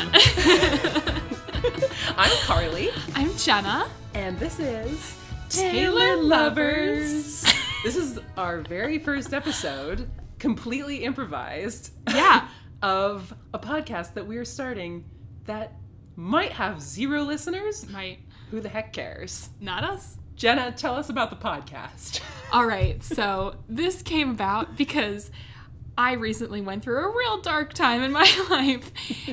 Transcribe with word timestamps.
I'm 2.16 2.30
Carley, 2.44 2.88
I'm 3.14 3.36
Jenna. 3.36 3.86
and 4.14 4.38
this 4.38 4.58
is 4.58 5.14
Taylor 5.50 6.16
Lovers. 6.22 7.42
this 7.84 7.96
is 7.96 8.18
our 8.38 8.62
very 8.62 8.98
first 8.98 9.34
episode, 9.34 10.08
completely 10.38 11.04
improvised, 11.04 11.92
Yeah. 12.08 12.48
of 12.82 13.34
a 13.52 13.58
podcast 13.58 14.14
that 14.14 14.26
we 14.26 14.38
are 14.38 14.44
starting 14.46 15.04
that 15.44 15.74
might 16.16 16.52
have 16.52 16.80
zero 16.80 17.22
listeners. 17.24 17.86
Might 17.90 18.20
Who 18.50 18.60
the 18.62 18.70
heck 18.70 18.94
cares? 18.94 19.50
not 19.60 19.84
us. 19.84 20.16
Jenna, 20.34 20.72
tell 20.72 20.94
us 20.96 21.10
about 21.10 21.28
the 21.28 21.36
podcast. 21.36 22.22
All 22.54 22.64
right. 22.64 23.02
So 23.04 23.56
this 23.68 24.00
came 24.00 24.30
about 24.30 24.78
because 24.78 25.30
I 25.96 26.12
recently 26.12 26.60
went 26.60 26.82
through 26.82 27.04
a 27.04 27.16
real 27.16 27.40
dark 27.40 27.72
time 27.72 28.02
in 28.02 28.12
my 28.12 28.46
life, 28.50 28.90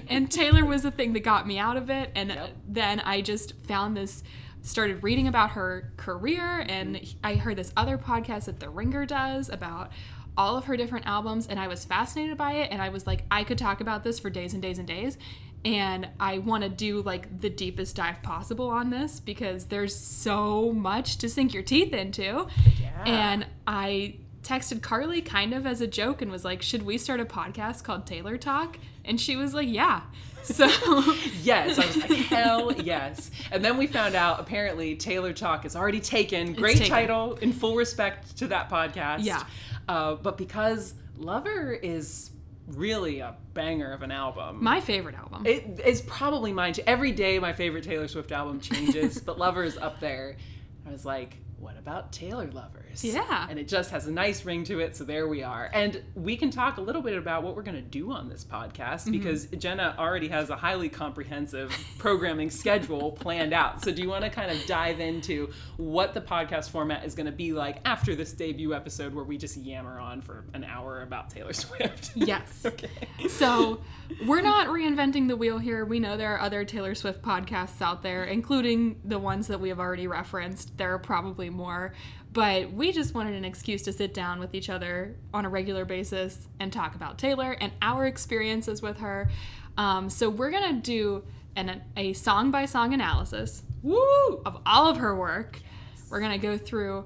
and 0.07 0.29
Taylor 0.29 0.65
was 0.65 0.83
the 0.83 0.91
thing 0.91 1.13
that 1.13 1.21
got 1.21 1.47
me 1.47 1.57
out 1.57 1.77
of 1.77 1.89
it. 1.89 2.11
And 2.15 2.31
uh, 2.31 2.35
Yep. 2.35 2.55
then 2.67 2.99
I 3.01 3.21
just 3.21 3.53
found 3.65 3.95
this. 3.95 4.23
Started 4.63 5.01
reading 5.01 5.29
about 5.29 5.51
her 5.51 5.93
career, 5.95 6.65
and 6.67 6.97
mm-hmm. 6.97 7.17
I 7.23 7.35
heard 7.35 7.55
this 7.55 7.71
other 7.77 7.97
podcast 7.97 8.45
that 8.45 8.59
The 8.59 8.69
Ringer 8.69 9.05
does 9.05 9.47
about 9.47 9.91
all 10.35 10.57
of 10.57 10.65
her 10.65 10.75
different 10.77 11.05
albums, 11.07 11.47
and 11.47 11.59
I 11.59 11.67
was 11.67 11.85
fascinated 11.85 12.37
by 12.37 12.53
it. 12.53 12.69
And 12.71 12.81
I 12.81 12.89
was 12.89 13.07
like, 13.07 13.23
I 13.31 13.43
could 13.43 13.57
talk 13.57 13.81
about 13.81 14.03
this 14.03 14.19
for 14.19 14.29
days 14.29 14.53
and 14.53 14.61
days 14.61 14.77
and 14.77 14.87
days. 14.87 15.17
And 15.65 16.07
I 16.19 16.37
want 16.37 16.63
to 16.63 16.69
do 16.69 17.01
like 17.01 17.41
the 17.41 17.49
deepest 17.49 17.95
dive 17.95 18.21
possible 18.21 18.69
on 18.69 18.89
this 18.89 19.19
because 19.19 19.65
there's 19.65 19.95
so 19.95 20.71
much 20.71 21.17
to 21.19 21.29
sink 21.29 21.53
your 21.53 21.63
teeth 21.63 21.93
into. 21.93 22.47
Yeah. 22.79 23.03
And 23.05 23.47
I 23.65 24.15
texted 24.47 24.81
Carley 24.81 25.21
kind 25.21 25.53
of 25.53 25.67
as 25.67 25.81
a 25.81 25.87
joke 25.87 26.21
and 26.21 26.31
was 26.31 26.45
like, 26.45 26.61
Should 26.61 26.83
we 26.83 26.97
start 26.97 27.19
a 27.19 27.25
podcast 27.25 27.83
called 27.83 28.05
Taylor 28.05 28.37
Talk? 28.37 28.77
And 29.03 29.19
she 29.19 29.35
was 29.35 29.53
like, 29.53 29.67
Yeah. 29.67 30.01
So, 30.43 30.65
Yes, 31.43 31.77
I 31.77 31.85
was 31.85 31.97
like, 31.97 32.11
hell 32.29 32.71
yes. 32.71 33.31
And 33.51 33.63
then 33.63 33.77
we 33.77 33.87
found 33.87 34.15
out 34.15 34.39
apparently 34.39 34.95
Taylor 34.95 35.33
Talk 35.33 35.65
is 35.65 35.75
already 35.75 35.99
taken. 35.99 36.53
Great 36.53 36.77
taken. 36.77 36.89
title, 36.89 37.35
in 37.35 37.51
full 37.51 37.75
respect 37.75 38.37
to 38.37 38.47
that 38.47 38.69
podcast. 38.69 39.23
Yeah. 39.23 39.43
Uh, 39.89 40.15
but 40.15 40.37
because 40.37 40.93
Lover 41.17 41.73
is 41.73 42.31
really 42.67 43.19
a 43.19 43.35
banger 43.53 43.91
of 43.93 44.01
an 44.01 44.11
album. 44.11 44.61
my 44.63 44.79
favorite 44.81 45.15
album. 45.15 45.45
it 45.45 45.79
is 45.85 46.01
probably 46.01 46.51
mine. 46.53 46.73
Every 46.85 47.11
day, 47.11 47.39
my 47.39 47.53
favorite 47.53 47.83
Taylor 47.83 48.07
Swift 48.07 48.31
album 48.31 48.59
changes, 48.59 49.19
but 49.25 49.37
Lover 49.37 49.63
is 49.63 49.77
up 49.77 49.99
there. 49.99 50.35
I 50.85 50.91
was 50.91 51.05
like, 51.05 51.37
what 51.59 51.77
about 51.77 52.11
Taylor 52.11 52.47
Lovers? 52.51 53.03
Yeah. 53.03 53.47
And 53.49 53.57
it 53.57 53.67
just 53.67 53.89
has 53.91 54.05
a 54.07 54.11
nice 54.11 54.45
ring 54.45 54.63
to 54.65 54.79
it, 54.79 54.95
so 54.95 55.03
there 55.03 55.27
we 55.27 55.41
are. 55.43 55.69
And 55.73 56.03
we 56.15 56.37
can 56.37 56.51
talk 56.51 56.77
a 56.77 56.81
little 56.81 57.01
bit 57.01 57.17
about 57.17 57.41
what 57.43 57.55
we're 57.55 57.63
going 57.63 57.75
to 57.75 57.81
do 57.81 58.11
on 58.11 58.29
this 58.29 58.43
podcast 58.43 58.77
Mm-hmm. 58.77 59.11
because 59.11 59.45
Jenna 59.47 59.95
already 59.97 60.27
has 60.27 60.49
a 60.49 60.55
highly 60.55 60.89
comprehensive 60.89 61.75
programming 61.97 62.49
schedule 62.49 63.11
planned 63.11 63.53
out. 63.53 63.83
So, 63.83 63.91
do 63.91 64.01
you 64.01 64.09
want 64.09 64.23
to 64.23 64.29
kind 64.29 64.51
of 64.51 64.63
dive 64.67 64.99
into 64.99 65.51
what 65.77 66.13
the 66.13 66.21
podcast 66.21 66.69
format 66.69 67.05
is 67.05 67.15
going 67.15 67.25
to 67.25 67.31
be 67.31 67.53
like 67.53 67.79
after 67.85 68.15
this 68.15 68.33
debut 68.33 68.73
episode 68.73 69.13
where 69.13 69.23
we 69.23 69.37
just 69.37 69.57
yammer 69.57 69.99
on 69.99 70.21
for 70.21 70.45
an 70.53 70.63
hour 70.63 71.01
about 71.01 71.29
Taylor 71.29 71.53
Swift? 71.53 72.11
Yes. 72.15 72.61
okay. 72.65 72.89
So, 73.29 73.81
we're 74.25 74.41
not 74.41 74.67
reinventing 74.67 75.27
the 75.27 75.35
wheel 75.37 75.57
here. 75.59 75.85
We 75.85 75.99
know 75.99 76.17
there 76.17 76.35
are 76.35 76.39
other 76.41 76.65
Taylor 76.65 76.93
Swift 76.95 77.21
podcasts 77.21 77.81
out 77.81 78.03
there, 78.03 78.23
including 78.25 78.99
the 79.05 79.19
ones 79.19 79.47
that 79.47 79.59
we 79.59 79.69
have 79.69 79.79
already 79.79 80.07
referenced. 80.07 80.77
There 80.77 80.93
are 80.93 80.99
probably 80.99 81.46
more, 81.49 81.93
but 82.33 82.71
we 82.71 82.91
just 82.91 83.15
wanted 83.15 83.35
an 83.35 83.45
excuse 83.45 83.81
to 83.83 83.93
sit 83.93 84.13
down 84.13 84.39
with 84.39 84.53
each 84.53 84.69
other 84.69 85.15
on 85.33 85.45
a 85.45 85.49
regular 85.49 85.85
basis 85.85 86.47
and 86.59 86.71
talk 86.71 86.95
about 86.95 87.17
Taylor 87.17 87.57
and 87.59 87.71
our 87.81 88.05
experiences 88.05 88.81
with 88.81 88.97
her. 88.99 89.29
Um, 89.77 90.09
so, 90.09 90.29
we're 90.29 90.51
to 90.51 90.81
do 90.81 91.23
an, 91.55 91.81
a 91.95 92.13
song 92.13 92.51
by 92.51 92.65
song 92.65 92.93
analysis 92.93 93.63
Woo! 93.83 94.41
of 94.45 94.61
all 94.65 94.87
of 94.87 94.97
her 94.97 95.15
work. 95.15 95.59
We're 96.09 96.19
going 96.19 96.31
to 96.31 96.37
go 96.37 96.57
through 96.57 97.05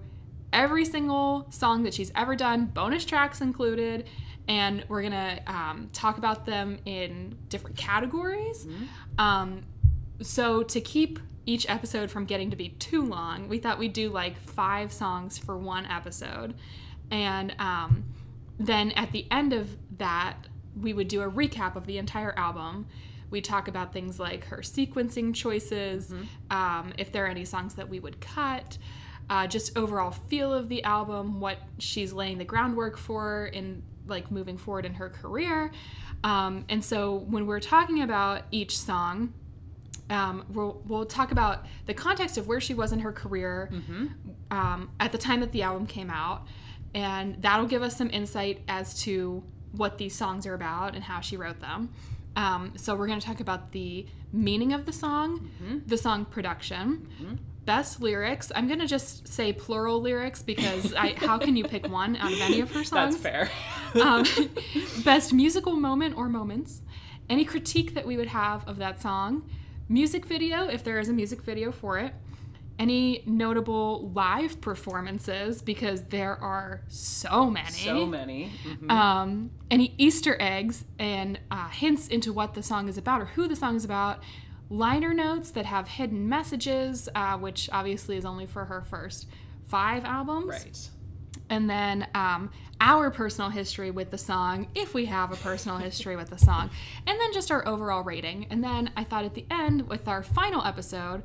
every 0.53 0.85
single 0.85 1.47
song 1.49 1.83
that 1.83 1.93
she's 1.93 2.11
ever 2.15 2.35
done, 2.35 2.65
bonus 2.65 3.05
tracks 3.05 3.41
included, 3.41 4.07
and 4.47 4.83
we're 4.89 5.01
to 5.13 5.41
um, 5.47 5.89
talk 5.93 6.17
about 6.17 6.45
them 6.45 6.77
in 6.85 7.37
different 7.49 7.77
categories. 7.77 8.67
Um, 9.17 9.63
so, 10.21 10.63
to 10.63 10.81
keep 10.81 11.19
each 11.45 11.69
episode 11.69 12.11
from 12.11 12.25
getting 12.25 12.49
to 12.51 12.55
be 12.55 12.69
too 12.69 13.03
long, 13.03 13.47
we 13.49 13.57
thought 13.57 13.79
we'd 13.79 13.93
do 13.93 14.09
like 14.09 14.39
five 14.39 14.91
songs 14.91 15.37
for 15.37 15.57
one 15.57 15.85
episode. 15.85 16.55
And 17.09 17.55
um, 17.59 18.05
then 18.59 18.91
at 18.91 19.11
the 19.11 19.25
end 19.31 19.53
of 19.53 19.75
that, 19.97 20.35
we 20.79 20.93
would 20.93 21.07
do 21.07 21.21
a 21.21 21.29
recap 21.29 21.75
of 21.75 21.85
the 21.85 21.97
entire 21.97 22.37
album. 22.37 22.87
We 23.29 23.41
talk 23.41 23.67
about 23.67 23.93
things 23.93 24.19
like 24.19 24.45
her 24.45 24.57
sequencing 24.57 25.33
choices, 25.33 26.13
um, 26.49 26.93
if 26.97 27.11
there 27.11 27.25
are 27.25 27.29
any 27.29 27.45
songs 27.45 27.75
that 27.75 27.89
we 27.89 27.99
would 27.99 28.19
cut, 28.19 28.77
uh, 29.29 29.47
just 29.47 29.77
overall 29.77 30.11
feel 30.11 30.53
of 30.53 30.69
the 30.69 30.83
album, 30.83 31.39
what 31.39 31.57
she's 31.79 32.11
laying 32.13 32.37
the 32.37 32.45
groundwork 32.45 32.97
for 32.97 33.45
in 33.47 33.83
like 34.07 34.29
moving 34.31 34.57
forward 34.57 34.85
in 34.85 34.93
her 34.95 35.09
career. 35.09 35.71
Um, 36.23 36.65
and 36.69 36.83
so 36.83 37.25
when 37.29 37.47
we're 37.47 37.61
talking 37.61 38.01
about 38.01 38.43
each 38.51 38.77
song, 38.77 39.33
um, 40.11 40.45
we'll, 40.49 40.81
we'll 40.85 41.05
talk 41.05 41.31
about 41.31 41.65
the 41.85 41.93
context 41.93 42.37
of 42.37 42.47
where 42.47 42.59
she 42.59 42.73
was 42.73 42.91
in 42.91 42.99
her 42.99 43.11
career 43.11 43.71
um, 44.51 44.91
at 44.99 45.11
the 45.11 45.17
time 45.17 45.39
that 45.39 45.51
the 45.51 45.63
album 45.63 45.87
came 45.87 46.09
out, 46.09 46.45
and 46.93 47.41
that'll 47.41 47.65
give 47.65 47.81
us 47.81 47.97
some 47.97 48.09
insight 48.11 48.61
as 48.67 49.01
to 49.03 49.43
what 49.71 49.97
these 49.97 50.13
songs 50.13 50.45
are 50.45 50.53
about 50.53 50.95
and 50.95 51.03
how 51.03 51.21
she 51.21 51.37
wrote 51.37 51.59
them. 51.61 51.89
Um, 52.35 52.73
so 52.77 52.95
we're 52.95 53.07
going 53.07 53.19
to 53.19 53.25
talk 53.25 53.39
about 53.39 53.71
the 53.71 54.05
meaning 54.31 54.73
of 54.73 54.85
the 54.85 54.93
song, 54.93 55.49
the 55.85 55.97
song 55.97 56.25
production, 56.25 57.07
best 57.65 58.01
lyrics. 58.01 58.51
I'm 58.55 58.67
going 58.67 58.79
to 58.79 58.87
just 58.87 59.27
say 59.27 59.53
plural 59.53 60.01
lyrics 60.01 60.41
because 60.41 60.93
I, 60.93 61.13
how 61.15 61.37
can 61.37 61.55
you 61.55 61.63
pick 61.63 61.87
one 61.87 62.15
out 62.17 62.31
of 62.31 62.41
any 62.41 62.59
of 62.61 62.71
her 62.71 62.83
songs? 62.83 63.17
That's 63.17 63.17
fair. 63.17 63.49
um, 64.01 64.25
best 65.03 65.33
musical 65.33 65.73
moment 65.75 66.17
or 66.17 66.27
moments, 66.29 66.81
any 67.29 67.45
critique 67.45 67.93
that 67.93 68.05
we 68.05 68.17
would 68.17 68.27
have 68.27 68.67
of 68.67 68.77
that 68.77 69.01
song, 69.01 69.49
music 69.89 70.25
video, 70.25 70.67
if 70.67 70.83
there 70.83 70.99
is 70.99 71.09
a 71.09 71.13
music 71.13 71.41
video 71.41 71.71
for 71.71 71.97
it, 71.97 72.13
any 72.79 73.21
notable 73.27 74.09
live 74.15 74.59
performances, 74.61 75.61
because 75.61 76.03
there 76.05 76.35
are 76.41 76.81
so 76.87 77.49
many. 77.51 77.67
so 77.69 78.05
many. 78.07 78.51
Mhm. 78.65 78.89
Um, 78.89 79.51
any 79.69 79.93
Easter 79.97 80.35
eggs 80.39 80.85
and 80.97 81.39
uh, 81.51 81.69
hints 81.69 82.07
into 82.07 82.33
what 82.33 82.53
the 82.55 82.63
song 82.63 82.87
is 82.87 82.97
about 82.97 83.21
or 83.21 83.25
who 83.25 83.47
the 83.47 83.55
song 83.55 83.75
is 83.75 83.85
about. 83.85 84.23
Liner 84.69 85.13
notes 85.13 85.51
that 85.51 85.65
have 85.65 85.87
hidden 85.89 86.27
messages, 86.29 87.07
uh, 87.13 87.37
which 87.37 87.69
obviously 87.73 88.17
is 88.17 88.25
only 88.25 88.45
for 88.47 88.65
her 88.65 88.81
first 88.81 89.27
five 89.67 90.03
albums 90.05 90.47
Right. 90.47 90.89
And 91.51 91.69
then 91.69 92.07
um, 92.15 92.49
our 92.79 93.11
personal 93.11 93.51
history 93.51 93.91
with 93.91 94.09
the 94.09 94.17
song, 94.17 94.65
if 94.73 94.95
we 94.95 95.05
have 95.05 95.31
a 95.31 95.35
personal 95.35 95.77
history 95.77 96.15
with 96.15 96.31
the 96.31 96.37
song, 96.39 96.71
and 97.05 97.19
then 97.19 97.31
just 97.33 97.51
our 97.51 97.67
overall 97.67 98.03
rating. 98.03 98.47
And 98.49 98.63
then 98.63 98.89
I 98.97 99.03
thought 99.03 99.23
at 99.25 99.35
the 99.35 99.45
end, 99.51 99.87
with 99.87 100.07
our 100.07 100.23
final 100.23 100.63
episode, 100.65 101.21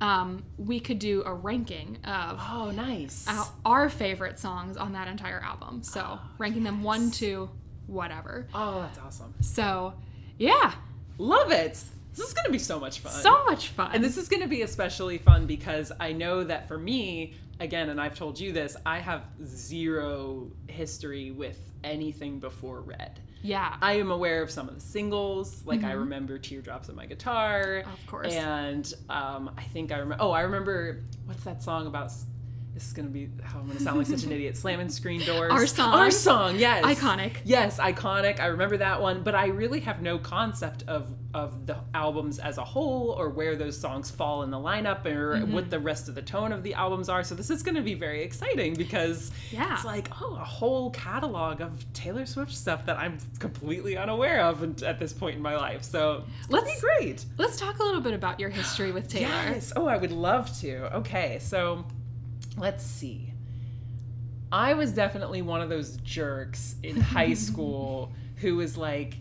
um, 0.00 0.44
we 0.58 0.78
could 0.78 1.00
do 1.00 1.24
a 1.26 1.34
ranking 1.34 1.98
of 2.04 2.38
Oh, 2.48 2.70
nice. 2.70 3.26
our- 3.26 3.48
our 3.64 3.88
favorite 3.88 4.38
songs 4.38 4.76
on 4.76 4.92
that 4.92 5.08
entire 5.08 5.40
album. 5.40 5.82
So 5.82 6.20
ranking 6.38 6.62
them 6.62 6.84
one 6.84 7.10
to 7.12 7.50
whatever. 7.88 8.46
Oh, 8.54 8.82
that's 8.82 8.98
awesome. 9.00 9.34
So 9.40 9.94
yeah, 10.38 10.74
Love 11.18 11.50
it. 11.52 11.72
This 12.14 12.26
is 12.28 12.32
going 12.34 12.44
to 12.46 12.52
be 12.52 12.58
so 12.58 12.78
much 12.80 13.00
fun. 13.00 13.12
so 13.12 13.44
much 13.44 13.68
fun. 13.68 13.90
and 13.94 14.04
this 14.04 14.16
is 14.18 14.28
going 14.28 14.42
to 14.42 14.48
be 14.48 14.62
especially 14.62 15.18
fun 15.18 15.46
because 15.46 15.90
I 16.00 16.12
know 16.12 16.44
that 16.44 16.68
for 16.68 16.76
me, 16.78 17.34
again, 17.62 17.88
and 17.90 18.00
I've 18.00 18.14
told 18.14 18.38
you 18.38 18.52
this, 18.52 18.76
I 18.84 18.98
have 18.98 19.22
zero 19.44 20.50
history 20.68 21.30
with 21.30 21.58
anything 21.84 22.38
before 22.38 22.80
Red. 22.82 23.20
yeah, 23.42 23.76
I 23.82 23.94
am 23.94 24.10
aware 24.12 24.40
of 24.42 24.50
some 24.50 24.68
of 24.68 24.74
the 24.74 24.80
singles, 24.80 25.64
like 25.66 25.82
I 25.82 25.92
remember 25.92 26.38
"Teardrops 26.38 26.88
on 26.88 26.94
My 26.96 27.06
Guitar," 27.06 27.82
Of 27.92 28.06
course. 28.06 28.32
and 28.32 28.92
um, 29.10 29.50
I 29.56 29.62
think 29.62 29.90
I 29.92 29.98
remember. 29.98 30.22
Oh, 30.22 30.30
I 30.30 30.42
remember 30.42 31.02
what's 31.26 31.42
that 31.44 31.62
song 31.62 31.86
about? 31.86 32.12
This 32.74 32.86
is 32.86 32.92
gonna 32.94 33.08
be 33.08 33.28
how 33.42 33.58
I'm 33.60 33.66
gonna 33.66 33.80
sound 33.80 33.98
like 33.98 34.06
such 34.06 34.24
an 34.24 34.32
idiot. 34.32 34.56
Slamming 34.56 34.88
screen 34.88 35.20
doors. 35.20 35.52
Our 35.52 35.66
song. 35.66 35.92
Our 35.92 36.10
song. 36.10 36.56
Yes. 36.58 36.82
Iconic. 36.84 37.36
Yes, 37.44 37.78
iconic. 37.78 38.40
I 38.40 38.46
remember 38.46 38.78
that 38.78 39.00
one, 39.02 39.22
but 39.22 39.34
I 39.34 39.46
really 39.48 39.80
have 39.80 40.00
no 40.00 40.18
concept 40.18 40.84
of 40.88 41.14
of 41.34 41.66
the 41.66 41.76
albums 41.94 42.38
as 42.38 42.58
a 42.58 42.64
whole 42.64 43.10
or 43.10 43.30
where 43.30 43.56
those 43.56 43.78
songs 43.78 44.10
fall 44.10 44.42
in 44.42 44.50
the 44.50 44.56
lineup 44.58 45.04
or 45.06 45.32
Mm-hmm. 45.36 45.52
what 45.52 45.70
the 45.70 45.80
rest 45.80 46.08
of 46.08 46.14
the 46.14 46.20
tone 46.22 46.52
of 46.52 46.62
the 46.62 46.74
albums 46.74 47.08
are. 47.08 47.22
So 47.24 47.34
this 47.34 47.48
is 47.50 47.62
going 47.62 47.74
to 47.74 47.80
be 47.82 47.94
very 47.94 48.22
exciting 48.22 48.74
because 48.74 49.30
Yeah. 49.50 49.74
it's 49.74 49.84
like 49.84 50.08
oh, 50.20 50.34
a 50.34 50.44
whole 50.44 50.90
catalog 50.90 51.60
of 51.62 51.90
Taylor 51.94 52.26
Swift 52.26 52.52
stuff 52.52 52.84
that 52.86 52.98
I'm 52.98 53.16
completely 53.38 53.96
unaware 53.96 54.42
of 54.44 54.82
at 54.82 54.98
this 54.98 55.12
point 55.14 55.36
in 55.36 55.42
my 55.42 55.56
life. 55.56 55.82
So 55.84 56.24
Let's- 56.50 56.74
be 56.74 56.80
great. 56.80 57.24
let's 57.38 57.56
talk 57.58 57.78
a 57.78 57.82
little 57.82 58.00
bit 58.02 58.12
about 58.14 58.38
your 58.40 58.50
history 58.50 58.92
with 58.92 59.08
Taylor. 59.08 59.28
Yes. 59.30 59.72
Oh, 59.76 59.86
I 59.86 59.96
would 59.96 60.12
love 60.12 60.54
to. 60.60 60.94
Okay, 60.98 61.38
so 61.40 61.86
let's 62.56 62.84
see. 62.84 63.32
I 64.50 64.74
was 64.74 64.92
definitely 64.92 65.40
one 65.42 65.62
of 65.62 65.68
those 65.68 65.96
jerks 65.98 66.76
in 66.82 67.00
high 67.00 67.34
school 67.48 68.12
who 68.36 68.56
was 68.56 68.76
like, 68.76 69.16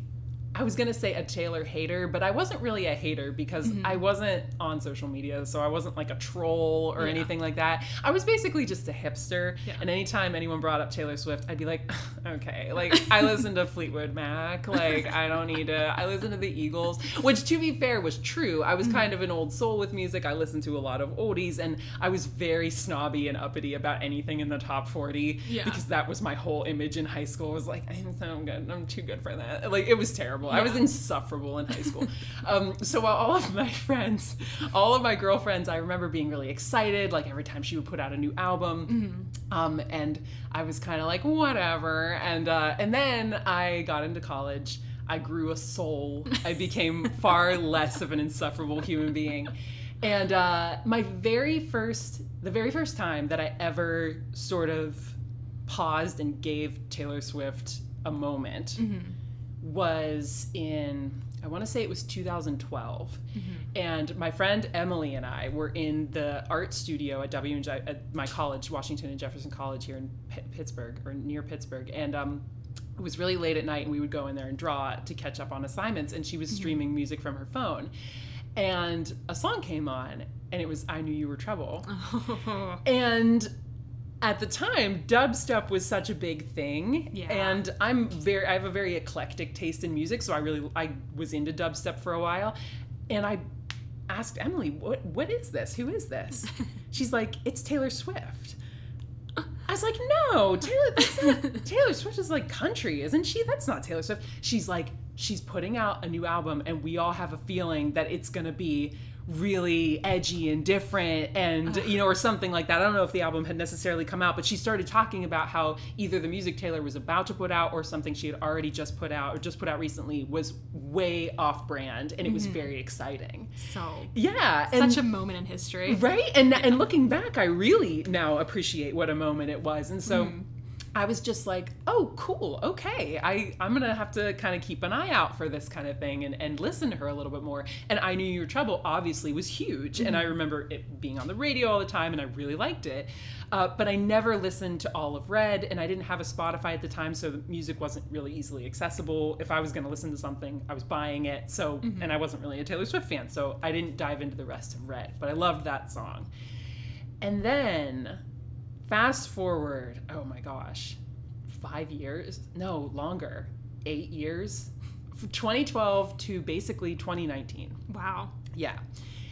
I 0.53 0.63
was 0.63 0.75
gonna 0.75 0.94
say 0.94 1.13
a 1.13 1.24
Taylor 1.24 1.63
hater, 1.63 2.07
but 2.07 2.21
I 2.24 2.31
wasn't 2.31 2.62
really 2.62 2.86
a 2.88 2.94
hater 2.95 3.31
because 3.31 3.68
Mm-hmm. 3.68 3.86
I 3.86 3.95
wasn't 3.95 4.44
on 4.59 4.81
social 4.81 5.07
media, 5.07 5.45
so 5.45 5.62
I 5.62 5.68
wasn't 5.68 5.95
like 5.95 6.09
a 6.12 6.15
troll 6.15 6.94
or 6.95 7.06
Yeah. 7.06 7.12
anything 7.13 7.39
like 7.39 7.56
that. 7.56 7.86
I 8.03 8.12
was 8.12 8.24
basically 8.25 8.65
just 8.65 8.88
a 8.88 8.92
hipster, 8.92 9.56
Yeah. 9.65 9.75
and 9.80 9.89
anytime 9.89 10.36
anyone 10.36 10.59
brought 10.59 10.81
up 10.81 10.92
Taylor 10.92 11.15
Swift, 11.15 11.45
I'd 11.48 11.57
be 11.57 11.65
like, 11.65 11.89
okay, 12.27 12.74
like 12.74 13.01
I 13.12 13.21
listen 13.21 13.56
to 13.56 13.65
Fleetwood 13.65 14.13
Mac, 14.13 14.68
like 14.68 15.12
I 15.13 15.27
don't 15.30 15.48
need 15.48 15.68
to. 15.68 15.77
I 15.98 16.06
listen 16.07 16.31
to 16.31 16.38
the 16.38 16.50
Eagles, 16.50 17.01
which 17.21 17.45
to 17.45 17.57
be 17.59 17.71
fair 17.80 18.01
was 18.01 18.18
true. 18.18 18.62
I 18.63 18.75
was 18.75 18.88
Mm-hmm. 18.88 18.98
kind 18.98 19.13
of 19.13 19.21
an 19.21 19.31
old 19.31 19.53
soul 19.53 19.77
with 19.77 19.94
music. 19.94 20.25
I 20.25 20.33
listened 20.33 20.63
to 20.63 20.77
a 20.77 20.80
lot 20.81 21.00
of 21.01 21.12
oldies, 21.12 21.59
and 21.59 21.77
I 22.01 22.09
was 22.09 22.25
very 22.25 22.69
snobby 22.71 23.27
and 23.30 23.38
uppity 23.38 23.75
about 23.75 24.01
anything 24.03 24.39
in 24.42 24.50
the 24.50 24.57
top 24.57 24.88
forty 24.89 25.39
Yeah. 25.48 25.63
because 25.63 25.86
that 25.86 26.09
was 26.09 26.21
my 26.21 26.33
whole 26.33 26.63
image 26.63 26.98
in 26.98 27.06
high 27.06 27.24
school. 27.25 27.51
Was 27.53 27.68
like 27.68 27.83
I'm 27.89 28.18
so 28.18 28.39
good, 28.39 28.69
I'm 28.69 28.86
too 28.88 29.03
good 29.03 29.21
for 29.21 29.33
that. 29.36 29.71
Like 29.71 29.88
it 29.88 29.94
was 29.98 30.12
terrible. 30.13 30.41
I 30.50 30.62
was 30.62 30.76
insufferable 30.76 31.60
in 31.60 31.68
high 31.68 31.82
school. 31.82 32.08
um, 32.46 32.74
so 32.82 33.00
while 33.02 33.16
all 33.16 33.36
of 33.36 33.54
my 33.54 33.70
friends, 33.88 34.36
all 34.74 34.96
of 34.96 35.02
my 35.02 35.16
girlfriends, 35.16 35.70
I 35.70 35.78
remember 35.78 36.10
being 36.10 36.30
really 36.30 36.50
excited. 36.50 37.12
Like 37.12 37.30
every 37.30 37.44
time 37.44 37.64
she 37.64 37.76
would 37.76 37.86
put 37.86 38.00
out 38.00 38.14
a 38.14 38.18
new 38.18 38.34
album, 38.38 39.30
um, 39.52 39.82
and 39.90 40.24
I 40.52 40.64
was 40.64 40.80
kind 40.80 41.02
of 41.02 41.08
like 41.08 41.24
whatever. 41.24 42.14
And 42.14 42.48
uh, 42.48 42.76
and 42.80 42.94
then 42.94 43.34
I 43.34 43.84
got 43.84 44.04
into 44.04 44.20
college. 44.20 44.80
I 45.08 45.18
grew 45.18 45.52
a 45.52 45.58
soul. 45.58 46.26
I 46.46 46.54
became 46.68 47.10
far 47.20 47.58
less 47.58 48.02
of 48.02 48.12
an 48.12 48.20
insufferable 48.20 48.80
human 48.80 49.14
being. 49.14 49.48
And 50.04 50.32
uh, 50.32 50.78
my 50.86 51.04
very 51.04 51.60
first, 51.60 52.22
the 52.42 52.50
very 52.50 52.72
first 52.72 52.98
time 52.98 53.28
that 53.28 53.40
I 53.40 53.54
ever 53.60 54.24
sort 54.34 54.70
of 54.70 55.14
paused 55.68 56.20
and 56.20 56.42
gave 56.42 56.90
Taylor 56.90 57.22
Swift 57.22 57.82
a 58.06 58.12
moment 58.12 58.78
was 59.62 60.48
in 60.54 61.22
I 61.44 61.48
want 61.48 61.66
to 61.66 61.72
say 61.72 61.81
it 61.81 61.90
was 61.90 62.04
2012, 62.04 63.18
and 63.75 64.16
my 64.16 64.30
friend 64.30 64.69
Emily 64.75 65.16
and 65.16 65.25
I 65.25 65.50
were 65.50 65.69
in 65.69 66.12
the 66.12 66.46
art 66.52 66.72
studio 66.72 67.24
at 67.24 67.31
W 67.31 67.62
at 67.68 68.13
my 68.13 68.28
college, 68.28 68.69
Washington 68.69 69.10
and 69.10 69.18
Jefferson 69.19 69.50
College 69.50 69.86
here 69.86 69.98
in 69.98 70.10
P- 70.30 70.42
Pittsburgh 70.52 71.00
or 71.04 71.13
near 71.13 71.42
Pittsburgh, 71.42 71.90
and 71.94 72.16
um, 72.16 72.42
it 72.96 73.02
was 73.02 73.18
really 73.18 73.38
late 73.38 73.58
at 73.58 73.66
night, 73.66 73.84
and 73.84 73.92
we 73.92 74.00
would 74.00 74.12
go 74.12 74.28
in 74.28 74.36
there 74.36 74.48
and 74.48 74.58
draw 74.58 74.96
to 74.96 75.13
catch 75.16 75.40
up 75.40 75.52
on 75.52 75.66
assignments, 75.66 76.13
and 76.13 76.24
she 76.24 76.38
was 76.38 76.52
streaming 76.52 76.94
music 76.94 77.19
from 77.19 77.36
her 77.36 77.46
phone, 77.46 77.90
and 78.56 79.12
a 79.28 79.34
song 79.34 79.62
came 79.62 79.90
on, 79.90 80.24
and 80.52 80.62
it 80.62 80.68
was 80.68 80.86
"I 80.88 81.02
Knew 81.02 81.13
You 81.13 81.28
Were 81.28 81.38
Trouble." 81.38 81.86
And 82.86 83.48
at 84.22 84.40
the 84.40 84.46
time, 84.46 85.04
dubstep 85.08 85.70
was 85.70 85.86
such 85.86 86.10
a 86.10 86.16
big 86.16 86.50
thing. 86.52 87.10
Yeah. 87.12 87.32
And 87.32 87.70
I'm 87.82 88.10
very 88.10 88.46
I 88.46 88.54
have 88.54 88.66
a 88.66 88.70
very 88.70 88.96
eclectic 88.96 89.56
taste 89.56 89.84
in 89.84 89.94
music, 89.94 90.22
so 90.22 90.34
I 90.34 90.38
really 90.38 90.70
I 90.76 90.92
was 91.16 91.34
into 91.34 91.52
dubstep 91.52 92.00
for 92.00 92.14
a 92.14 92.20
while. 92.20 92.56
And 93.10 93.26
I 93.26 93.40
asked 94.10 94.38
Emily, 94.40 94.70
"What 94.70 95.04
what 95.06 95.32
is 95.32 95.52
this? 95.52 95.76
Who 95.76 95.90
is 95.90 96.08
this?" 96.08 96.46
She's 96.92 97.12
like, 97.12 97.36
"It's 97.46 97.62
Taylor 97.62 97.90
Swift." 97.90 98.56
I 99.38 99.72
was 99.72 99.84
like, 99.84 99.98
"No, 100.32 100.56
Taylor 100.56 100.94
not, 101.24 101.66
Taylor 101.66 101.94
Swift 101.94 102.20
is 102.20 102.30
like 102.30 102.50
country, 102.50 103.02
isn't 103.02 103.26
she? 103.26 103.44
That's 103.44 103.68
not 103.68 103.84
Taylor 103.84 104.04
Swift." 104.04 104.24
She's 104.42 104.70
like, 104.70 104.90
"She's 105.16 105.42
putting 105.42 105.78
out 105.78 106.06
a 106.06 106.10
new 106.10 106.26
album 106.26 106.62
and 106.66 106.84
we 106.84 106.98
all 106.98 107.14
have 107.14 107.34
a 107.34 107.38
feeling 107.38 107.94
that 107.94 108.12
it's 108.12 108.30
going 108.30 108.46
to 108.46 108.52
be 108.52 108.98
really 109.28 110.04
edgy 110.04 110.50
and 110.50 110.66
different 110.66 111.36
and 111.38 111.76
you 111.86 111.98
know 111.98 112.06
or 112.06 112.16
something 112.16 112.52
like 112.52 112.68
that. 112.68 112.82
I 112.82 112.84
don't 112.84 112.94
know 112.94 113.04
if 113.04 113.12
the 113.12 113.22
album 113.22 113.46
had 113.46 113.56
necessarily 113.58 114.04
come 114.06 114.22
out, 114.22 114.36
but 114.36 114.46
she 114.46 114.58
started 114.58 114.88
talking 114.88 115.24
about 115.24 115.48
how 115.48 115.78
either 115.98 116.20
the 116.20 116.28
music 116.28 116.58
Taylor 116.58 116.82
was 116.82 116.96
about 116.96 117.28
to 117.28 117.34
put 117.34 117.52
out 117.52 117.74
or 117.74 117.84
something 117.84 118.14
she 118.14 118.28
had 118.28 118.42
already 118.42 118.72
just 118.72 118.98
put 118.98 119.12
out 119.12 119.36
or 119.36 119.40
just 119.40 119.60
put 119.60 119.68
out 119.68 119.80
recently 119.80 120.26
was 120.26 120.54
way 120.74 121.30
off 121.38 121.68
brand 121.68 122.14
and 122.18 122.26
it 122.28 122.34
was 122.34 122.46
very 122.46 122.80
exciting. 122.80 123.50
so 123.72 123.94
Yeah, 124.14 124.70
and 124.74 124.92
such 124.92 125.04
a 125.04 125.06
moment 125.06 125.38
in 125.38 125.46
history. 125.46 125.96
right 125.96 126.32
and 126.36 126.54
and 126.54 126.78
looking 126.78 127.08
back 127.10 127.38
i 127.38 127.44
really 127.46 128.04
now 128.08 128.38
appreciate 128.40 128.96
what 128.96 129.10
a 129.10 129.16
moment 129.16 129.50
it 129.50 129.62
was 129.62 129.92
and 129.92 130.02
so 130.04 130.26
Mm-hmm. 130.26 130.40
I 130.94 131.06
was 131.06 131.22
just 131.22 131.48
like 131.48 131.70
oh 131.88 132.12
cool 132.18 132.60
okay 132.62 133.18
i 133.24 133.56
i'm 133.62 133.72
gonna 133.74 133.96
have 133.96 134.12
to 134.12 134.34
kind 134.34 134.56
of 134.56 134.62
keep 134.62 134.84
an 134.84 134.92
eye 134.92 135.10
out 135.10 135.38
for 135.38 135.48
this 135.48 135.70
kind 135.70 135.88
of 135.88 135.98
thing 136.00 136.26
and 136.26 136.42
and 136.42 136.60
listen 136.60 136.92
to 136.92 136.98
her 136.98 137.08
a 137.08 137.14
little 137.14 137.32
bit 137.32 137.44
more 137.44 137.64
and 137.90 137.98
i 138.00 138.14
knew 138.14 138.26
your 138.26 138.46
trouble 138.46 138.82
obviously 138.84 139.32
was 139.32 139.48
huge 139.48 140.00
and 140.00 140.10
Mm-hmm. 140.10 140.16
i 140.18 140.24
remember 140.24 140.68
it 140.70 141.00
being 141.00 141.18
on 141.18 141.28
the 141.28 141.36
radio 141.36 141.70
all 141.70 141.80
the 141.80 141.86
time 141.86 142.12
and 142.12 142.22
i 142.22 142.26
really 142.26 142.56
liked 142.56 142.86
it 142.86 143.08
uh, 143.54 143.70
but 143.78 143.88
i 143.88 143.96
never 143.96 144.36
listened 144.36 144.82
to 144.82 144.92
all 144.94 145.16
of 145.16 145.30
red 145.30 145.64
and 145.64 145.80
i 145.80 145.88
didn't 145.88 146.04
have 146.04 146.20
a 146.20 146.24
spotify 146.26 146.74
at 146.74 146.82
the 146.82 146.88
time 146.90 147.14
so 147.14 147.30
the 147.32 147.42
music 147.48 147.80
wasn't 147.80 148.04
really 148.12 148.34
easily 148.34 148.66
accessible 148.66 149.38
if 149.40 149.50
i 149.50 149.60
was 149.62 149.72
going 149.72 149.84
to 149.86 149.90
listen 149.90 150.12
to 150.12 150.18
something 150.18 150.62
i 150.68 150.74
was 150.74 150.84
buying 150.84 151.26
it 151.26 151.50
so 151.50 151.78
Mm-hmm. 151.78 152.02
and 152.04 152.12
i 152.12 152.18
wasn't 152.18 152.42
really 152.42 152.60
a 152.60 152.64
taylor 152.66 152.86
swift 152.86 153.08
fan 153.08 153.30
so 153.30 153.58
i 153.64 153.72
didn't 153.72 153.96
dive 153.96 154.22
into 154.22 154.36
the 154.36 154.46
rest 154.46 154.74
of 154.76 154.90
red 154.90 155.14
but 155.22 155.30
i 155.30 155.32
loved 155.32 155.64
that 155.66 155.90
song 155.92 156.28
and 157.22 157.44
then 157.44 158.18
fast 158.92 159.30
forward, 159.30 160.02
oh 160.10 160.26
my 160.26 160.42
gosh, 160.42 160.98
five 161.62 161.90
years? 161.92 162.42
No, 162.58 162.92
longer. 162.94 163.48
Eight 163.86 164.10
years? 164.10 164.70
From 165.16 165.30
2012 165.30 166.18
to 166.18 166.42
basically 166.42 166.98
2019. 166.98 167.74
Wow. 167.94 168.32
Yeah. 168.54 168.78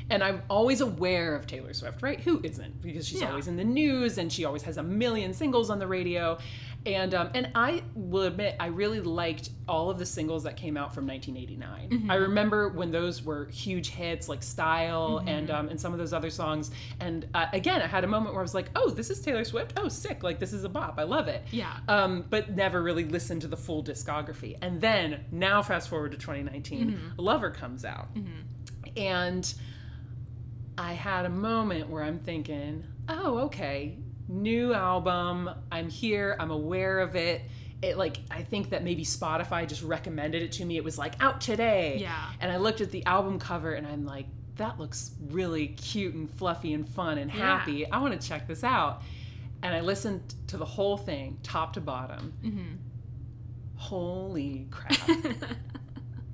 And 0.09 0.23
I'm 0.23 0.41
always 0.49 0.81
aware 0.81 1.35
of 1.35 1.45
Taylor 1.47 1.73
Swift, 1.73 2.01
right? 2.01 2.19
Who 2.21 2.41
isn't? 2.43 2.81
Because 2.81 3.07
she's 3.07 3.21
Yeah. 3.21 3.29
always 3.29 3.47
in 3.47 3.57
the 3.57 3.63
news 3.63 4.17
and 4.17 4.31
she 4.31 4.45
always 4.45 4.63
has 4.63 4.77
a 4.77 4.83
million 4.83 5.33
singles 5.33 5.69
on 5.69 5.79
the 5.79 5.87
radio. 5.87 6.37
And 6.85 7.13
um, 7.13 7.29
and 7.33 7.49
I 7.55 7.83
will 7.93 8.23
admit, 8.23 8.55
I 8.57 8.67
really 8.67 9.01
liked 9.01 9.49
all 9.67 9.89
of 9.89 9.99
the 9.99 10.05
singles 10.05 10.43
that 10.43 10.55
came 10.55 10.77
out 10.77 10.95
from 10.95 11.05
1989. 11.05 12.09
I 12.09 12.15
remember 12.15 12.69
when 12.69 12.89
those 12.89 13.21
were 13.21 13.47
huge 13.47 13.89
hits, 13.89 14.29
like 14.29 14.41
"Style" 14.41 15.21
and 15.27 15.51
um, 15.51 15.67
and 15.67 15.77
some 15.79 15.91
of 15.91 15.99
those 15.99 16.13
other 16.13 16.29
songs. 16.29 16.71
And 17.01 17.27
uh, 17.33 17.47
again, 17.51 17.81
I 17.81 17.87
had 17.87 18.05
a 18.05 18.07
moment 18.07 18.33
where 18.33 18.41
I 18.41 18.43
was 18.43 18.53
like, 18.55 18.69
"Oh, 18.77 18.89
this 18.91 19.09
is 19.09 19.19
Taylor 19.19 19.43
Swift. 19.43 19.73
Oh, 19.75 19.89
sick! 19.89 20.23
Like 20.23 20.39
this 20.39 20.53
is 20.53 20.63
a 20.63 20.69
bop. 20.69 20.95
I 20.97 21.03
love 21.03 21.27
it." 21.27 21.43
Yeah. 21.51 21.73
um, 21.89 22.23
but 22.29 22.55
never 22.55 22.81
really 22.81 23.03
listened 23.03 23.41
to 23.41 23.47
the 23.49 23.57
full 23.57 23.83
discography. 23.83 24.57
And 24.61 24.79
then 24.79 25.25
now, 25.33 25.61
fast 25.61 25.89
forward 25.89 26.13
to 26.13 26.17
2019, 26.17 26.97
Lover 27.17 27.51
comes 27.51 27.83
out, 27.83 28.07
and 28.95 29.53
I 30.79 30.93
had 30.93 31.25
a 31.25 31.29
moment 31.29 31.89
where 31.89 32.01
I'm 32.01 32.19
thinking, 32.19 32.85
oh, 33.09 33.39
okay, 33.39 33.97
new 34.29 34.73
album. 34.73 35.49
I'm 35.69 35.89
here. 35.89 36.37
I'm 36.39 36.51
aware 36.51 36.99
of 36.99 37.17
it. 37.17 37.41
It 37.81 37.97
like 37.97 38.19
I 38.31 38.43
think 38.43 38.69
that 38.69 38.81
maybe 38.81 39.03
Spotify 39.03 39.67
just 39.67 39.83
recommended 39.83 40.41
it 40.41 40.53
to 40.53 40.65
me. 40.65 40.77
It 40.77 40.83
was 40.83 40.97
like 40.97 41.15
out 41.19 41.41
today. 41.41 41.97
Yeah. 41.99 42.29
And 42.39 42.49
I 42.49 42.57
looked 42.57 42.79
at 42.79 42.91
the 42.91 43.05
album 43.05 43.39
cover 43.39 43.73
and 43.73 43.85
I'm 43.85 44.05
like, 44.05 44.27
that 44.55 44.79
looks 44.79 45.11
really 45.27 45.67
cute 45.67 46.13
and 46.13 46.29
fluffy 46.29 46.73
and 46.73 46.87
fun 46.87 47.17
and 47.17 47.29
happy. 47.29 47.89
I 47.89 47.99
want 47.99 48.19
to 48.19 48.25
check 48.25 48.47
this 48.47 48.63
out. 48.63 49.01
And 49.61 49.75
I 49.75 49.81
listened 49.81 50.33
to 50.47 50.55
the 50.55 50.65
whole 50.65 50.95
thing, 50.95 51.39
top 51.43 51.73
to 51.73 51.81
bottom. 51.81 52.33
Mm-hmm. 52.41 52.75
Holy 53.75 54.67
crap. 54.71 54.97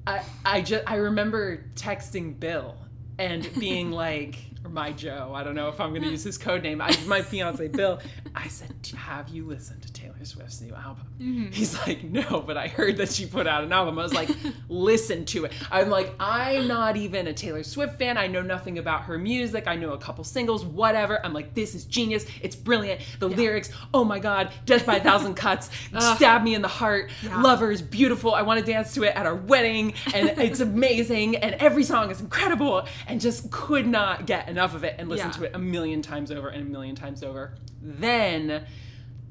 I, 0.05 0.21
I 0.45 0.61
just 0.61 0.83
I 0.85 0.97
remember 0.97 1.65
texting 1.75 2.39
Bill 2.39 2.77
and 3.17 3.49
being 3.59 3.91
like, 3.91 4.37
or 4.65 4.69
my 4.69 4.91
Joe, 4.91 5.31
I 5.33 5.43
don't 5.43 5.55
know 5.55 5.69
if 5.69 5.79
I'm 5.79 5.91
going 5.91 6.01
to 6.01 6.09
use 6.09 6.23
his 6.23 6.37
code 6.37 6.63
name. 6.63 6.81
I, 6.81 6.95
my 7.05 7.21
fiance 7.21 7.67
Bill. 7.67 7.99
I 8.35 8.47
said, 8.47 8.73
"Have 8.97 9.29
you 9.29 9.45
listened 9.45 9.83
to 9.83 9.93
Taylor 9.93 10.23
Swift's 10.23 10.59
new 10.59 10.73
album?" 10.73 11.05
Mm-hmm. 11.19 11.51
He's 11.51 11.77
like, 11.79 12.03
"No, 12.03 12.41
but 12.45 12.57
I 12.57 12.67
heard 12.67 12.97
that 12.97 13.11
she 13.11 13.25
put 13.25 13.47
out 13.47 13.63
an 13.63 13.71
album." 13.71 13.99
I 13.99 14.03
was 14.03 14.13
like, 14.13 14.29
"Listen 14.69 15.25
to 15.25 15.45
it." 15.45 15.53
I'm 15.71 15.89
like, 15.89 16.13
I'm 16.19 16.67
not 16.67 16.97
even 16.97 17.27
a 17.27 17.33
Taylor 17.33 17.63
Swift 17.63 17.99
fan. 17.99 18.17
I 18.17 18.27
know 18.27 18.41
nothing 18.41 18.77
about 18.77 19.03
her 19.03 19.17
music. 19.17 19.67
I 19.67 19.75
know 19.75 19.93
a 19.93 19.97
couple 19.97 20.23
singles, 20.23 20.65
whatever. 20.65 21.23
I'm 21.23 21.33
like, 21.33 21.53
this 21.53 21.75
is 21.75 21.85
genius. 21.85 22.25
It's 22.41 22.55
brilliant. 22.55 23.01
The 23.19 23.29
lyrics, 23.29 23.69
oh 23.93 24.03
my 24.03 24.19
god, 24.19 24.51
death 24.65 24.85
by 24.85 24.95
a 24.95 25.03
thousand 25.03 25.35
cuts, 25.35 25.69
stab 26.15 26.43
me 26.43 26.55
in 26.55 26.61
the 26.61 26.67
heart. 26.67 27.11
Yeah. 27.23 27.41
Lover 27.41 27.71
is 27.71 27.81
beautiful. 27.81 28.33
I 28.33 28.41
want 28.41 28.59
to 28.59 28.65
dance 28.65 28.93
to 28.95 29.03
it 29.03 29.15
at 29.15 29.25
our 29.25 29.35
wedding, 29.35 29.93
and 30.13 30.29
it's 30.39 30.59
amazing. 30.61 31.37
And 31.37 31.55
every 31.55 31.83
song 31.83 32.09
is 32.09 32.19
incredible, 32.19 32.87
and 33.07 33.21
just 33.21 33.51
could 33.51 33.87
not 33.87 34.25
get 34.25 34.49
enough 34.55 34.73
of 34.73 34.83
it 34.85 34.95
and 34.97 35.09
listen 35.09 35.27
Yeah. 35.27 35.33
to 35.33 35.43
it 35.45 35.51
a 35.53 35.59
million 35.59 36.01
times 36.01 36.31
over 36.31 36.47
and 36.49 36.61
a 36.61 36.69
million 36.69 36.95
times 36.95 37.23
over. 37.23 37.55
Then 37.81 38.65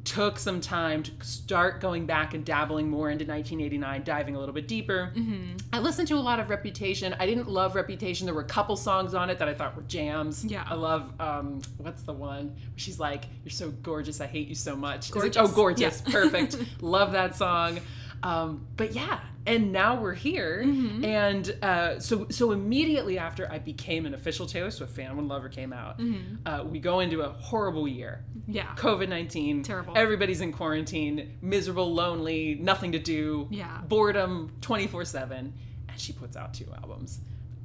took 0.04 0.38
some 0.38 0.60
time 0.60 1.02
to 1.02 1.10
start 1.22 1.80
going 1.80 2.04
back 2.04 2.34
and 2.34 2.44
dabbling 2.44 2.90
more 2.90 3.08
into 3.10 3.24
1989, 3.24 4.04
diving 4.04 4.36
a 4.36 4.38
little 4.38 4.54
bit 4.54 4.68
deeper. 4.68 5.10
Mm-hmm. 5.16 5.56
I 5.72 5.78
listened 5.78 6.08
to 6.08 6.16
a 6.16 6.20
lot 6.20 6.40
of 6.40 6.50
Reputation. 6.50 7.14
I 7.18 7.24
didn't 7.24 7.48
love 7.48 7.74
Reputation. 7.74 8.26
There 8.26 8.34
were 8.34 8.42
a 8.42 8.44
couple 8.44 8.76
songs 8.76 9.14
on 9.14 9.30
it 9.30 9.38
that 9.38 9.48
I 9.48 9.54
thought 9.54 9.74
were 9.74 9.82
jams. 9.84 10.44
Yeah. 10.44 10.62
I 10.68 10.74
love 10.74 11.10
um, 11.18 11.62
what's 11.78 12.02
the 12.02 12.12
one? 12.12 12.54
She's 12.76 13.00
like, 13.00 13.24
"You're 13.44 13.50
so 13.50 13.70
gorgeous. 13.70 14.20
I 14.20 14.26
hate 14.26 14.46
you 14.48 14.54
so 14.54 14.76
much." 14.76 15.08
It- 15.10 15.36
oh, 15.38 15.48
gorgeous. 15.48 16.02
Perfect. 16.02 16.58
love 16.82 17.12
that 17.12 17.34
song. 17.34 17.80
Um, 18.24 18.66
but 18.76 18.92
yeah, 18.94 19.20
and 19.46 19.70
now 19.72 20.00
we're 20.00 20.14
here, 20.14 20.62
Mm-hmm. 20.66 21.04
and 21.04 21.56
uh, 21.62 22.00
so 22.00 22.26
so 22.30 22.52
immediately 22.52 23.18
after 23.18 23.50
I 23.52 23.58
became 23.58 24.06
an 24.06 24.14
official 24.14 24.46
Taylor 24.46 24.70
Swift 24.70 24.94
fan, 24.96 25.14
when 25.16 25.28
Lover 25.28 25.48
came 25.50 25.72
out, 25.72 25.98
Mm-hmm. 25.98 26.36
uh, 26.46 26.64
we 26.64 26.78
go 26.80 27.00
into 27.00 27.20
a 27.20 27.28
horrible 27.28 27.86
year. 27.86 28.24
Yeah. 28.46 28.74
COVID 28.76 29.08
19. 29.08 29.62
Terrible. 29.62 29.92
Everybody's 29.96 30.40
in 30.40 30.52
quarantine, 30.52 31.36
miserable, 31.42 31.92
lonely, 31.94 32.56
nothing 32.60 32.92
to 32.92 32.98
do. 32.98 33.46
Yeah. 33.50 33.80
Boredom 33.86 34.52
24 34.62 35.04
7. 35.04 35.52
And 35.88 36.00
she 36.00 36.12
puts 36.12 36.36
out 36.36 36.54
two 36.54 36.66
albums. 36.82 37.20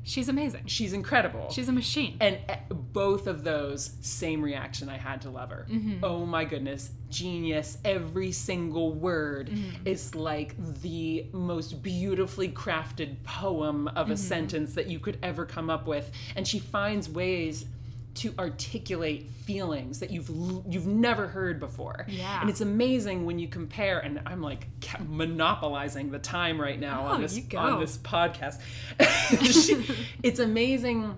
She's 0.10 0.28
amazing. 0.28 0.64
She's 0.66 0.94
incredible. 0.94 1.50
She's 1.52 1.70
a 1.70 1.72
machine. 1.72 2.18
and 2.20 2.40
uh, 2.50 2.56
both 2.74 3.28
of 3.28 3.44
those, 3.44 3.92
same 4.02 4.42
reaction 4.42 4.90
I 4.90 4.98
had 4.98 5.22
to 5.22 5.30
Lover. 5.30 5.68
Mm-hmm. 5.70 6.04
Oh 6.04 6.26
my 6.26 6.46
goodness. 6.46 6.90
Genius. 7.10 7.78
Every 7.86 8.32
single 8.32 8.94
word 8.94 9.50
Mm-hmm. 9.50 9.86
is 9.88 10.16
like 10.16 10.56
the 10.82 11.28
most 11.32 11.84
beautifully 11.84 12.50
crafted 12.50 13.22
poem 13.24 13.88
of 13.90 14.06
Mm-hmm. 14.06 14.12
a 14.14 14.18
sentence 14.18 14.74
that 14.74 14.88
you 14.88 15.00
could 15.00 15.20
ever 15.22 15.46
come 15.46 15.70
up 15.70 15.86
with. 15.86 16.10
And 16.36 16.48
she 16.48 16.58
finds 16.60 17.08
ways 17.10 17.66
to 18.20 18.34
articulate 18.38 19.30
feelings 19.30 20.00
that 20.00 20.12
you've 20.12 20.30
you've 20.68 20.86
never 20.86 21.28
heard 21.28 21.60
before. 21.60 22.06
Yeah. 22.10 22.42
And 22.42 22.50
it's 22.50 22.62
amazing 22.62 23.26
when 23.26 23.40
you 23.40 23.48
compare 23.48 24.00
and 24.00 24.22
I'm 24.26 24.42
like 24.42 24.68
monopolizing 25.08 26.12
the 26.12 26.20
time 26.20 26.60
right 26.60 26.80
now 26.80 27.06
Oh, 27.06 27.12
on 27.14 27.22
this 27.22 27.40
on 27.56 27.80
this 27.80 27.98
podcast. 27.98 28.60
It's 30.24 30.40
amazing 30.40 31.16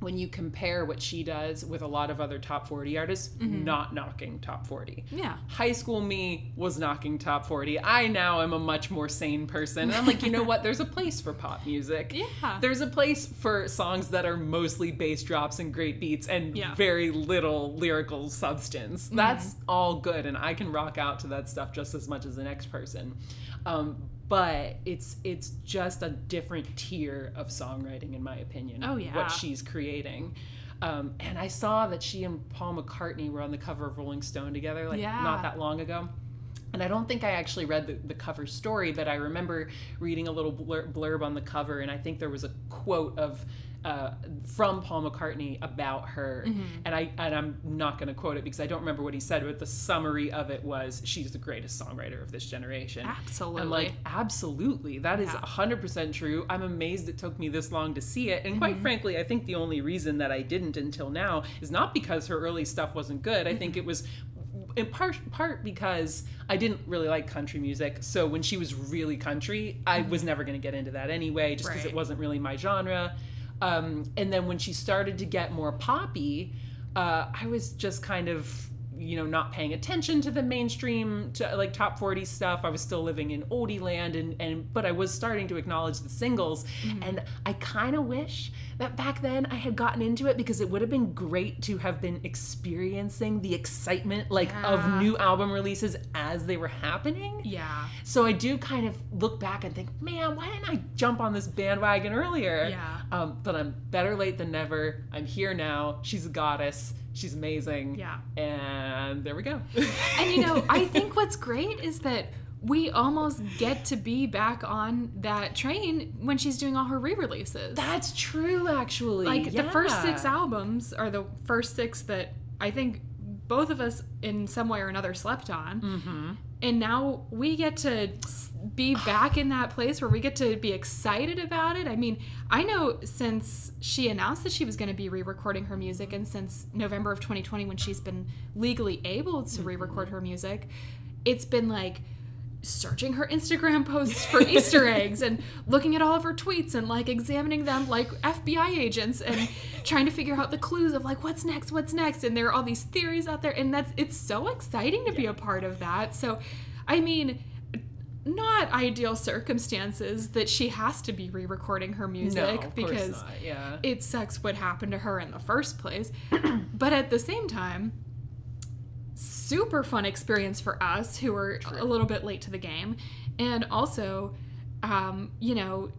when 0.00 0.18
you 0.18 0.28
compare 0.28 0.84
what 0.84 1.00
she 1.00 1.22
does 1.22 1.64
with 1.64 1.82
a 1.82 1.86
lot 1.86 2.10
of 2.10 2.20
other 2.20 2.38
top 2.38 2.66
40 2.68 2.98
artists 2.98 3.28
Mm-hmm. 3.40 3.64
not 3.64 3.94
knocking 3.94 4.38
top 4.40 4.66
40. 4.66 5.04
yeah. 5.10 5.36
High 5.48 5.72
school 5.72 6.00
me 6.00 6.52
was 6.56 6.78
knocking 6.78 7.18
top 7.18 7.46
40. 7.46 7.80
I 7.82 8.06
now 8.06 8.40
am 8.42 8.52
a 8.52 8.58
much 8.58 8.90
more 8.90 9.08
sane 9.08 9.46
person. 9.46 9.84
And 9.84 9.94
I'm 9.94 10.06
like, 10.06 10.22
you 10.22 10.30
know 10.30 10.42
what? 10.42 10.62
There's 10.62 10.80
a 10.80 10.84
place 10.84 11.20
for 11.20 11.32
pop 11.32 11.64
music. 11.66 12.14
Yeah. 12.42 12.58
There's 12.60 12.80
a 12.80 12.86
place 12.86 13.26
for 13.26 13.68
songs 13.68 14.08
that 14.08 14.24
are 14.26 14.36
mostly 14.36 14.90
bass 14.92 15.22
drops 15.22 15.58
and 15.58 15.72
great 15.72 16.00
beats 16.00 16.28
and 16.28 16.56
Yeah. 16.56 16.66
Mm-hmm. 16.66 16.74
very 16.76 17.10
little 17.10 17.74
lyrical 17.76 18.30
substance. 18.30 19.08
That's 19.12 19.54
all 19.68 19.96
good. 20.00 20.26
And 20.26 20.36
I 20.36 20.54
can 20.54 20.70
rock 20.72 20.98
out 20.98 21.20
to 21.20 21.26
that 21.28 21.48
stuff 21.48 21.72
just 21.72 21.94
as 21.94 22.08
much 22.08 22.24
as 22.26 22.36
the 22.36 22.44
next 22.44 22.66
person. 22.66 23.16
Um, 23.66 23.96
but 24.30 24.76
it's 24.86 25.16
it's 25.24 25.50
just 25.64 26.02
a 26.02 26.08
different 26.08 26.74
tier 26.76 27.32
of 27.36 27.48
songwriting, 27.48 28.14
in 28.14 28.22
my 28.22 28.36
opinion. 28.36 28.82
Oh, 28.84 28.96
yeah. 28.96 29.14
What 29.14 29.30
she's 29.30 29.60
creating. 29.60 30.36
Um, 30.80 31.14
and 31.20 31.36
I 31.36 31.48
saw 31.48 31.88
that 31.88 32.02
she 32.02 32.24
and 32.24 32.48
Paul 32.48 32.76
McCartney 32.80 33.30
were 33.30 33.42
on 33.42 33.50
the 33.50 33.58
cover 33.58 33.86
of 33.86 33.98
Rolling 33.98 34.22
Stone 34.22 34.54
together, 34.54 34.88
like 34.88 35.00
Yeah. 35.00 35.20
not 35.20 35.42
that 35.42 35.58
long 35.58 35.80
ago. 35.80 36.08
And 36.72 36.80
I 36.82 36.86
don't 36.86 37.08
think 37.08 37.24
I 37.24 37.32
actually 37.32 37.64
read 37.64 37.88
the, 37.88 37.94
the 37.94 38.14
cover 38.14 38.46
story, 38.46 38.92
but 38.92 39.08
I 39.08 39.14
remember 39.14 39.68
reading 39.98 40.28
a 40.28 40.30
little 40.30 40.52
blurb 40.52 41.22
on 41.22 41.34
the 41.34 41.40
cover, 41.40 41.80
and 41.80 41.90
I 41.90 41.98
think 41.98 42.20
there 42.20 42.30
was 42.30 42.44
a 42.44 42.52
quote 42.68 43.18
of 43.18 43.44
uh, 43.84 44.10
from 44.44 44.82
Paul 44.82 45.10
McCartney 45.10 45.58
about 45.62 46.08
her, 46.10 46.44
Mm-hmm. 46.46 46.62
and 46.84 46.94
I 46.94 47.10
and 47.18 47.34
I'm 47.34 47.58
not 47.64 47.98
going 47.98 48.08
to 48.08 48.14
quote 48.14 48.36
it 48.36 48.44
because 48.44 48.60
I 48.60 48.66
don't 48.66 48.80
remember 48.80 49.02
what 49.02 49.14
he 49.14 49.20
said, 49.20 49.42
but 49.44 49.58
the 49.58 49.66
summary 49.66 50.30
of 50.32 50.50
it 50.50 50.62
was 50.64 51.00
she's 51.04 51.32
the 51.32 51.38
greatest 51.38 51.80
songwriter 51.80 52.22
of 52.22 52.30
this 52.32 52.44
generation. 52.46 53.06
Absolutely. 53.06 53.62
I'm 53.62 53.70
like, 53.70 53.92
absolutely, 54.06 54.98
that 54.98 55.20
is 55.20 55.28
Yeah. 55.32 55.40
100% 55.40 56.12
true. 56.12 56.44
I'm 56.50 56.62
amazed 56.62 57.08
it 57.08 57.18
took 57.18 57.38
me 57.38 57.48
this 57.48 57.72
long 57.72 57.94
to 57.94 58.00
see 58.00 58.30
it. 58.30 58.44
And 58.44 58.58
quite 58.58 58.74
Mm-hmm. 58.74 58.82
frankly, 58.82 59.18
I 59.18 59.24
think 59.24 59.46
the 59.46 59.54
only 59.54 59.80
reason 59.80 60.18
that 60.18 60.30
I 60.30 60.42
didn't 60.42 60.76
until 60.76 61.10
now 61.10 61.42
is 61.60 61.70
not 61.70 61.94
because 61.94 62.26
her 62.28 62.38
early 62.38 62.64
stuff 62.64 62.94
wasn't 62.94 63.22
good. 63.22 63.46
I 63.46 63.50
Mm-hmm. 63.50 63.58
think 63.58 63.76
it 63.76 63.84
was 63.84 64.06
in 64.76 64.86
part 64.86 65.16
part 65.32 65.64
because 65.64 66.22
I 66.48 66.56
didn't 66.56 66.80
really 66.86 67.08
like 67.08 67.26
country 67.26 67.58
music. 67.58 67.98
So 68.02 68.26
when 68.26 68.40
she 68.42 68.56
was 68.56 68.72
really 68.74 69.16
country, 69.16 69.80
I 69.86 70.02
was 70.02 70.22
never 70.22 70.44
going 70.44 70.58
to 70.60 70.62
get 70.62 70.74
into 70.74 70.92
that 70.92 71.10
anyway 71.10 71.56
just 71.56 71.68
because 71.68 71.80
Mm-hmm. 71.80 71.86
Right. 71.88 71.92
it 71.92 71.96
wasn't 71.96 72.20
really 72.20 72.38
my 72.38 72.56
genre. 72.56 73.16
Um, 73.60 74.04
and 74.16 74.32
then 74.32 74.46
when 74.46 74.58
she 74.58 74.72
started 74.72 75.18
to 75.18 75.26
get 75.26 75.52
more 75.52 75.72
poppy, 75.72 76.54
uh, 76.96 77.26
I 77.32 77.46
was 77.46 77.72
just 77.72 78.02
kind 78.02 78.28
of 78.28 78.70
you 79.00 79.16
know 79.16 79.24
not 79.24 79.50
paying 79.50 79.72
attention 79.72 80.20
to 80.20 80.30
the 80.30 80.42
mainstream 80.42 81.30
to 81.32 81.56
like 81.56 81.72
top 81.72 81.98
40 81.98 82.24
stuff. 82.24 82.60
I 82.64 82.68
was 82.68 82.80
still 82.80 83.02
living 83.02 83.30
in 83.30 83.42
oldie 83.44 83.80
land 83.80 84.14
and 84.14 84.36
and 84.40 84.70
but 84.72 84.84
i 84.84 84.92
was 84.92 85.10
starting 85.12 85.48
to 85.48 85.56
acknowledge 85.56 86.00
the 86.00 86.08
singles. 86.08 86.64
And 87.02 87.22
i 87.46 87.54
kind 87.54 87.96
of 87.96 88.04
wish 88.04 88.52
that 88.80 88.96
back 88.96 89.22
then 89.22 89.46
i 89.46 89.54
had 89.54 89.76
gotten 89.76 90.02
into 90.02 90.26
it 90.26 90.36
because 90.36 90.60
it 90.60 90.68
would 90.68 90.80
have 90.80 90.90
been 90.90 91.12
great 91.12 91.62
to 91.62 91.78
have 91.78 92.00
been 92.00 92.20
experiencing 92.24 93.40
the 93.40 93.54
excitement 93.54 94.30
like 94.30 94.52
of 94.64 94.84
new 95.00 95.16
album 95.18 95.52
releases 95.52 95.96
as 96.14 96.46
they 96.46 96.56
were 96.56 96.68
happening 96.68 97.40
yeah. 97.44 97.88
so 98.04 98.26
I 98.26 98.32
do 98.32 98.58
kind 98.58 98.86
of 98.86 98.96
look 99.12 99.40
back 99.40 99.64
and 99.64 99.74
think, 99.74 99.88
man, 100.00 100.36
why 100.36 100.48
didn't 100.48 100.68
I 100.68 100.80
jump 100.94 101.20
on 101.20 101.32
this 101.32 101.46
bandwagon 101.46 102.12
earlier? 102.12 102.68
Yeah. 102.70 103.00
Um, 103.12 103.38
but 103.42 103.56
I'm 103.56 103.74
better 103.90 104.16
late 104.16 104.38
than 104.38 104.50
never. 104.50 105.04
I'm 105.12 105.26
here 105.26 105.54
now. 105.54 105.98
She's 106.02 106.26
a 106.26 106.28
goddess. 106.28 106.94
She's 107.12 107.34
amazing. 107.34 107.96
Yeah. 107.96 108.18
And 108.36 109.24
there 109.24 109.34
we 109.34 109.42
go. 109.42 109.60
And 110.18 110.30
you 110.30 110.46
know, 110.46 110.64
I 110.68 110.84
think 110.86 111.16
what's 111.16 111.36
great 111.36 111.80
is 111.80 112.00
that 112.00 112.26
we 112.62 112.90
almost 112.90 113.42
get 113.58 113.86
to 113.86 113.96
be 113.96 114.26
back 114.26 114.62
on 114.64 115.12
that 115.16 115.54
train 115.54 116.14
when 116.20 116.36
she's 116.36 116.58
doing 116.58 116.76
all 116.76 116.84
her 116.84 116.98
re-releases. 116.98 117.74
That's 117.74 118.12
true, 118.12 118.68
actually. 118.68 119.26
like 119.26 119.52
the 119.52 119.70
first 119.70 120.02
six 120.02 120.24
albums 120.24 120.92
are 120.92 121.10
the 121.10 121.24
first 121.44 121.74
six 121.74 122.02
that 122.02 122.34
I 122.60 122.70
think 122.70 123.00
both 123.48 123.70
of 123.70 123.80
us 123.80 124.02
in 124.22 124.46
some 124.46 124.68
way 124.68 124.80
or 124.80 124.88
another 124.88 125.14
slept 125.14 125.50
on. 125.50 125.80
Mm-hmm. 125.80 126.32
And 126.62 126.78
now 126.78 127.26
we 127.30 127.56
get 127.56 127.78
to 127.78 128.10
be 128.74 128.94
back 128.94 129.38
in 129.38 129.48
that 129.48 129.70
place 129.70 130.02
where 130.02 130.10
we 130.10 130.20
get 130.20 130.36
to 130.36 130.56
be 130.56 130.72
excited 130.72 131.38
about 131.38 131.76
it. 131.76 131.88
I 131.88 131.96
mean, 131.96 132.22
I 132.50 132.62
know 132.62 132.98
since 133.02 133.72
she 133.80 134.08
announced 134.08 134.44
that 134.44 134.52
she 134.52 134.66
was 134.66 134.76
going 134.76 134.90
to 134.90 134.94
be 134.94 135.08
re 135.08 135.22
recording 135.22 135.64
her 135.64 135.76
music, 135.76 136.12
and 136.12 136.28
since 136.28 136.66
November 136.74 137.10
of 137.10 137.20
2020, 137.20 137.64
when 137.64 137.78
she's 137.78 137.98
been 137.98 138.28
legally 138.54 139.00
able 139.04 139.42
to 139.42 139.62
re 139.62 139.76
record 139.76 140.10
her 140.10 140.20
music, 140.20 140.68
it's 141.24 141.46
been 141.46 141.68
like 141.68 142.02
searching 142.62 143.14
her 143.14 143.26
Instagram 143.26 143.86
posts 143.86 144.24
for 144.26 144.40
Easter 144.42 144.86
eggs 145.00 145.22
and 145.22 145.42
looking 145.66 145.94
at 145.96 146.02
all 146.02 146.14
of 146.14 146.22
her 146.22 146.34
tweets 146.34 146.74
and 146.74 146.88
like 146.88 147.08
examining 147.08 147.64
them 147.64 147.88
like 147.88 148.08
FBI 148.20 148.76
agents 148.76 149.20
and 149.20 149.48
trying 149.84 150.04
to 150.04 150.10
figure 150.12 150.34
out 150.34 150.50
the 150.50 150.58
clues 150.58 150.92
of 150.92 151.04
like 151.04 151.24
what's 151.24 151.44
next, 151.44 151.72
what's 151.72 151.92
next. 151.92 152.22
And 152.24 152.36
there 152.36 152.46
are 152.46 152.52
all 152.52 152.62
these 152.62 152.82
theories 152.82 153.26
out 153.26 153.42
there, 153.42 153.52
and 153.52 153.72
that's 153.72 153.90
it's 153.96 154.16
so 154.16 154.48
exciting 154.48 155.04
to 155.06 155.12
be 155.12 155.26
a 155.26 155.34
part 155.34 155.64
of 155.64 155.78
that. 155.78 156.14
So, 156.14 156.38
I 156.86 157.00
mean, 157.00 157.42
not 158.26 158.70
ideal 158.72 159.16
circumstances 159.16 160.28
that 160.30 160.48
she 160.48 160.68
has 160.68 161.00
to 161.02 161.12
be 161.12 161.30
re-recording 161.30 161.94
her 161.94 162.06
music 162.06 162.62
No, 162.62 162.70
because. 162.74 163.22
Yeah. 163.42 163.78
it 163.82 164.02
sucks 164.04 164.42
what 164.42 164.54
happened 164.54 164.92
to 164.92 164.98
her 164.98 165.18
in 165.18 165.30
the 165.30 165.38
first 165.38 165.78
place. 165.78 166.12
but 166.74 166.92
at 166.92 167.08
the 167.08 167.18
same 167.18 167.48
time, 167.48 167.92
super 169.50 169.82
fun 169.82 170.04
experience 170.04 170.60
for 170.60 170.80
us 170.80 171.16
who 171.16 171.34
are 171.34 171.58
a 171.76 171.84
little 171.84 172.06
bit 172.06 172.22
late 172.22 172.40
to 172.42 172.52
the 172.52 172.58
game. 172.58 172.96
And 173.36 173.66
also, 173.68 174.36
um, 174.84 175.32
you 175.40 175.56
know, 175.56 175.90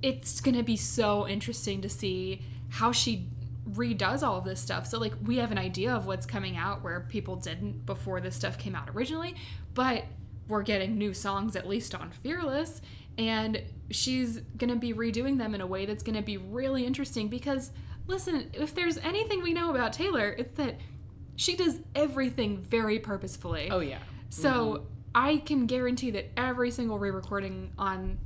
it's 0.00 0.40
going 0.40 0.56
to 0.56 0.62
be 0.62 0.76
so 0.76 1.26
interesting 1.26 1.82
to 1.82 1.88
see 1.88 2.40
how 2.68 2.92
she 2.92 3.26
redoes 3.68 4.22
all 4.22 4.38
of 4.38 4.44
this 4.44 4.60
stuff. 4.60 4.86
So, 4.86 5.00
like, 5.00 5.14
we 5.24 5.38
have 5.38 5.50
an 5.50 5.58
idea 5.58 5.92
of 5.92 6.06
what's 6.06 6.24
coming 6.24 6.56
out 6.56 6.84
where 6.84 7.00
people 7.00 7.34
didn't 7.34 7.84
before 7.84 8.20
this 8.20 8.36
stuff 8.36 8.56
came 8.56 8.76
out 8.76 8.88
originally, 8.94 9.34
but 9.74 10.04
we're 10.46 10.62
getting 10.62 10.96
new 10.96 11.12
songs 11.12 11.56
at 11.56 11.66
least 11.66 11.96
on 11.96 12.12
Fearless. 12.12 12.80
And 13.18 13.60
she's 13.90 14.38
going 14.56 14.70
to 14.70 14.76
be 14.76 14.94
redoing 14.94 15.36
them 15.36 15.52
in 15.52 15.60
a 15.60 15.66
way 15.66 15.84
that's 15.84 16.04
going 16.04 16.14
to 16.14 16.22
be 16.22 16.36
really 16.36 16.86
interesting 16.86 17.26
because, 17.26 17.72
listen, 18.06 18.50
if 18.52 18.72
there's 18.72 18.98
anything 18.98 19.42
we 19.42 19.52
know 19.52 19.70
about 19.70 19.92
Taylor, 19.92 20.30
it's 20.38 20.54
that 20.58 20.76
she 21.40 21.56
does 21.56 21.80
everything 21.94 22.58
very 22.58 22.98
purposefully. 22.98 23.68
oh 23.70 23.80
yeah. 23.80 23.98
So 24.28 24.86
I 25.14 25.38
can 25.38 25.66
guarantee 25.66 26.10
that 26.12 26.26
every 26.36 26.70
single 26.70 26.98
re-recording 26.98 27.72
on 27.78 28.18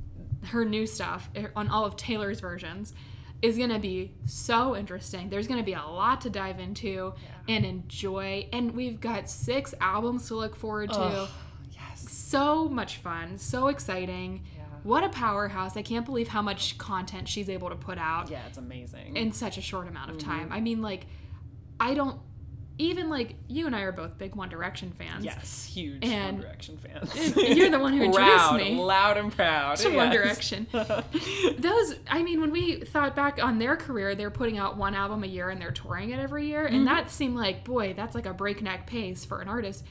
her 0.47 0.65
new 0.65 0.85
stuff, 0.85 1.29
eh, 1.35 1.47
on 1.55 1.69
all 1.69 1.85
of 1.85 1.95
Taylor's 1.95 2.39
versions, 2.41 2.93
is 3.41 3.57
gonna 3.57 3.79
be 3.79 4.13
so 4.25 4.75
interesting. 4.75 5.29
There's 5.29 5.47
gonna 5.47 5.63
be 5.63 5.73
a 5.73 5.81
lot 5.81 6.21
to 6.21 6.29
dive 6.29 6.59
into 6.59 7.13
and 7.47 7.65
enjoy, 7.65 8.49
and 8.51 8.71
we've 8.71 8.99
got 8.99 9.29
six 9.29 9.73
albums 9.79 10.27
to 10.27 10.35
look 10.35 10.55
forward 10.55 10.91
to. 10.91 10.99
Ugh, 10.99 11.29
yes. 11.71 12.05
So 12.11 12.67
much 12.67 12.97
fun, 12.97 13.37
so 13.37 13.67
exciting. 13.69 14.43
Yeah. 14.57 14.63
What 14.83 15.03
a 15.05 15.09
powerhouse! 15.09 15.75
I 15.77 15.81
can't 15.81 16.05
believe 16.05 16.27
how 16.27 16.41
much 16.41 16.77
content 16.77 17.27
she's 17.29 17.49
able 17.49 17.69
to 17.69 17.75
put 17.75 17.97
out 17.97 18.29
Yeah, 18.29 18.45
it's 18.47 18.57
amazing. 18.57 19.15
in 19.15 19.31
such 19.31 19.57
a 19.57 19.61
short 19.61 19.87
amount 19.87 20.11
of 20.11 20.17
Mm-hmm. 20.17 20.29
time. 20.29 20.51
I 20.51 20.59
mean, 20.59 20.81
like, 20.81 21.07
I 21.79 21.93
don't 21.95 22.19
even 22.77 23.09
like 23.09 23.35
you 23.47 23.67
and 23.67 23.75
I 23.75 23.81
are 23.81 23.91
both 23.91 24.17
big 24.17 24.35
One 24.35 24.49
Direction 24.49 24.91
fans. 24.97 25.23
yes, 25.23 25.65
huge 25.65 26.03
And- 26.03 26.37
One 26.37 26.45
Direction 26.45 26.77
fans. 26.77 27.35
You're 27.37 27.69
the 27.69 27.79
one 27.79 27.93
who 27.93 28.03
introduced 28.03 28.35
Proud, 28.37 28.57
me. 28.57 28.75
Loud 28.75 29.17
and 29.17 29.31
proud. 29.31 29.77
To 29.77 29.89
One. 29.95 30.11
Direction. 30.11 30.67
Those, 30.73 31.95
I 32.09 32.21
mean, 32.23 32.41
when 32.41 32.51
we 32.51 32.81
thought 32.81 33.15
back 33.15 33.41
on 33.43 33.59
their 33.59 33.75
career, 33.75 34.15
they're 34.15 34.29
putting 34.31 34.57
out 34.57 34.77
one 34.77 34.93
album 34.95 35.23
a 35.23 35.27
year 35.27 35.49
and 35.49 35.61
they're 35.61 35.71
touring 35.71 36.09
it 36.11 36.19
every 36.19 36.47
year, 36.47 36.65
Mm-hmm. 36.65 36.75
and 36.75 36.87
that 36.87 37.11
seemed 37.11 37.35
like, 37.35 37.63
boy, 37.63 37.93
that's 37.95 38.15
like 38.15 38.25
a 38.25 38.33
breakneck 38.33 38.87
pace 38.87 39.23
for 39.25 39.41
an 39.41 39.47
artist. 39.47 39.85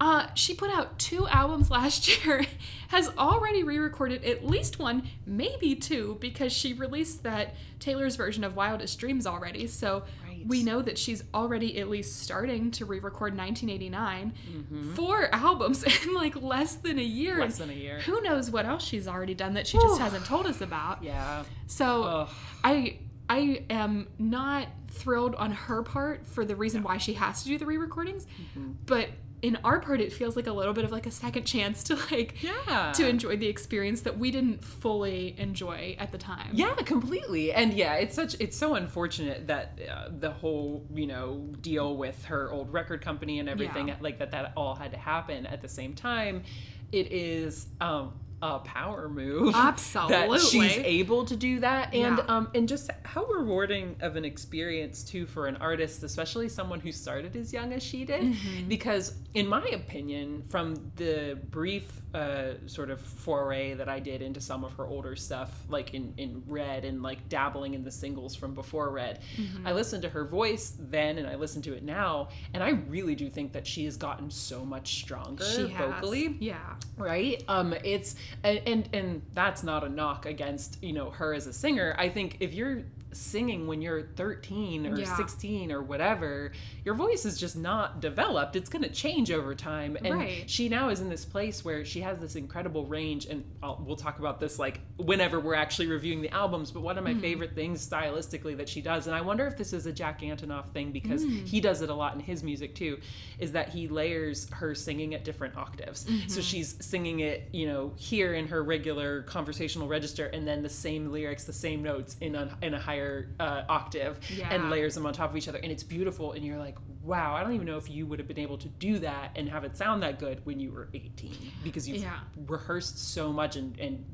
Uh, 0.00 0.26
she 0.34 0.54
put 0.54 0.70
out 0.70 0.98
two 0.98 1.26
albums 1.28 1.70
last 1.70 2.08
year, 2.26 2.44
has 2.88 3.08
already 3.16 3.62
re 3.62 3.78
recorded 3.78 4.24
at 4.24 4.44
least 4.44 4.78
one, 4.78 5.08
maybe 5.24 5.74
two, 5.76 6.18
because 6.20 6.52
she 6.52 6.72
released 6.74 7.22
that 7.22 7.54
Taylor's 7.78 8.16
version 8.16 8.42
of 8.44 8.56
Wildest 8.56 8.98
Dreams 8.98 9.26
already. 9.26 9.66
So 9.68 10.02
Right. 10.44 10.48
we 10.48 10.62
know 10.62 10.82
that 10.82 10.98
she's 10.98 11.24
already 11.32 11.78
at 11.80 11.88
least 11.88 12.20
starting 12.20 12.70
to 12.72 12.84
re 12.84 12.98
record 12.98 13.36
1989. 13.36 14.92
Four 14.94 15.28
albums 15.34 15.82
in 16.04 16.14
like 16.14 16.36
less 16.40 16.74
than 16.76 16.98
a 16.98 17.02
year. 17.02 17.38
Less 17.40 17.58
than 17.58 17.70
a 17.70 17.74
year. 17.74 18.00
Who 18.00 18.20
knows 18.22 18.50
what 18.50 18.66
else 18.66 18.84
she's 18.84 19.08
already 19.08 19.34
done 19.34 19.54
that 19.54 19.66
she 19.66 19.78
just 19.78 20.00
hasn't 20.00 20.24
told 20.26 20.46
us 20.46 20.60
about. 20.60 21.02
Yeah. 21.02 21.44
So 21.66 22.02
Ugh. 22.04 22.28
I 22.62 22.98
I 23.28 23.64
am 23.70 24.08
not 24.18 24.68
thrilled 24.88 25.34
on 25.36 25.50
her 25.50 25.82
part 25.82 26.26
for 26.26 26.44
the 26.44 26.54
reason 26.54 26.82
why 26.82 26.98
she 26.98 27.14
has 27.14 27.42
to 27.42 27.48
do 27.48 27.58
the 27.58 27.66
re-recordings, 27.66 28.26
Mm-hmm. 28.26 28.72
but 28.86 29.08
in 29.44 29.58
our 29.62 29.78
part 29.78 30.00
it 30.00 30.10
feels 30.10 30.36
like 30.36 30.46
a 30.46 30.52
little 30.52 30.72
bit 30.72 30.84
of 30.86 30.90
like 30.90 31.04
a 31.06 31.10
second 31.10 31.44
chance 31.44 31.84
to 31.84 31.94
like 32.10 32.42
Yeah. 32.42 32.92
to 32.92 33.06
enjoy 33.06 33.36
the 33.36 33.46
experience 33.46 34.00
that 34.00 34.18
we 34.18 34.30
didn't 34.30 34.64
fully 34.64 35.34
enjoy 35.38 35.94
at 35.98 36.12
the 36.12 36.18
time. 36.18 36.48
Yeah, 36.54 36.74
completely. 36.76 37.52
And 37.52 37.74
yeah, 37.74 37.94
it's 37.96 38.14
such 38.16 38.34
it's 38.40 38.56
so 38.56 38.74
unfortunate 38.74 39.46
that 39.48 39.78
uh, 39.88 40.08
the 40.18 40.30
whole, 40.30 40.86
you 40.94 41.06
know, 41.06 41.52
deal 41.60 41.96
with 41.98 42.24
her 42.24 42.50
old 42.50 42.72
record 42.72 43.02
company 43.02 43.38
and 43.38 43.48
everything 43.48 43.88
Yeah. 43.88 43.96
like 44.00 44.18
that 44.20 44.30
that 44.30 44.52
all 44.56 44.74
had 44.74 44.90
to 44.92 44.98
happen 44.98 45.44
at 45.46 45.60
the 45.60 45.68
same 45.68 45.92
time. 45.92 46.42
It 46.90 47.12
is 47.12 47.66
um 47.82 48.14
a 48.44 48.58
power 48.58 49.08
move. 49.08 49.54
That 50.10 50.28
she's 50.40 50.76
able 50.84 51.24
to 51.24 51.36
do 51.36 51.60
that 51.60 51.94
and 51.94 52.18
Yeah. 52.18 52.24
um 52.28 52.50
and 52.54 52.68
just 52.68 52.90
how 53.04 53.24
rewarding 53.24 53.96
of 54.00 54.16
an 54.16 54.24
experience 54.24 55.02
too 55.02 55.24
for 55.26 55.46
an 55.46 55.56
artist, 55.56 56.02
especially 56.02 56.48
someone 56.48 56.80
who 56.80 56.92
started 56.92 57.34
as 57.36 57.52
young 57.52 57.72
as 57.72 57.82
she 57.82 58.04
did. 58.04 58.22
Mm-hmm. 58.22 58.68
Because 58.68 59.14
in 59.34 59.46
my 59.48 59.64
opinion, 59.72 60.44
from 60.48 60.74
the 60.96 61.38
brief 61.50 62.02
uh, 62.14 62.54
sort 62.66 62.90
of 62.90 63.00
foray 63.00 63.74
that 63.74 63.88
I 63.88 63.98
did 64.00 64.22
into 64.22 64.40
some 64.40 64.62
of 64.64 64.72
her 64.74 64.86
older 64.86 65.16
stuff, 65.16 65.50
like 65.68 65.92
in, 65.94 66.14
in 66.16 66.42
Red 66.46 66.84
and 66.84 67.02
like 67.02 67.28
dabbling 67.28 67.74
in 67.74 67.82
the 67.84 67.90
singles 67.90 68.34
from 68.36 68.54
before 68.54 68.90
Red, 68.90 69.20
Mm-hmm. 69.36 69.66
I 69.66 69.72
listened 69.72 70.02
to 70.02 70.08
her 70.10 70.24
voice 70.24 70.74
then 70.78 71.18
and 71.18 71.26
I 71.26 71.34
listen 71.34 71.60
to 71.62 71.74
it 71.74 71.82
now, 71.82 72.28
and 72.52 72.62
I 72.62 72.70
really 72.88 73.14
do 73.16 73.28
think 73.28 73.52
that 73.52 73.66
she 73.66 73.84
has 73.86 73.96
gotten 73.96 74.30
so 74.30 74.64
much 74.64 74.94
stronger 75.00 75.44
she 75.44 75.68
has. 75.68 75.94
vocally 75.94 76.36
Yeah. 76.40 76.56
right 76.96 77.42
um 77.48 77.74
it's 77.84 78.14
and, 78.42 78.60
and 78.66 78.88
and 78.92 79.22
that's 79.34 79.62
not 79.64 79.82
a 79.84 79.88
knock 79.88 80.26
against 80.26 80.82
you 80.82 80.92
know 80.92 81.10
her 81.10 81.34
as 81.34 81.46
a 81.46 81.52
singer 81.52 81.94
i 81.98 82.08
think 82.08 82.36
if 82.40 82.54
you're 82.54 82.82
singing 83.14 83.66
when 83.66 83.80
you're 83.82 84.02
13 84.16 84.86
or 84.86 84.98
Yeah. 84.98 85.16
16 85.16 85.70
or 85.72 85.82
whatever 85.82 86.52
your 86.84 86.94
voice 86.94 87.24
is 87.24 87.38
just 87.38 87.56
not 87.56 88.00
developed 88.00 88.56
it's 88.56 88.68
going 88.68 88.82
to 88.82 88.90
change 88.90 89.30
over 89.30 89.54
time 89.54 89.96
and 90.04 90.14
Right. 90.14 90.50
she 90.50 90.68
now 90.68 90.88
is 90.88 91.00
in 91.00 91.08
this 91.08 91.24
place 91.24 91.64
where 91.64 91.84
she 91.84 92.00
has 92.00 92.18
this 92.18 92.36
incredible 92.36 92.84
range 92.86 93.26
and 93.26 93.44
I'll, 93.62 93.82
we'll 93.86 93.96
talk 93.96 94.18
about 94.18 94.40
this 94.40 94.58
like 94.58 94.80
whenever 94.96 95.40
we're 95.40 95.54
actually 95.54 95.86
reviewing 95.86 96.20
the 96.22 96.30
albums 96.30 96.70
but 96.70 96.80
one 96.82 96.98
of 96.98 97.04
my 97.04 97.12
Mm-hmm. 97.12 97.20
favorite 97.20 97.54
things 97.54 97.86
stylistically 97.86 98.56
that 98.56 98.68
she 98.68 98.80
does 98.80 99.06
and 99.06 99.14
i 99.14 99.20
wonder 99.20 99.46
if 99.46 99.56
this 99.56 99.72
is 99.72 99.86
a 99.86 99.92
jack 99.92 100.20
antonoff 100.22 100.68
thing 100.72 100.90
because 100.90 101.24
Mm. 101.24 101.46
he 101.46 101.60
does 101.60 101.80
it 101.80 101.90
a 101.90 101.94
lot 101.94 102.14
in 102.14 102.20
his 102.20 102.42
music 102.42 102.74
too 102.74 102.98
is 103.38 103.52
that 103.52 103.68
he 103.68 103.86
layers 103.88 104.48
her 104.50 104.74
singing 104.74 105.14
at 105.14 105.24
different 105.24 105.56
octaves 105.56 106.04
Mm-hmm. 106.04 106.28
so 106.28 106.40
she's 106.40 106.74
singing 106.84 107.20
it 107.20 107.48
you 107.52 107.66
know 107.66 107.92
here 107.96 108.34
in 108.34 108.48
her 108.48 108.62
regular 108.64 109.22
conversational 109.22 109.86
register 109.88 110.26
and 110.26 110.46
then 110.46 110.62
the 110.62 110.68
same 110.68 111.12
lyrics 111.12 111.44
the 111.44 111.52
same 111.52 111.82
notes 111.82 112.16
in 112.20 112.34
a, 112.34 112.56
in 112.62 112.74
a 112.74 112.78
higher 112.80 113.03
uh, 113.40 113.62
octave 113.68 114.18
Yeah. 114.36 114.52
and 114.54 114.70
layers 114.70 114.94
them 114.94 115.06
on 115.06 115.12
top 115.12 115.30
of 115.30 115.36
each 115.36 115.48
other 115.48 115.58
and 115.62 115.70
it's 115.72 115.82
beautiful 115.82 116.32
and 116.32 116.44
you're 116.44 116.58
like 116.58 116.76
wow 117.02 117.34
i 117.34 117.42
don't 117.42 117.52
even 117.54 117.66
know 117.66 117.76
if 117.78 117.88
you 117.90 118.06
would 118.06 118.18
have 118.18 118.28
been 118.28 118.38
able 118.38 118.58
to 118.58 118.68
do 118.68 118.98
that 119.00 119.30
and 119.36 119.48
have 119.48 119.64
it 119.64 119.76
sound 119.76 120.02
that 120.02 120.18
good 120.18 120.40
when 120.44 120.58
you 120.60 120.70
were 120.72 120.88
18 120.94 121.32
because 121.62 121.88
you've 121.88 122.02
Yeah. 122.02 122.18
rehearsed 122.46 122.98
so 123.14 123.32
much 123.32 123.56
and, 123.56 123.78
and 123.78 124.04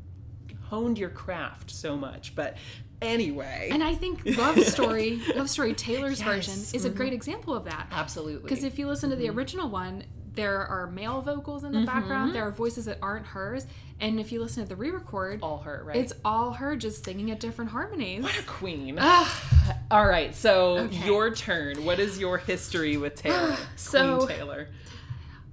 honed 0.68 0.98
your 0.98 1.10
craft 1.10 1.70
so 1.70 1.96
much 1.96 2.34
but 2.34 2.56
anyway 3.02 3.68
And 3.72 3.82
I 3.82 3.94
think 3.94 4.22
Love 4.36 4.58
Story, 4.76 5.20
Love 5.34 5.48
Story 5.50 5.72
Taylor's 5.74 6.20
Yes. 6.20 6.28
version 6.28 6.76
is 6.76 6.84
a 6.84 6.90
great 6.90 7.12
example 7.12 7.54
of 7.54 7.64
that. 7.64 7.86
absolutely 7.90 8.42
Because 8.48 8.64
if 8.64 8.78
you 8.78 8.86
listen 8.86 9.10
to 9.10 9.16
the 9.16 9.28
original 9.30 9.68
one, 9.68 10.04
there 10.34 10.66
are 10.66 10.86
male 10.86 11.20
vocals 11.22 11.64
in 11.64 11.72
the 11.72 11.78
mm-hmm. 11.78 11.86
background. 11.86 12.34
There 12.34 12.46
are 12.46 12.50
voices 12.50 12.84
that 12.84 12.98
aren't 13.02 13.26
hers, 13.26 13.66
and 14.00 14.20
if 14.20 14.32
you 14.32 14.40
listen 14.40 14.62
to 14.62 14.68
the 14.68 14.76
re-record, 14.76 15.40
all 15.42 15.58
her 15.58 15.82
right 15.84 15.96
it's 15.96 16.12
all 16.24 16.52
her 16.52 16.76
just 16.76 17.04
singing 17.04 17.30
at 17.30 17.40
different 17.40 17.70
harmonies. 17.70 18.22
What 18.22 18.38
a 18.38 18.42
queen. 18.44 18.98
All 19.90 20.06
right, 20.06 20.34
so 20.34 20.78
Okay. 20.78 21.06
your 21.06 21.32
turn. 21.34 21.84
What 21.84 22.00
is 22.00 22.18
your 22.18 22.38
history 22.38 22.96
with 22.96 23.14
Taylor? 23.22 23.56
So- 23.76 24.24
Queen 24.24 24.38
Taylor. 24.38 24.68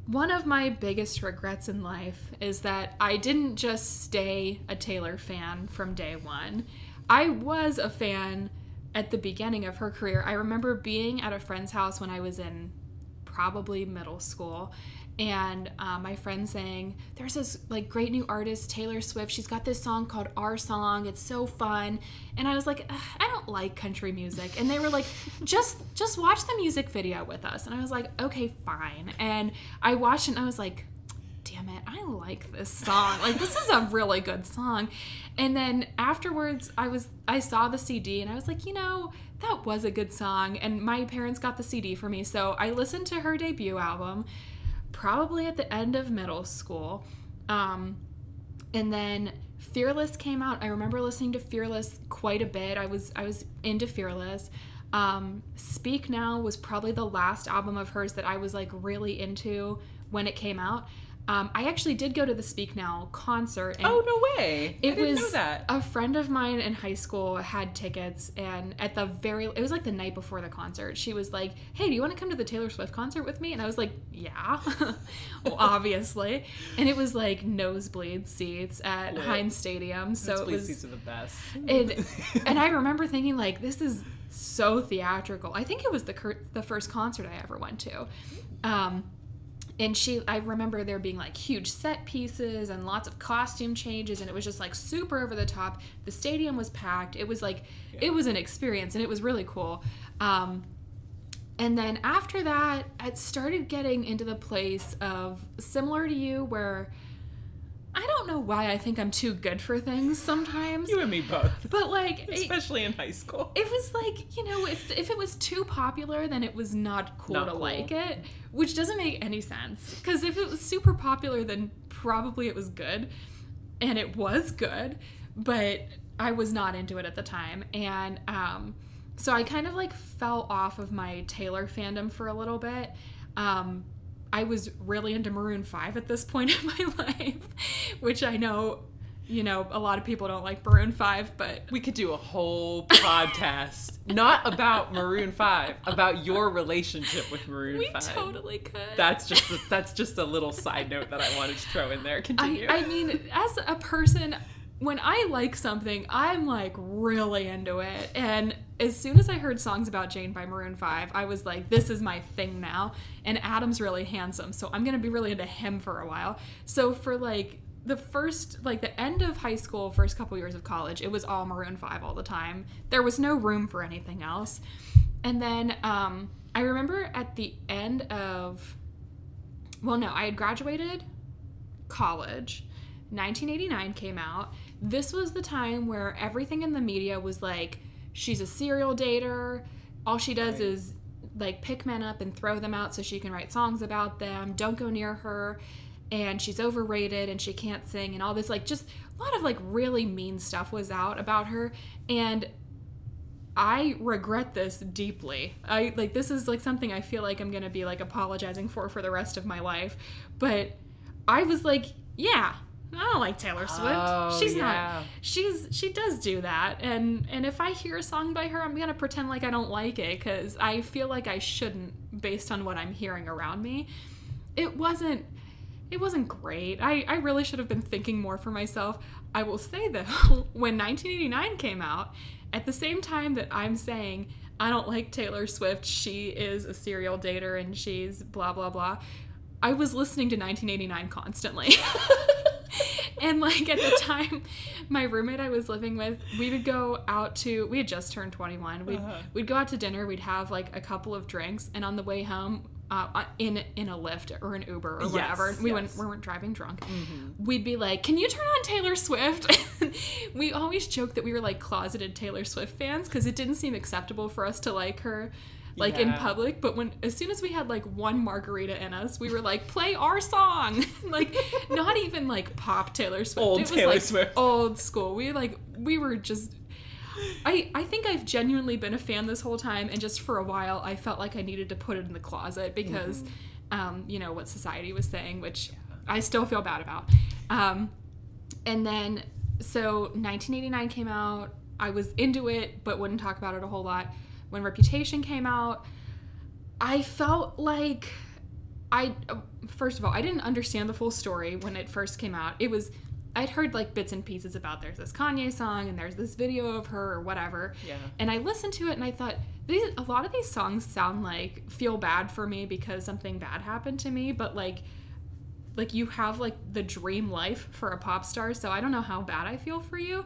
one 0.05 0.31
of 0.31 0.45
my 0.45 0.69
biggest 0.69 1.21
regrets 1.21 1.67
in 1.67 1.83
life 1.83 2.31
is 2.39 2.61
that 2.61 2.95
I 2.99 3.17
didn't 3.17 3.57
just 3.57 4.03
stay 4.03 4.61
a 4.69 4.75
Taylor 4.75 5.17
fan 5.17 5.67
from 5.67 5.93
day 5.93 6.15
one. 6.15 6.65
I 7.09 7.29
was 7.29 7.77
a 7.77 7.89
fan 7.89 8.49
at 8.95 9.11
the 9.11 9.17
beginning 9.17 9.65
of 9.65 9.77
her 9.77 9.91
career. 9.91 10.23
I 10.25 10.33
remember 10.33 10.75
being 10.75 11.21
at 11.21 11.33
a 11.33 11.39
friend's 11.39 11.71
house 11.71 11.99
when 11.99 12.09
I 12.09 12.19
was 12.19 12.39
in 12.39 12.71
probably 13.37 13.85
middle 13.85 14.19
school. 14.19 14.73
And 15.19 15.69
uh, 15.77 15.99
my 15.99 16.15
friend 16.15 16.49
saying 16.49 16.95
there's 17.17 17.35
this 17.35 17.59
like 17.69 17.87
great 17.87 18.11
new 18.11 18.25
artist 18.27 18.71
taylor 18.71 18.99
swift. 18.99 19.31
She's 19.31 19.45
got 19.45 19.63
this 19.63 19.79
song 19.79 20.07
called 20.07 20.29
our 20.35 20.57
song. 20.57 21.05
It's 21.05 21.21
so 21.21 21.45
fun. 21.45 21.99
And 22.35 22.47
i 22.47 22.55
was 22.55 22.65
like 22.65 22.91
i 23.19 23.27
don't 23.27 23.47
like 23.47 23.75
country 23.75 24.11
music. 24.11 24.59
And 24.59 24.67
they 24.67 24.79
were 24.79 24.89
like 24.89 25.05
just 25.43 25.77
just 25.93 26.17
watch 26.17 26.47
the 26.47 26.55
music 26.55 26.89
video 26.89 27.23
with 27.23 27.45
us. 27.45 27.67
And 27.67 27.75
i 27.75 27.79
was 27.79 27.91
like 27.91 28.09
okay 28.19 28.55
fine. 28.65 29.13
And 29.19 29.51
i 29.83 29.93
watched 29.93 30.29
it 30.29 30.31
and 30.31 30.39
i 30.39 30.45
was 30.45 30.57
like 30.57 30.85
damn 31.43 31.69
it 31.69 31.83
i 31.85 32.03
like 32.05 32.51
this 32.51 32.69
song. 32.69 33.19
Like 33.21 33.37
this 33.37 33.55
is 33.55 33.69
a 33.69 33.81
really 33.91 34.19
good 34.19 34.47
song. 34.47 34.89
And 35.37 35.55
then 35.55 35.85
afterwards 35.99 36.71
i 36.75 36.87
was 36.87 37.07
i 37.27 37.39
saw 37.39 37.67
the 37.67 37.77
cd 37.77 38.23
and 38.23 38.31
i 38.31 38.35
was 38.35 38.47
like 38.47 38.65
you 38.65 38.73
know 38.73 39.11
that 39.39 39.65
was 39.65 39.83
a 39.83 39.91
good 39.91 40.11
song 40.11 40.57
and 40.57 40.81
my 40.81 41.05
parents 41.05 41.39
got 41.39 41.57
the 41.57 41.63
cd 41.63 41.95
for 41.95 42.09
me 42.09 42.23
so 42.23 42.55
i 42.59 42.69
listened 42.69 43.05
to 43.05 43.15
her 43.15 43.37
debut 43.37 43.77
album 43.77 44.25
probably 44.97 45.45
at 45.45 45.57
the 45.57 45.71
end 45.71 45.95
of 45.95 46.09
middle 46.09 46.43
school. 46.43 47.03
Um, 47.49 47.97
and 48.73 48.91
then 48.91 49.31
fearless 49.57 50.17
came 50.17 50.41
out. 50.41 50.63
I 50.63 50.67
remember 50.67 50.99
listening 51.01 51.33
to 51.33 51.39
fearless 51.39 51.99
quite 52.09 52.41
a 52.41 52.45
bit. 52.45 52.77
I 52.77 52.87
was 52.87 53.11
i 53.15 53.23
was 53.23 53.45
into 53.63 53.87
fearless. 53.87 54.49
Um, 54.93 55.43
speak 55.55 56.09
now 56.09 56.39
was 56.39 56.57
probably 56.57 56.93
the 56.93 57.05
last 57.05 57.47
album 57.47 57.75
of 57.77 57.89
hers 57.89 58.13
that 58.13 58.25
i 58.25 58.37
was 58.37 58.53
like 58.53 58.69
really 58.71 59.19
into 59.19 59.79
when 60.11 60.27
it 60.27 60.35
came 60.37 60.59
out 60.59 60.87
um, 61.27 61.49
i 61.55 61.67
actually 61.67 61.93
did 61.93 62.13
go 62.13 62.25
to 62.25 62.33
the 62.33 62.43
speak 62.43 62.75
now 62.75 63.09
concert 63.11 63.75
and 63.77 63.85
Oh 63.87 64.03
no 64.05 64.37
way! 64.41 64.77
it 64.81 64.93
I 64.93 64.95
didn't 64.95 65.09
was 65.11 65.19
know 65.21 65.29
that. 65.31 65.65
a 65.69 65.81
friend 65.81 66.15
of 66.15 66.29
mine 66.29 66.59
in 66.59 66.73
high 66.73 66.93
school 66.93 67.35
had 67.37 67.75
tickets 67.75 68.31
and 68.37 68.73
at 68.79 68.95
the 68.95 69.05
very 69.05 69.45
it 69.45 69.59
was 69.61 69.71
like 69.71 69.83
the 69.83 69.91
night 69.91 70.13
before 70.13 70.41
the 70.41 70.49
concert 70.49 70.97
she 70.97 71.13
was 71.13 71.33
like 71.33 71.53
hey 71.73 71.87
do 71.87 71.93
you 71.93 72.01
want 72.01 72.13
to 72.13 72.19
come 72.19 72.29
to 72.29 72.35
the 72.35 72.43
taylor 72.43 72.69
swift 72.69 72.91
concert 72.93 73.23
with 73.23 73.41
me 73.41 73.53
and 73.53 73.61
i 73.61 73.65
was 73.65 73.77
like 73.77 73.91
yeah 74.11 74.59
well, 75.43 75.55
obviously 75.57 76.43
and 76.77 76.87
it 76.87 76.95
was 76.95 77.13
like 77.15 77.43
nosebleed 77.43 78.27
seats 78.27 78.81
at 78.83 79.13
Lit. 79.15 79.23
heinz 79.25 79.55
stadium 79.55 80.15
so 80.15 80.37
Those 80.37 80.47
it 80.47 80.51
was 80.51 80.67
seats 80.67 80.83
are 80.83 80.87
the 80.87 80.95
best. 80.97 81.35
and, 81.55 82.05
and 82.45 82.57
i 82.59 82.69
remember 82.69 83.07
thinking 83.07 83.37
like 83.37 83.61
this 83.61 83.81
is 83.81 84.03
so 84.29 84.81
theatrical 84.81 85.51
i 85.53 85.63
think 85.63 85.83
it 85.83 85.91
was 85.91 86.03
the 86.03 86.13
cur- 86.13 86.37
the 86.53 86.61
first 86.63 86.89
concert 86.91 87.25
i 87.27 87.35
ever 87.43 87.57
went 87.57 87.79
to 87.79 88.07
um 88.63 89.03
and 89.79 89.95
she 89.95 90.21
i 90.27 90.37
remember 90.37 90.83
there 90.83 90.99
being 90.99 91.17
like 91.17 91.37
huge 91.37 91.71
set 91.71 92.03
pieces 92.05 92.69
and 92.69 92.85
lots 92.85 93.07
of 93.07 93.19
costume 93.19 93.75
changes 93.75 94.21
and 94.21 94.29
it 94.29 94.33
was 94.33 94.43
just 94.43 94.59
like 94.59 94.73
super 94.73 95.19
over 95.19 95.35
the 95.35 95.45
top. 95.45 95.81
The 96.05 96.11
stadium 96.11 96.57
was 96.57 96.69
packed. 96.71 97.15
It 97.15 97.27
was 97.27 97.41
like 97.41 97.63
it 97.99 98.13
was 98.13 98.27
an 98.27 98.35
experience 98.35 98.95
and 98.95 99.03
it 99.03 99.09
was 99.09 99.21
really 99.21 99.45
cool. 99.45 99.83
Um 100.19 100.63
and 101.59 101.77
then 101.77 101.99
after 102.03 102.43
that 102.43 102.85
it 103.03 103.17
started 103.17 103.67
getting 103.67 104.05
into 104.05 104.23
the 104.23 104.35
place 104.35 104.95
of 105.01 105.43
similar 105.59 106.07
to 106.07 106.13
you 106.13 106.45
where 106.45 106.91
i 107.97 108.05
don't 108.05 108.27
know 108.27 108.37
why 108.39 108.69
i 108.71 108.77
think 108.77 108.99
i'm 108.99 109.09
too 109.11 109.33
good 109.33 109.59
for 109.59 109.79
things 109.79 110.17
sometimes. 110.19 110.87
You 110.89 110.99
and 111.01 111.09
me 111.11 111.21
both, 111.21 111.51
but 111.69 111.89
like 111.89 112.27
it, 112.29 112.39
especially 112.39 112.83
in 112.85 112.93
high 112.93 113.11
school. 113.11 113.51
it 113.55 113.65
was 113.69 113.93
like 113.93 114.37
you 114.37 114.43
know 114.45 114.65
if, 114.67 114.91
if 114.91 115.09
it 115.09 115.17
was 115.17 115.35
too 115.35 115.65
popular 115.65 116.27
then 116.27 116.43
it 116.43 116.53
was 116.55 116.73
not 116.75 117.17
cool 117.17 117.33
Not 117.33 117.45
to 117.45 117.51
cool. 117.51 117.59
like 117.59 117.91
it 117.91 118.19
which 118.51 118.75
doesn't 118.75 118.97
make 118.97 119.23
any 119.23 119.41
sense. 119.41 119.95
Because 119.95 120.23
if 120.23 120.37
it 120.37 120.47
was 120.47 120.61
super 120.61 120.93
popular 120.93 121.43
then 121.43 121.71
probably 121.89 122.47
it 122.47 122.55
was 122.55 122.69
good. 122.69 123.09
And 123.81 123.97
it 123.97 124.15
was 124.15 124.51
good 124.51 124.97
but 125.35 125.81
i 126.19 126.31
was 126.31 126.53
not 126.53 126.73
into 126.75 126.97
it 126.99 127.05
at 127.05 127.15
the 127.15 127.23
time. 127.23 127.63
And 127.73 128.19
um, 128.27 128.75
so 129.17 129.33
i 129.33 129.43
kind 129.43 129.65
of 129.67 129.73
like 129.73 129.93
fell 129.93 130.45
off 130.49 130.77
of 130.79 130.91
my 130.91 131.23
taylor 131.27 131.67
fandom 131.67 132.11
for 132.11 132.27
a 132.27 132.33
little 132.33 132.59
bit. 132.59 132.91
Um, 133.35 133.83
I 134.31 134.43
was 134.43 134.71
really 134.79 135.13
into 135.13 135.31
Maroon 135.31 135.63
5 135.63 135.97
at 135.97 136.07
this 136.07 136.23
point 136.23 136.51
in 136.59 136.65
my 136.67 136.93
life, 137.05 137.97
which 137.99 138.23
I 138.23 138.37
know 138.37 138.81
you 139.29 139.43
know, 139.43 139.67
a 139.71 139.79
lot 139.79 139.97
of 139.97 140.05
people 140.05 140.27
don't 140.27 140.43
like 140.43 140.65
Maroon 140.65 140.91
5, 140.91 141.35
but 141.35 141.63
We 141.69 141.79
could 141.81 141.93
do 141.93 142.13
a 142.13 142.17
whole 142.17 142.87
podcast 142.87 143.97
not 144.07 144.51
about 144.51 144.93
Maroon 144.93 145.33
5, 145.33 145.75
about 145.85 146.25
your 146.25 146.49
relationship 146.49 147.29
with 147.31 147.45
Maroon 147.47 147.79
we 147.79 147.89
5. 147.91 148.03
totally 148.13 148.59
could. 148.59 148.79
That's 148.95 149.27
just 149.27 149.49
a, 149.51 149.59
that's 149.69 149.91
just 149.91 150.17
a 150.17 150.23
little 150.23 150.53
side 150.53 150.89
note 150.89 151.09
that 151.09 151.21
I 151.21 151.35
wanted 151.37 151.57
to 151.57 151.69
throw 151.69 151.91
in 151.91 152.03
there. 152.03 152.17
I, 152.17 152.21
Continue. 152.21 152.67
I 152.69 152.85
mean, 152.85 153.19
as 153.31 153.59
a 153.67 153.75
person, 153.75 154.35
when 154.79 154.99
I 155.01 155.27
like 155.29 155.55
something, 155.55 156.05
I'm 156.09 156.45
like 156.45 156.73
really 156.77 157.47
into 157.47 157.79
it. 157.79 158.11
And 158.13 158.55
as 158.79 158.95
soon 158.95 159.19
as 159.19 159.27
I 159.27 159.33
heard 159.33 159.59
songs 159.59 159.87
about 159.87 160.09
Jane 160.09 160.33
by 160.33 160.45
Maroon 160.45 160.75
5, 160.75 161.09
I 161.13 161.25
was 161.25 161.45
like, 161.45 161.69
this 161.69 161.89
is 161.89 162.01
my 162.01 162.19
thing 162.19 162.61
now. 162.61 162.93
And 163.25 163.39
Adam's 163.43 163.81
really 163.81 164.03
handsome, 164.03 164.53
so 164.53 164.69
I'm 164.71 164.83
gonna 164.83 164.99
be 164.99 165.09
really 165.09 165.31
into 165.31 165.45
him 165.45 165.79
for 165.79 166.01
a 166.01 166.07
while. 166.07 166.39
So 166.65 166.93
for 166.93 167.17
like 167.17 167.59
the 167.85 167.97
first, 167.97 168.63
like 168.63 168.81
the 168.81 168.99
end 168.99 169.21
of 169.23 169.37
high 169.37 169.55
school, 169.55 169.91
first 169.91 170.17
couple 170.17 170.37
years 170.37 170.53
of 170.53 170.63
college, 170.63 171.01
it 171.01 171.09
was 171.09 171.23
all 171.23 171.45
Maroon 171.45 171.77
5 171.77 172.03
all 172.03 172.13
the 172.13 172.23
time. 172.23 172.65
There 172.89 173.01
was 173.01 173.17
no 173.17 173.33
room 173.33 173.67
for 173.67 173.81
anything 173.83 174.21
else. 174.21 174.61
And 175.23 175.41
then 175.41 175.75
um, 175.83 176.29
I 176.53 176.61
remember 176.61 177.09
at 177.13 177.35
the 177.35 177.55
end 177.67 178.03
of, 178.11 178.75
well, 179.81 179.97
no, 179.97 180.11
I 180.13 180.25
had 180.25 180.35
graduated 180.35 181.03
college. 181.87 182.63
1989 183.09 183.93
came 183.93 184.17
out. 184.17 184.53
This 184.81 185.13
was 185.13 185.31
the 185.33 185.41
time 185.41 185.87
where 185.87 186.15
everything 186.19 186.61
in 186.63 186.73
the 186.73 186.81
media 186.81 187.19
was 187.19 187.41
like, 187.41 187.79
she's 188.13 188.41
a 188.41 188.47
serial 188.47 188.95
dater. 188.95 189.63
All 190.05 190.17
she 190.17 190.33
does 190.33 190.55
Right. 190.55 190.61
is 190.63 190.93
like 191.37 191.61
pick 191.61 191.85
men 191.85 192.01
up 192.01 192.21
and 192.21 192.35
throw 192.35 192.59
them 192.59 192.73
out 192.73 192.95
so 192.95 193.01
she 193.01 193.19
can 193.19 193.31
write 193.31 193.51
songs 193.51 193.81
about 193.81 194.19
them. 194.19 194.53
Don't 194.53 194.77
go 194.77 194.89
near 194.89 195.15
her. 195.15 195.59
And 196.11 196.41
she's 196.41 196.59
overrated 196.59 197.27
and 197.27 197.39
she 197.41 197.53
can't 197.53 197.87
sing 197.87 198.13
and 198.13 198.23
all 198.23 198.33
this. 198.33 198.49
Like, 198.49 198.65
just 198.65 198.87
a 199.19 199.23
lot 199.23 199.35
of 199.35 199.41
like 199.41 199.57
really 199.61 200.05
mean 200.05 200.39
stuff 200.39 200.71
was 200.71 200.89
out 200.89 201.19
about 201.19 201.47
her. 201.47 201.71
And 202.07 202.47
I 203.55 203.95
regret 203.99 204.53
this 204.53 204.77
deeply. 204.77 205.55
I 205.65 205.91
like 205.97 206.13
this 206.13 206.29
is 206.29 206.47
like 206.47 206.61
something 206.61 206.93
I 206.93 207.01
feel 207.01 207.23
like 207.23 207.39
I'm 207.41 207.49
going 207.49 207.63
to 207.63 207.69
be 207.69 207.85
like 207.85 207.99
apologizing 208.01 208.69
for 208.69 208.87
for 208.87 209.01
the 209.01 209.09
rest 209.09 209.35
of 209.35 209.45
my 209.45 209.59
life. 209.59 209.97
But 210.37 210.77
I 211.27 211.43
was 211.43 211.65
like, 211.65 211.85
yeah, 212.15 212.53
I 212.95 213.03
don't 213.03 213.19
like 213.19 213.37
Taylor 213.37 213.67
Swift. 213.67 213.95
Oh, 213.95 214.37
she's 214.39 214.55
yeah. 214.55 214.61
not 214.61 215.03
she's 215.21 215.67
she 215.71 215.91
does 215.91 216.19
do 216.19 216.41
that. 216.41 216.77
And 216.81 217.27
and 217.31 217.45
if 217.45 217.59
I 217.59 217.71
hear 217.71 217.97
a 217.97 218.03
song 218.03 218.33
by 218.33 218.47
her, 218.47 218.61
I'm 218.61 218.75
going 218.75 218.87
to 218.87 218.93
pretend 218.93 219.29
like 219.29 219.43
I 219.43 219.49
don't 219.49 219.69
like 219.69 219.99
it 219.99 220.21
cuz 220.21 220.55
I 220.59 220.81
feel 220.81 221.07
like 221.07 221.27
I 221.27 221.39
shouldn't 221.39 222.21
based 222.21 222.51
on 222.51 222.65
what 222.65 222.77
I'm 222.77 222.93
hearing 222.93 223.27
around 223.27 223.61
me. 223.61 223.87
It 224.55 224.77
wasn't 224.77 225.25
it 225.89 225.99
wasn't 225.99 226.27
great. 226.27 226.81
I, 226.81 227.05
I 227.07 227.15
really 227.15 227.43
should 227.43 227.59
have 227.59 227.67
been 227.67 227.81
thinking 227.81 228.19
more 228.19 228.37
for 228.37 228.51
myself. 228.51 228.99
I 229.33 229.43
will 229.43 229.57
say 229.57 229.87
though, 229.89 230.01
when 230.53 230.77
1989 230.77 231.57
came 231.57 231.81
out, 231.81 232.13
at 232.53 232.65
the 232.65 232.73
same 232.73 233.01
time 233.01 233.35
that 233.35 233.47
I'm 233.51 233.75
saying 233.75 234.27
I 234.59 234.69
don't 234.69 234.87
like 234.87 235.11
Taylor 235.11 235.45
Swift, 235.45 235.85
she 235.85 236.29
is 236.29 236.65
a 236.65 236.73
serial 236.73 237.17
dater 237.17 237.59
and 237.59 237.77
she's 237.77 238.23
blah 238.23 238.53
blah 238.53 238.69
blah, 238.69 238.97
I 239.61 239.73
was 239.73 239.93
listening 239.93 240.29
to 240.29 240.35
1989 240.35 241.09
constantly. 241.09 241.75
and 243.21 243.39
like 243.39 243.67
at 243.69 243.77
the 243.77 243.97
time, 244.01 244.43
my 244.89 245.03
roommate 245.03 245.39
I 245.39 245.49
was 245.49 245.69
living 245.69 245.97
with, 245.97 246.19
we 246.39 246.51
would 246.51 246.63
go 246.65 247.03
out 247.07 247.35
to 247.37 247.67
we 247.67 247.77
had 247.77 247.87
just 247.87 248.13
turned 248.13 248.31
21. 248.33 248.85
We'd 248.85 248.97
Uh-huh. 248.99 249.21
we'd 249.33 249.47
go 249.47 249.55
out 249.55 249.67
to 249.69 249.77
dinner, 249.77 250.05
we'd 250.05 250.19
have 250.19 250.51
like 250.51 250.75
a 250.75 250.81
couple 250.81 251.13
of 251.15 251.27
drinks, 251.27 251.69
and 251.73 251.83
on 251.85 251.95
the 251.95 252.03
way 252.03 252.23
home, 252.23 252.67
uh, 252.89 253.25
in 253.37 253.61
in 253.75 253.89
a 253.89 253.97
Lyft 253.97 254.31
or 254.41 254.55
an 254.55 254.63
Uber 254.67 254.97
or 254.99 255.03
Yes, 255.03 255.11
whatever, 255.11 255.55
we 255.61 255.71
yes. 255.71 255.73
went 255.73 255.97
we 255.97 256.05
weren't 256.05 256.21
driving 256.21 256.53
drunk. 256.53 256.81
We'd 257.37 257.63
be 257.65 257.75
like, 257.75 258.01
"Can 258.03 258.17
you 258.17 258.27
turn 258.29 258.45
on 258.45 258.63
Taylor 258.63 258.95
Swift?" 258.95 259.59
we 260.33 260.53
always 260.53 260.87
joked 260.87 261.15
that 261.15 261.23
we 261.25 261.33
were 261.33 261.41
like 261.41 261.59
closeted 261.59 262.15
Taylor 262.15 262.45
Swift 262.45 262.77
fans 262.77 263.09
because 263.09 263.25
it 263.25 263.35
didn't 263.35 263.55
seem 263.55 263.75
acceptable 263.75 264.29
for 264.29 264.45
us 264.45 264.59
to 264.61 264.71
like 264.71 265.01
her. 265.01 265.31
Like 265.79 265.99
in 265.99 266.11
public, 266.13 266.59
but 266.59 266.75
when 266.75 266.91
as 267.03 267.15
soon 267.15 267.29
as 267.29 267.39
we 267.39 267.51
had 267.51 267.69
like 267.69 267.85
one 267.85 268.23
margarita 268.23 268.83
in 268.83 268.95
us, 268.95 269.19
we 269.19 269.31
were 269.31 269.41
like, 269.41 269.67
"Play 269.67 269.93
our 269.93 270.19
song!" 270.19 270.83
like, 271.03 271.35
not 271.69 271.97
even 271.97 272.27
like 272.27 272.55
pop 272.55 272.95
Taylor 272.95 273.23
Swift. 273.23 273.45
Old 273.45 273.59
it 273.59 273.61
was 273.61 273.69
Taylor 273.69 273.93
like 273.93 274.01
Swift. 274.01 274.33
old 274.35 274.79
school. 274.79 275.13
We 275.13 275.31
like 275.31 275.59
we 275.77 275.99
were 275.99 276.15
just 276.15 276.55
I, 277.45 277.69
I 277.73 277.83
think 277.83 278.05
I've 278.05 278.25
genuinely 278.25 278.77
been 278.77 278.93
a 278.93 278.97
fan 278.97 279.27
this 279.27 279.41
whole 279.41 279.57
time, 279.57 279.89
and 279.89 279.99
just 279.99 280.21
for 280.21 280.37
a 280.37 280.43
while, 280.43 280.81
I 280.83 280.95
felt 280.95 281.19
like 281.19 281.35
I 281.35 281.41
needed 281.41 281.69
to 281.69 281.75
put 281.75 281.97
it 281.97 282.05
in 282.05 282.13
the 282.13 282.19
closet 282.19 282.75
because, 282.75 283.23
um, 283.71 284.03
you 284.07 284.19
know, 284.19 284.33
what 284.33 284.47
society 284.47 284.93
was 284.93 285.05
saying, 285.05 285.41
which 285.41 285.71
I 286.07 286.19
still 286.19 286.45
feel 286.45 286.61
bad 286.61 286.81
about. 286.81 287.09
Um, 287.49 287.89
and 288.65 288.85
then, 288.85 289.23
so 289.59 290.01
1989 290.13 290.89
came 290.89 291.07
out. 291.07 291.55
I 291.79 291.91
was 291.91 292.11
into 292.13 292.49
it, 292.49 292.83
but 292.83 292.99
wouldn't 292.99 293.19
talk 293.19 293.37
about 293.37 293.55
it 293.55 293.63
a 293.63 293.67
whole 293.67 293.83
lot. 293.83 294.07
When 294.49 294.63
Reputation 294.63 295.21
came 295.21 295.45
out, 295.45 295.85
I 296.79 297.01
felt 297.01 297.57
like 297.59 298.11
I 298.91 299.13
first 299.67 299.99
of 299.99 300.05
all 300.05 300.13
I 300.13 300.21
didn't 300.21 300.41
understand 300.41 300.87
the 300.87 300.93
full 300.93 301.11
story 301.11 301.55
when 301.55 301.75
it 301.75 301.89
first 301.89 302.19
came 302.19 302.35
out. 302.35 302.53
It 302.59 302.69
was 302.69 302.91
I'd 303.35 303.49
heard 303.49 303.73
like 303.73 303.93
bits 303.93 304.13
and 304.13 304.25
pieces 304.25 304.55
about 304.55 304.81
there's 304.81 304.97
this 304.97 305.11
Kanye 305.11 305.53
song 305.53 305.89
and 305.89 305.97
there's 305.97 306.15
this 306.15 306.33
video 306.35 306.67
of 306.77 306.87
her 306.87 307.13
or 307.13 307.21
whatever. 307.21 307.75
Yeah. 307.85 307.97
And 308.17 308.31
I 308.31 308.37
listened 308.37 308.73
to 308.73 308.89
it 308.89 308.93
and 308.93 309.03
I 309.03 309.11
thought 309.11 309.35
these 309.67 309.91
a 309.97 310.01
lot 310.03 310.25
of 310.25 310.31
these 310.31 310.49
songs 310.49 310.85
sound 310.85 311.23
like 311.23 311.69
feel 311.69 311.97
bad 311.97 312.31
for 312.31 312.47
me 312.47 312.65
because 312.65 313.03
something 313.03 313.37
bad 313.37 313.61
happened 313.61 313.99
to 314.01 314.11
me, 314.11 314.31
but 314.31 314.55
like 314.55 314.83
like 315.75 315.93
you 315.93 316.07
have 316.07 316.39
like 316.39 316.55
the 316.73 316.81
dream 316.81 317.29
life 317.29 317.67
for 317.71 317.89
a 317.89 317.97
pop 317.97 318.25
star, 318.25 318.53
so 318.53 318.71
I 318.71 318.81
don't 318.81 318.91
know 318.91 319.01
how 319.01 319.21
bad 319.21 319.45
I 319.45 319.57
feel 319.57 319.79
for 319.81 319.97
you. 319.97 320.25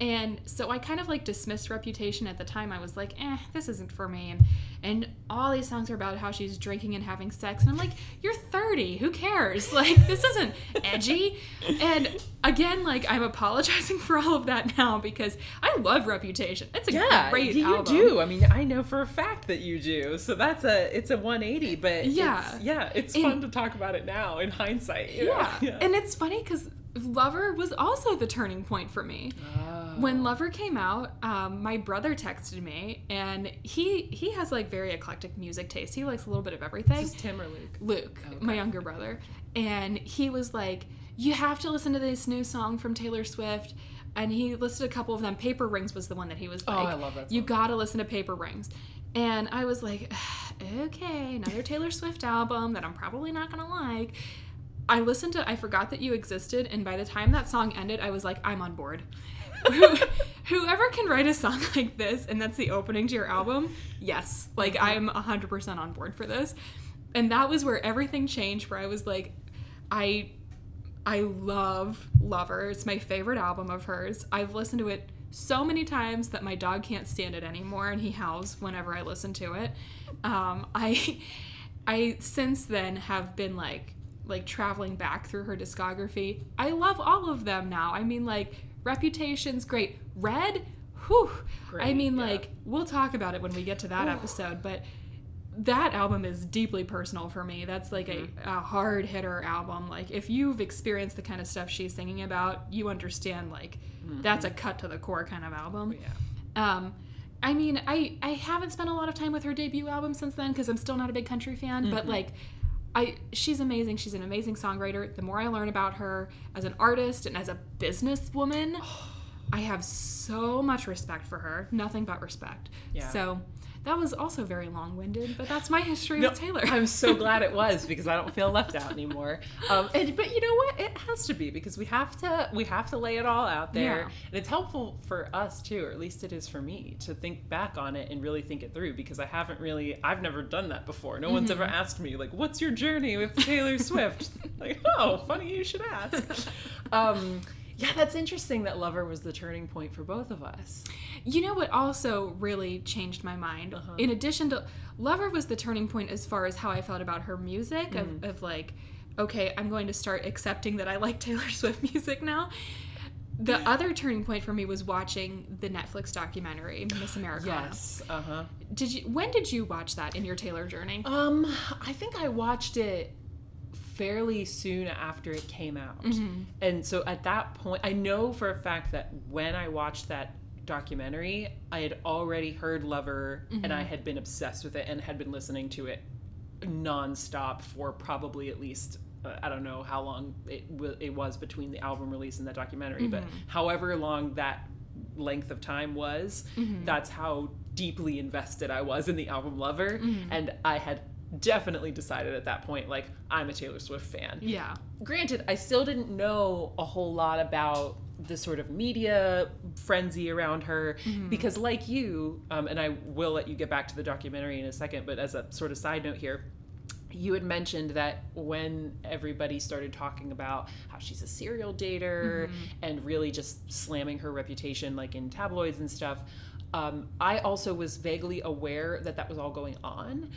And 0.00 0.40
so 0.46 0.70
I 0.70 0.78
kind 0.78 1.00
of 1.00 1.08
like 1.08 1.24
dismissed 1.24 1.70
Reputation 1.70 2.28
at 2.28 2.38
the 2.38 2.44
time. 2.44 2.70
I 2.70 2.78
was 2.80 2.96
like, 2.96 3.14
eh, 3.20 3.36
this 3.52 3.68
isn't 3.68 3.90
for 3.90 4.08
me. 4.08 4.30
And 4.30 4.44
and 4.80 5.08
all 5.28 5.50
these 5.50 5.68
songs 5.68 5.90
are 5.90 5.96
about 5.96 6.18
how 6.18 6.30
she's 6.30 6.56
drinking 6.56 6.94
and 6.94 7.02
having 7.02 7.32
sex. 7.32 7.62
And 7.64 7.70
I'm 7.72 7.76
like, 7.76 7.90
you're 8.22 8.32
30. 8.34 8.98
Who 8.98 9.10
cares? 9.10 9.72
Like, 9.78 10.06
this 10.06 10.22
isn't 10.22 10.54
edgy. 10.84 11.38
And 11.80 12.16
again, 12.44 12.84
like, 12.84 13.10
I'm 13.10 13.24
apologizing 13.24 13.98
for 14.06 14.18
all 14.18 14.34
of 14.36 14.46
that 14.46 14.78
now 14.78 14.98
because 14.98 15.36
I 15.64 15.76
love 15.80 16.06
Reputation. 16.06 16.68
It's 16.74 16.86
a 16.86 16.92
Yeah, 16.92 17.28
great 17.30 17.56
you 17.56 17.64
album. 17.66 17.92
do. 17.92 18.20
I 18.20 18.24
mean, 18.24 18.46
I 18.48 18.62
know 18.62 18.84
for 18.84 19.00
a 19.02 19.06
fact 19.06 19.48
that 19.48 19.58
you 19.58 19.80
do. 19.80 20.16
So 20.16 20.36
that's 20.36 20.62
a 20.62 20.96
it's 20.96 21.10
a 21.10 21.16
180, 21.16 21.74
but 21.74 22.06
Yeah. 22.06 22.54
it's, 22.54 22.62
yeah, 22.64 22.92
it's 22.94 23.14
And- 23.16 23.24
fun 23.24 23.40
to 23.40 23.48
talk 23.48 23.74
about 23.74 23.96
it 23.96 24.04
now 24.06 24.38
in 24.38 24.50
hindsight. 24.50 25.10
you 25.12 25.24
know? 25.26 25.48
Yeah. 25.60 25.78
And 25.80 25.94
it's 25.96 26.14
funny 26.14 26.40
because 26.40 26.70
Lover 26.94 27.52
was 27.52 27.72
also 27.72 28.16
the 28.16 28.26
turning 28.26 28.62
point 28.64 28.90
for 28.90 29.02
me. 29.02 29.32
Oh. 29.58 29.77
When 30.00 30.22
Lover 30.22 30.48
came 30.48 30.76
out, 30.76 31.12
um, 31.22 31.62
my 31.62 31.76
brother 31.76 32.14
texted 32.14 32.62
me, 32.62 33.04
and 33.10 33.50
he 33.62 34.02
he 34.02 34.32
has 34.32 34.52
like 34.52 34.70
very 34.70 34.92
eclectic 34.92 35.36
music 35.36 35.68
taste. 35.68 35.94
He 35.94 36.04
likes 36.04 36.26
a 36.26 36.30
little 36.30 36.42
bit 36.42 36.52
of 36.52 36.62
everything. 36.62 36.98
Is 36.98 37.12
this 37.12 37.20
Tim 37.20 37.40
or 37.40 37.46
Luke? 37.46 37.76
Luke, 37.80 38.20
my 38.40 38.54
younger 38.54 38.80
brother, 38.80 39.20
and 39.54 39.98
he 39.98 40.30
was 40.30 40.54
like, 40.54 40.86
"You 41.16 41.34
have 41.34 41.60
to 41.60 41.70
listen 41.70 41.92
to 41.92 41.98
this 41.98 42.26
new 42.26 42.44
song 42.44 42.78
from 42.78 42.94
Taylor 42.94 43.24
Swift." 43.24 43.74
And 44.16 44.32
he 44.32 44.56
listed 44.56 44.84
a 44.86 44.92
couple 44.92 45.14
of 45.14 45.20
them. 45.20 45.36
Paper 45.36 45.68
Rings 45.68 45.94
was 45.94 46.08
the 46.08 46.16
one 46.16 46.28
that 46.28 46.38
he 46.38 46.48
was 46.48 46.66
like, 46.66 46.76
Oh, 46.76 46.82
I 46.82 46.94
love 46.94 47.14
that 47.14 47.30
You 47.30 47.40
gotta 47.40 47.76
listen 47.76 47.98
to 47.98 48.04
Paper 48.04 48.34
Rings. 48.34 48.68
And 49.14 49.48
I 49.52 49.64
was 49.64 49.82
like, 49.82 50.12
okay, 50.80 51.36
another 51.36 51.62
Taylor 51.62 51.90
Swift 51.92 52.24
album 52.24 52.72
that 52.72 52.84
I'm 52.84 52.94
probably 52.94 53.30
not 53.30 53.50
gonna 53.50 53.68
like. 53.68 54.14
I 54.88 55.00
listened 55.00 55.34
to 55.34 55.48
I 55.48 55.54
Forgot 55.54 55.90
That 55.90 56.00
You 56.00 56.14
Existed, 56.14 56.68
and 56.72 56.84
by 56.84 56.96
the 56.96 57.04
time 57.04 57.30
that 57.32 57.48
song 57.48 57.76
ended, 57.76 58.00
I 58.00 58.10
was 58.10 58.24
like, 58.24 58.38
I'm 58.42 58.62
on 58.62 58.74
board. 58.74 59.02
Who- 59.66 59.96
Whoever 60.48 60.88
can 60.88 61.06
write 61.06 61.26
a 61.26 61.34
song 61.34 61.60
like 61.76 61.98
this, 61.98 62.24
and 62.24 62.40
that's 62.40 62.56
the 62.56 62.70
opening 62.70 63.06
to 63.08 63.14
your 63.14 63.26
album, 63.26 63.74
yes. 64.00 64.48
Like, 64.56 64.78
I'm 64.80 65.10
100% 65.10 65.76
on 65.76 65.92
board 65.92 66.14
for 66.14 66.24
this. 66.24 66.54
And 67.14 67.30
that 67.32 67.50
was 67.50 67.66
where 67.66 67.84
everything 67.84 68.26
changed, 68.26 68.70
where 68.70 68.78
I 68.80 68.86
was 68.86 69.06
like, 69.06 69.32
I. 69.90 70.30
I 71.06 71.20
love 71.20 72.06
Lover. 72.20 72.68
It's 72.68 72.84
my 72.84 72.98
favorite 72.98 73.38
album 73.38 73.70
of 73.70 73.84
hers. 73.84 74.26
I've 74.30 74.54
listened 74.54 74.80
to 74.80 74.88
it 74.88 75.08
so 75.30 75.64
many 75.64 75.84
times 75.84 76.30
that 76.30 76.42
my 76.42 76.54
dog 76.54 76.82
can't 76.82 77.06
stand 77.06 77.34
it 77.34 77.42
anymore, 77.44 77.88
and 77.90 77.98
he 78.00 78.10
howls 78.10 78.56
whenever 78.60 78.94
I 78.94 79.00
listen 79.02 79.32
to 79.34 79.54
it. 79.54 79.70
Um, 80.22 80.66
I, 80.74 81.18
I 81.86 82.16
since 82.20 82.66
then 82.66 82.96
have 82.96 83.36
been 83.36 83.56
like 83.56 83.94
like 84.26 84.44
traveling 84.44 84.96
back 84.96 85.26
through 85.28 85.44
her 85.44 85.56
discography. 85.56 86.40
I 86.58 86.70
love 86.70 87.00
all 87.00 87.30
of 87.30 87.46
them 87.46 87.70
now. 87.70 87.92
I 87.94 88.02
mean, 88.02 88.26
like 88.26 88.52
Reputation's 88.84 89.64
great. 89.64 89.96
Red, 90.16 90.64
whew. 91.06 91.30
I 91.78 91.94
mean, 91.94 92.16
yeah. 92.16 92.24
like 92.24 92.50
we'll 92.64 92.86
talk 92.86 93.14
about 93.14 93.34
it 93.34 93.42
when 93.42 93.52
we 93.54 93.62
get 93.62 93.78
to 93.80 93.88
that 93.88 94.08
episode, 94.08 94.62
but 94.62 94.82
that 95.58 95.92
album 95.92 96.24
is 96.24 96.44
deeply 96.44 96.84
personal 96.84 97.28
for 97.28 97.42
me. 97.44 97.64
That's 97.64 97.90
like 97.92 98.06
Mm-hmm. 98.06 98.48
a, 98.48 98.58
a 98.58 98.60
hard 98.60 99.04
hitter 99.06 99.42
album. 99.42 99.88
Like 99.88 100.10
if 100.10 100.30
you've 100.30 100.60
experienced 100.60 101.16
the 101.16 101.22
kind 101.22 101.40
of 101.40 101.46
stuff 101.46 101.68
she's 101.68 101.92
singing 101.94 102.22
about, 102.22 102.66
you 102.70 102.88
understand 102.88 103.50
like 103.50 103.78
that's 104.22 104.44
a 104.46 104.50
cut 104.50 104.78
to 104.78 104.88
the 104.88 104.96
core 104.98 105.24
kind 105.24 105.44
of 105.44 105.52
album. 105.52 105.92
Mm-hmm. 105.92 106.02
Yeah. 106.56 106.76
Um, 106.76 106.94
I 107.42 107.54
mean, 107.54 107.80
I 107.86 108.16
I 108.22 108.30
haven't 108.30 108.70
spent 108.70 108.88
a 108.88 108.92
lot 108.94 109.08
of 109.08 109.14
time 109.14 109.32
with 109.32 109.42
her 109.44 109.52
debut 109.54 109.88
album 109.88 110.14
since 110.14 110.34
then 110.34 110.52
because 110.52 110.68
I'm 110.68 110.76
still 110.76 110.96
not 110.96 111.10
a 111.10 111.12
big 111.12 111.26
country 111.26 111.56
fan. 111.56 111.90
But 111.90 112.00
Mm-hmm. 112.02 112.08
like, 112.10 112.28
I 112.94 113.16
she's 113.32 113.60
amazing. 113.60 113.96
She's 113.98 114.14
an 114.14 114.22
amazing 114.22 114.54
songwriter. 114.54 115.14
The 115.14 115.22
more 115.22 115.40
I 115.40 115.48
learn 115.48 115.68
about 115.68 115.94
her 115.94 116.28
as 116.54 116.64
an 116.64 116.74
artist 116.78 117.26
and 117.26 117.36
as 117.36 117.48
a 117.48 117.58
businesswoman, 117.78 118.80
I 119.52 119.60
have 119.60 119.84
so 119.84 120.60
much 120.62 120.86
respect 120.86 121.26
for 121.26 121.38
her. 121.38 121.68
Nothing 121.70 122.04
but 122.04 122.20
respect. 122.20 122.68
Yeah. 122.92 123.08
So 123.08 123.40
that 123.88 123.98
was 123.98 124.12
also 124.12 124.44
very 124.44 124.68
long-winded, 124.68 125.36
but 125.38 125.48
that's 125.48 125.70
my 125.70 125.80
history 125.80 126.20
No, 126.20 126.28
with 126.28 126.38
Taylor. 126.38 126.60
I'm 126.64 126.86
so 126.86 127.14
glad 127.24 127.42
it 127.42 127.52
was 127.52 127.86
because 127.86 128.06
I 128.06 128.16
don't 128.16 128.32
feel 128.34 128.50
left 128.50 128.74
out 128.74 128.92
anymore. 128.92 129.40
Um, 129.70 129.88
and 129.94 130.14
but 130.14 130.30
you 130.30 130.40
know 130.40 130.54
what? 130.54 130.78
It 130.80 130.96
has 130.98 131.26
to 131.26 131.34
be 131.34 131.48
because 131.50 131.78
we 131.78 131.86
have 131.86 132.14
to 132.18 132.50
we 132.52 132.64
have 132.64 132.90
to 132.90 132.98
lay 132.98 133.16
it 133.16 133.24
all 133.26 133.46
out 133.46 133.72
there, 133.72 133.96
Yeah. 134.00 134.04
and 134.26 134.34
it's 134.34 134.48
helpful 134.48 134.98
for 135.06 135.28
us 135.32 135.62
too, 135.62 135.86
or 135.86 135.90
at 135.90 135.98
least 135.98 136.22
it 136.22 136.32
is 136.32 136.46
for 136.46 136.60
me, 136.60 136.96
to 137.00 137.14
think 137.14 137.48
back 137.48 137.78
on 137.78 137.96
it 137.96 138.10
and 138.10 138.22
really 138.22 138.42
think 138.42 138.62
it 138.62 138.74
through 138.74 138.92
because 138.94 139.18
I 139.18 139.24
haven't 139.26 139.58
really 139.60 139.98
I've 140.04 140.20
never 140.22 140.42
done 140.42 140.68
that 140.68 140.84
before. 140.86 141.18
No 141.18 141.30
one's 141.30 141.50
ever 141.50 141.64
asked 141.64 141.98
me 141.98 142.16
like, 142.16 142.30
"What's 142.32 142.60
your 142.60 142.70
journey 142.70 143.16
with 143.16 143.34
Taylor 143.36 143.78
Swift?" 143.90 144.30
like, 144.60 144.80
oh, 144.98 145.16
funny 145.26 145.56
you 145.56 145.64
should 145.64 145.82
ask. 145.82 146.48
Um, 146.92 147.42
yeah, 147.76 147.90
that's 147.94 148.14
interesting 148.14 148.62
that 148.64 148.78
Lover 148.78 149.04
was 149.04 149.20
the 149.20 149.32
turning 149.32 149.68
point 149.68 149.92
for 149.94 150.02
both 150.02 150.30
of 150.30 150.42
us. 150.42 150.84
You 151.24 151.40
know 151.42 151.54
what 151.54 151.70
also 151.70 152.34
really 152.38 152.80
changed 152.80 153.24
my 153.24 153.36
mind? 153.36 153.74
Uh-huh. 153.74 153.92
In 153.98 154.10
addition 154.10 154.50
to 154.50 154.64
Lover 154.98 155.30
was 155.30 155.46
the 155.46 155.56
turning 155.56 155.88
point 155.88 156.10
as 156.10 156.26
far 156.26 156.46
as 156.46 156.56
how 156.56 156.70
I 156.70 156.80
felt 156.82 157.00
about 157.02 157.22
her 157.22 157.36
music 157.36 157.90
Mm-hmm. 157.92 158.24
of, 158.24 158.36
of 158.36 158.42
like, 158.42 158.72
okay, 159.18 159.52
I'm 159.56 159.68
going 159.68 159.86
to 159.88 159.92
start 159.92 160.24
accepting 160.24 160.76
that 160.76 160.88
I 160.88 160.96
like 160.96 161.20
Taylor 161.20 161.48
Swift 161.50 161.82
music 161.92 162.22
now. 162.22 162.50
The 163.40 163.56
other 163.68 163.92
turning 163.94 164.24
point 164.24 164.42
for 164.42 164.52
me 164.52 164.64
was 164.64 164.82
watching 164.82 165.56
the 165.60 165.68
Netflix 165.70 166.12
documentary 166.12 166.88
Miss 166.98 167.14
Americana. 167.14 167.66
Yes. 167.68 168.02
Uh 168.10 168.20
huh. 168.20 168.44
Did 168.74 168.92
you 168.92 169.02
when 169.08 169.30
did 169.30 169.52
you 169.52 169.64
watch 169.64 169.94
that 169.94 170.16
in 170.16 170.24
your 170.24 170.34
Taylor 170.34 170.66
journey? 170.66 171.02
Um, 171.04 171.46
I 171.80 171.92
think 171.92 172.16
I 172.20 172.26
watched 172.26 172.76
it 172.76 173.12
fairly 173.94 174.44
soon 174.44 174.88
after 174.88 175.30
it 175.30 175.46
came 175.48 175.76
out. 175.76 176.04
And 176.60 176.84
so 176.84 177.04
at 177.06 177.22
that 177.24 177.54
point, 177.54 177.80
I 177.84 177.92
know 177.92 178.32
for 178.32 178.50
a 178.50 178.56
fact 178.56 178.90
that 178.92 179.10
when 179.28 179.54
I 179.54 179.68
watched 179.68 180.08
that 180.08 180.34
documentary, 180.68 181.48
I 181.72 181.80
had 181.80 181.98
already 182.04 182.52
heard 182.52 182.84
Lover 182.84 183.48
and 183.50 183.72
I 183.72 183.80
mm-hmm. 183.80 183.88
had 183.88 184.04
been 184.04 184.18
obsessed 184.18 184.62
with 184.62 184.76
it 184.76 184.86
and 184.88 185.00
had 185.00 185.18
been 185.18 185.32
listening 185.32 185.68
to 185.70 185.86
it 185.86 186.02
nonstop 186.60 187.62
for 187.62 187.90
probably 187.90 188.50
at 188.50 188.60
least 188.60 188.98
uh, 189.24 189.36
I 189.42 189.48
don't 189.48 189.64
know 189.64 189.82
how 189.82 190.02
long 190.02 190.34
it, 190.46 190.70
w- 190.76 190.96
it 191.00 191.12
was 191.12 191.36
between 191.36 191.72
the 191.72 191.80
album 191.80 192.10
release 192.10 192.38
and 192.38 192.46
the 192.46 192.52
documentary, 192.52 193.08
but 193.08 193.22
mm-hmm. 193.22 193.36
however 193.48 193.96
long 193.96 194.34
that 194.34 194.68
length 195.16 195.50
of 195.50 195.60
time 195.60 195.94
was, 195.94 196.44
mm-hmm. 196.56 196.84
that's 196.84 197.10
how 197.10 197.50
deeply 197.74 198.18
invested 198.20 198.70
I 198.70 198.82
was 198.82 199.08
in 199.08 199.16
the 199.16 199.28
album 199.28 199.58
Lover. 199.58 200.00
And 200.30 200.52
I 200.64 200.78
had 200.78 201.00
definitely 201.40 201.90
decided 201.90 202.34
at 202.34 202.44
that 202.44 202.62
point, 202.62 202.88
like, 202.88 203.06
I'm 203.30 203.48
a 203.50 203.52
Taylor 203.52 203.80
Swift 203.80 204.06
fan. 204.06 204.38
Yeah. 204.40 204.74
Granted, 205.02 205.44
I 205.48 205.56
still 205.56 205.84
didn't 205.84 206.10
know 206.10 206.72
a 206.78 206.84
whole 206.84 207.12
lot 207.12 207.40
about 207.40 207.98
the 208.26 208.36
sort 208.36 208.58
of 208.58 208.70
media 208.70 209.50
frenzy 209.76 210.30
around 210.30 210.64
her 210.64 210.96
because, 211.28 211.56
like 211.56 211.88
you, 211.88 212.42
um, 212.50 212.66
and 212.66 212.80
I 212.80 212.90
will 213.04 213.32
let 213.32 213.46
you 213.48 213.54
get 213.54 213.70
back 213.70 213.86
to 213.88 213.96
the 213.96 214.02
documentary 214.02 214.58
in 214.58 214.66
a 214.66 214.72
second, 214.72 215.06
but 215.06 215.18
as 215.18 215.34
a 215.34 215.46
sort 215.50 215.70
of 215.70 215.78
side 215.78 216.02
note 216.04 216.16
here, 216.16 216.44
you 217.10 217.32
had 217.32 217.42
mentioned 217.42 217.90
that 217.90 218.24
when 218.34 218.96
everybody 219.04 219.58
started 219.58 219.92
talking 219.92 220.32
about 220.32 220.68
how 220.88 220.98
she's 220.98 221.22
a 221.22 221.26
serial 221.26 221.72
dater 221.72 222.50
and 222.82 223.04
really 223.04 223.30
just 223.30 223.70
slamming 223.72 224.18
her 224.18 224.30
reputation 224.32 224.94
like 224.94 225.14
in 225.14 225.30
tabloids 225.30 225.78
and 225.78 225.90
stuff 225.90 226.18
um, 226.74 227.08
i 227.20 227.38
also 227.38 227.72
was 227.72 227.96
vaguely 227.96 228.42
aware 228.42 229.00
that 229.02 229.16
that 229.16 229.28
was 229.28 229.38
all 229.38 229.50
going 229.50 229.76
on 229.82 230.30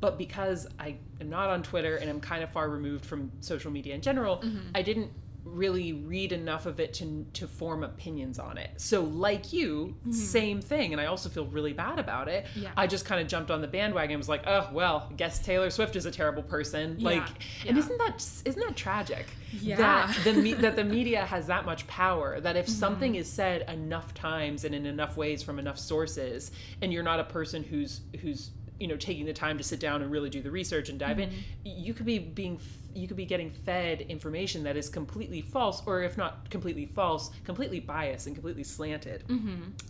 but 0.00 0.18
because 0.18 0.66
i 0.78 0.94
am 1.20 1.30
not 1.30 1.48
on 1.48 1.62
twitter 1.62 1.96
and 1.96 2.10
i'm 2.10 2.20
kind 2.20 2.42
of 2.44 2.50
far 2.50 2.68
removed 2.68 3.06
from 3.06 3.32
social 3.40 3.70
media 3.70 3.94
in 3.94 4.02
general 4.02 4.44
i 4.74 4.82
didn't 4.82 5.10
really 5.54 5.92
read 5.92 6.32
enough 6.32 6.66
of 6.66 6.78
it 6.80 6.94
to 6.94 7.26
to 7.34 7.46
form 7.48 7.82
opinions 7.82 8.38
on 8.38 8.58
it. 8.58 8.70
So 8.76 9.00
like 9.02 9.52
you, 9.52 9.96
same 10.10 10.60
thing 10.60 10.92
and 10.92 11.00
I 11.00 11.06
also 11.06 11.28
feel 11.28 11.46
really 11.46 11.72
bad 11.72 11.98
about 11.98 12.28
it. 12.28 12.46
Yeah. 12.54 12.70
I 12.76 12.86
just 12.86 13.04
kind 13.04 13.20
of 13.20 13.26
jumped 13.28 13.50
on 13.50 13.60
the 13.60 13.68
bandwagon 13.68 14.12
and 14.14 14.18
was 14.20 14.28
like, 14.28 14.44
"Oh, 14.46 14.68
well, 14.72 15.10
guess 15.16 15.38
Taylor 15.38 15.70
Swift 15.70 15.96
is 15.96 16.06
a 16.06 16.10
terrible 16.10 16.42
person." 16.42 16.98
Like 17.00 17.26
and 17.66 17.76
isn't 17.76 17.98
that 17.98 18.24
isn't 18.44 18.60
that 18.66 18.76
tragic? 18.76 19.26
Yeah. 19.60 19.76
That 19.76 20.18
the 20.24 20.32
me- 20.34 20.54
that 20.54 20.76
the 20.76 20.84
media 20.84 21.24
has 21.24 21.46
that 21.48 21.64
much 21.66 21.86
power 21.86 22.40
that 22.40 22.56
if 22.56 22.66
Mm-hmm. 22.66 22.72
something 22.78 23.14
is 23.14 23.30
said 23.30 23.62
enough 23.70 24.12
times 24.14 24.64
and 24.64 24.74
in 24.74 24.84
enough 24.86 25.16
ways 25.16 25.42
from 25.42 25.58
enough 25.58 25.78
sources 25.78 26.50
and 26.82 26.92
you're 26.92 27.02
not 27.02 27.18
a 27.20 27.24
person 27.24 27.62
who's 27.62 28.00
who's 28.20 28.50
you 28.78 28.86
know 28.86 28.96
taking 28.96 29.26
the 29.26 29.32
time 29.32 29.58
to 29.58 29.64
sit 29.64 29.80
down 29.80 30.02
and 30.02 30.10
really 30.10 30.30
do 30.30 30.40
the 30.42 30.50
research 30.50 30.88
and 30.88 30.98
dive 30.98 31.18
in 31.18 31.28
Mm-hmm. 31.30 31.38
you 31.64 31.94
could 31.94 32.06
be 32.06 32.18
being 32.18 32.60
you 32.94 33.06
could 33.06 33.16
be 33.16 33.26
getting 33.26 33.50
fed 33.50 34.00
information 34.02 34.64
that 34.64 34.76
is 34.76 34.88
completely 34.88 35.40
false 35.40 35.82
or 35.86 36.02
if 36.02 36.16
not 36.16 36.48
completely 36.50 36.86
false 36.86 37.30
completely 37.44 37.80
biased 37.80 38.26
and 38.26 38.34
completely 38.36 38.64
slanted 38.64 39.24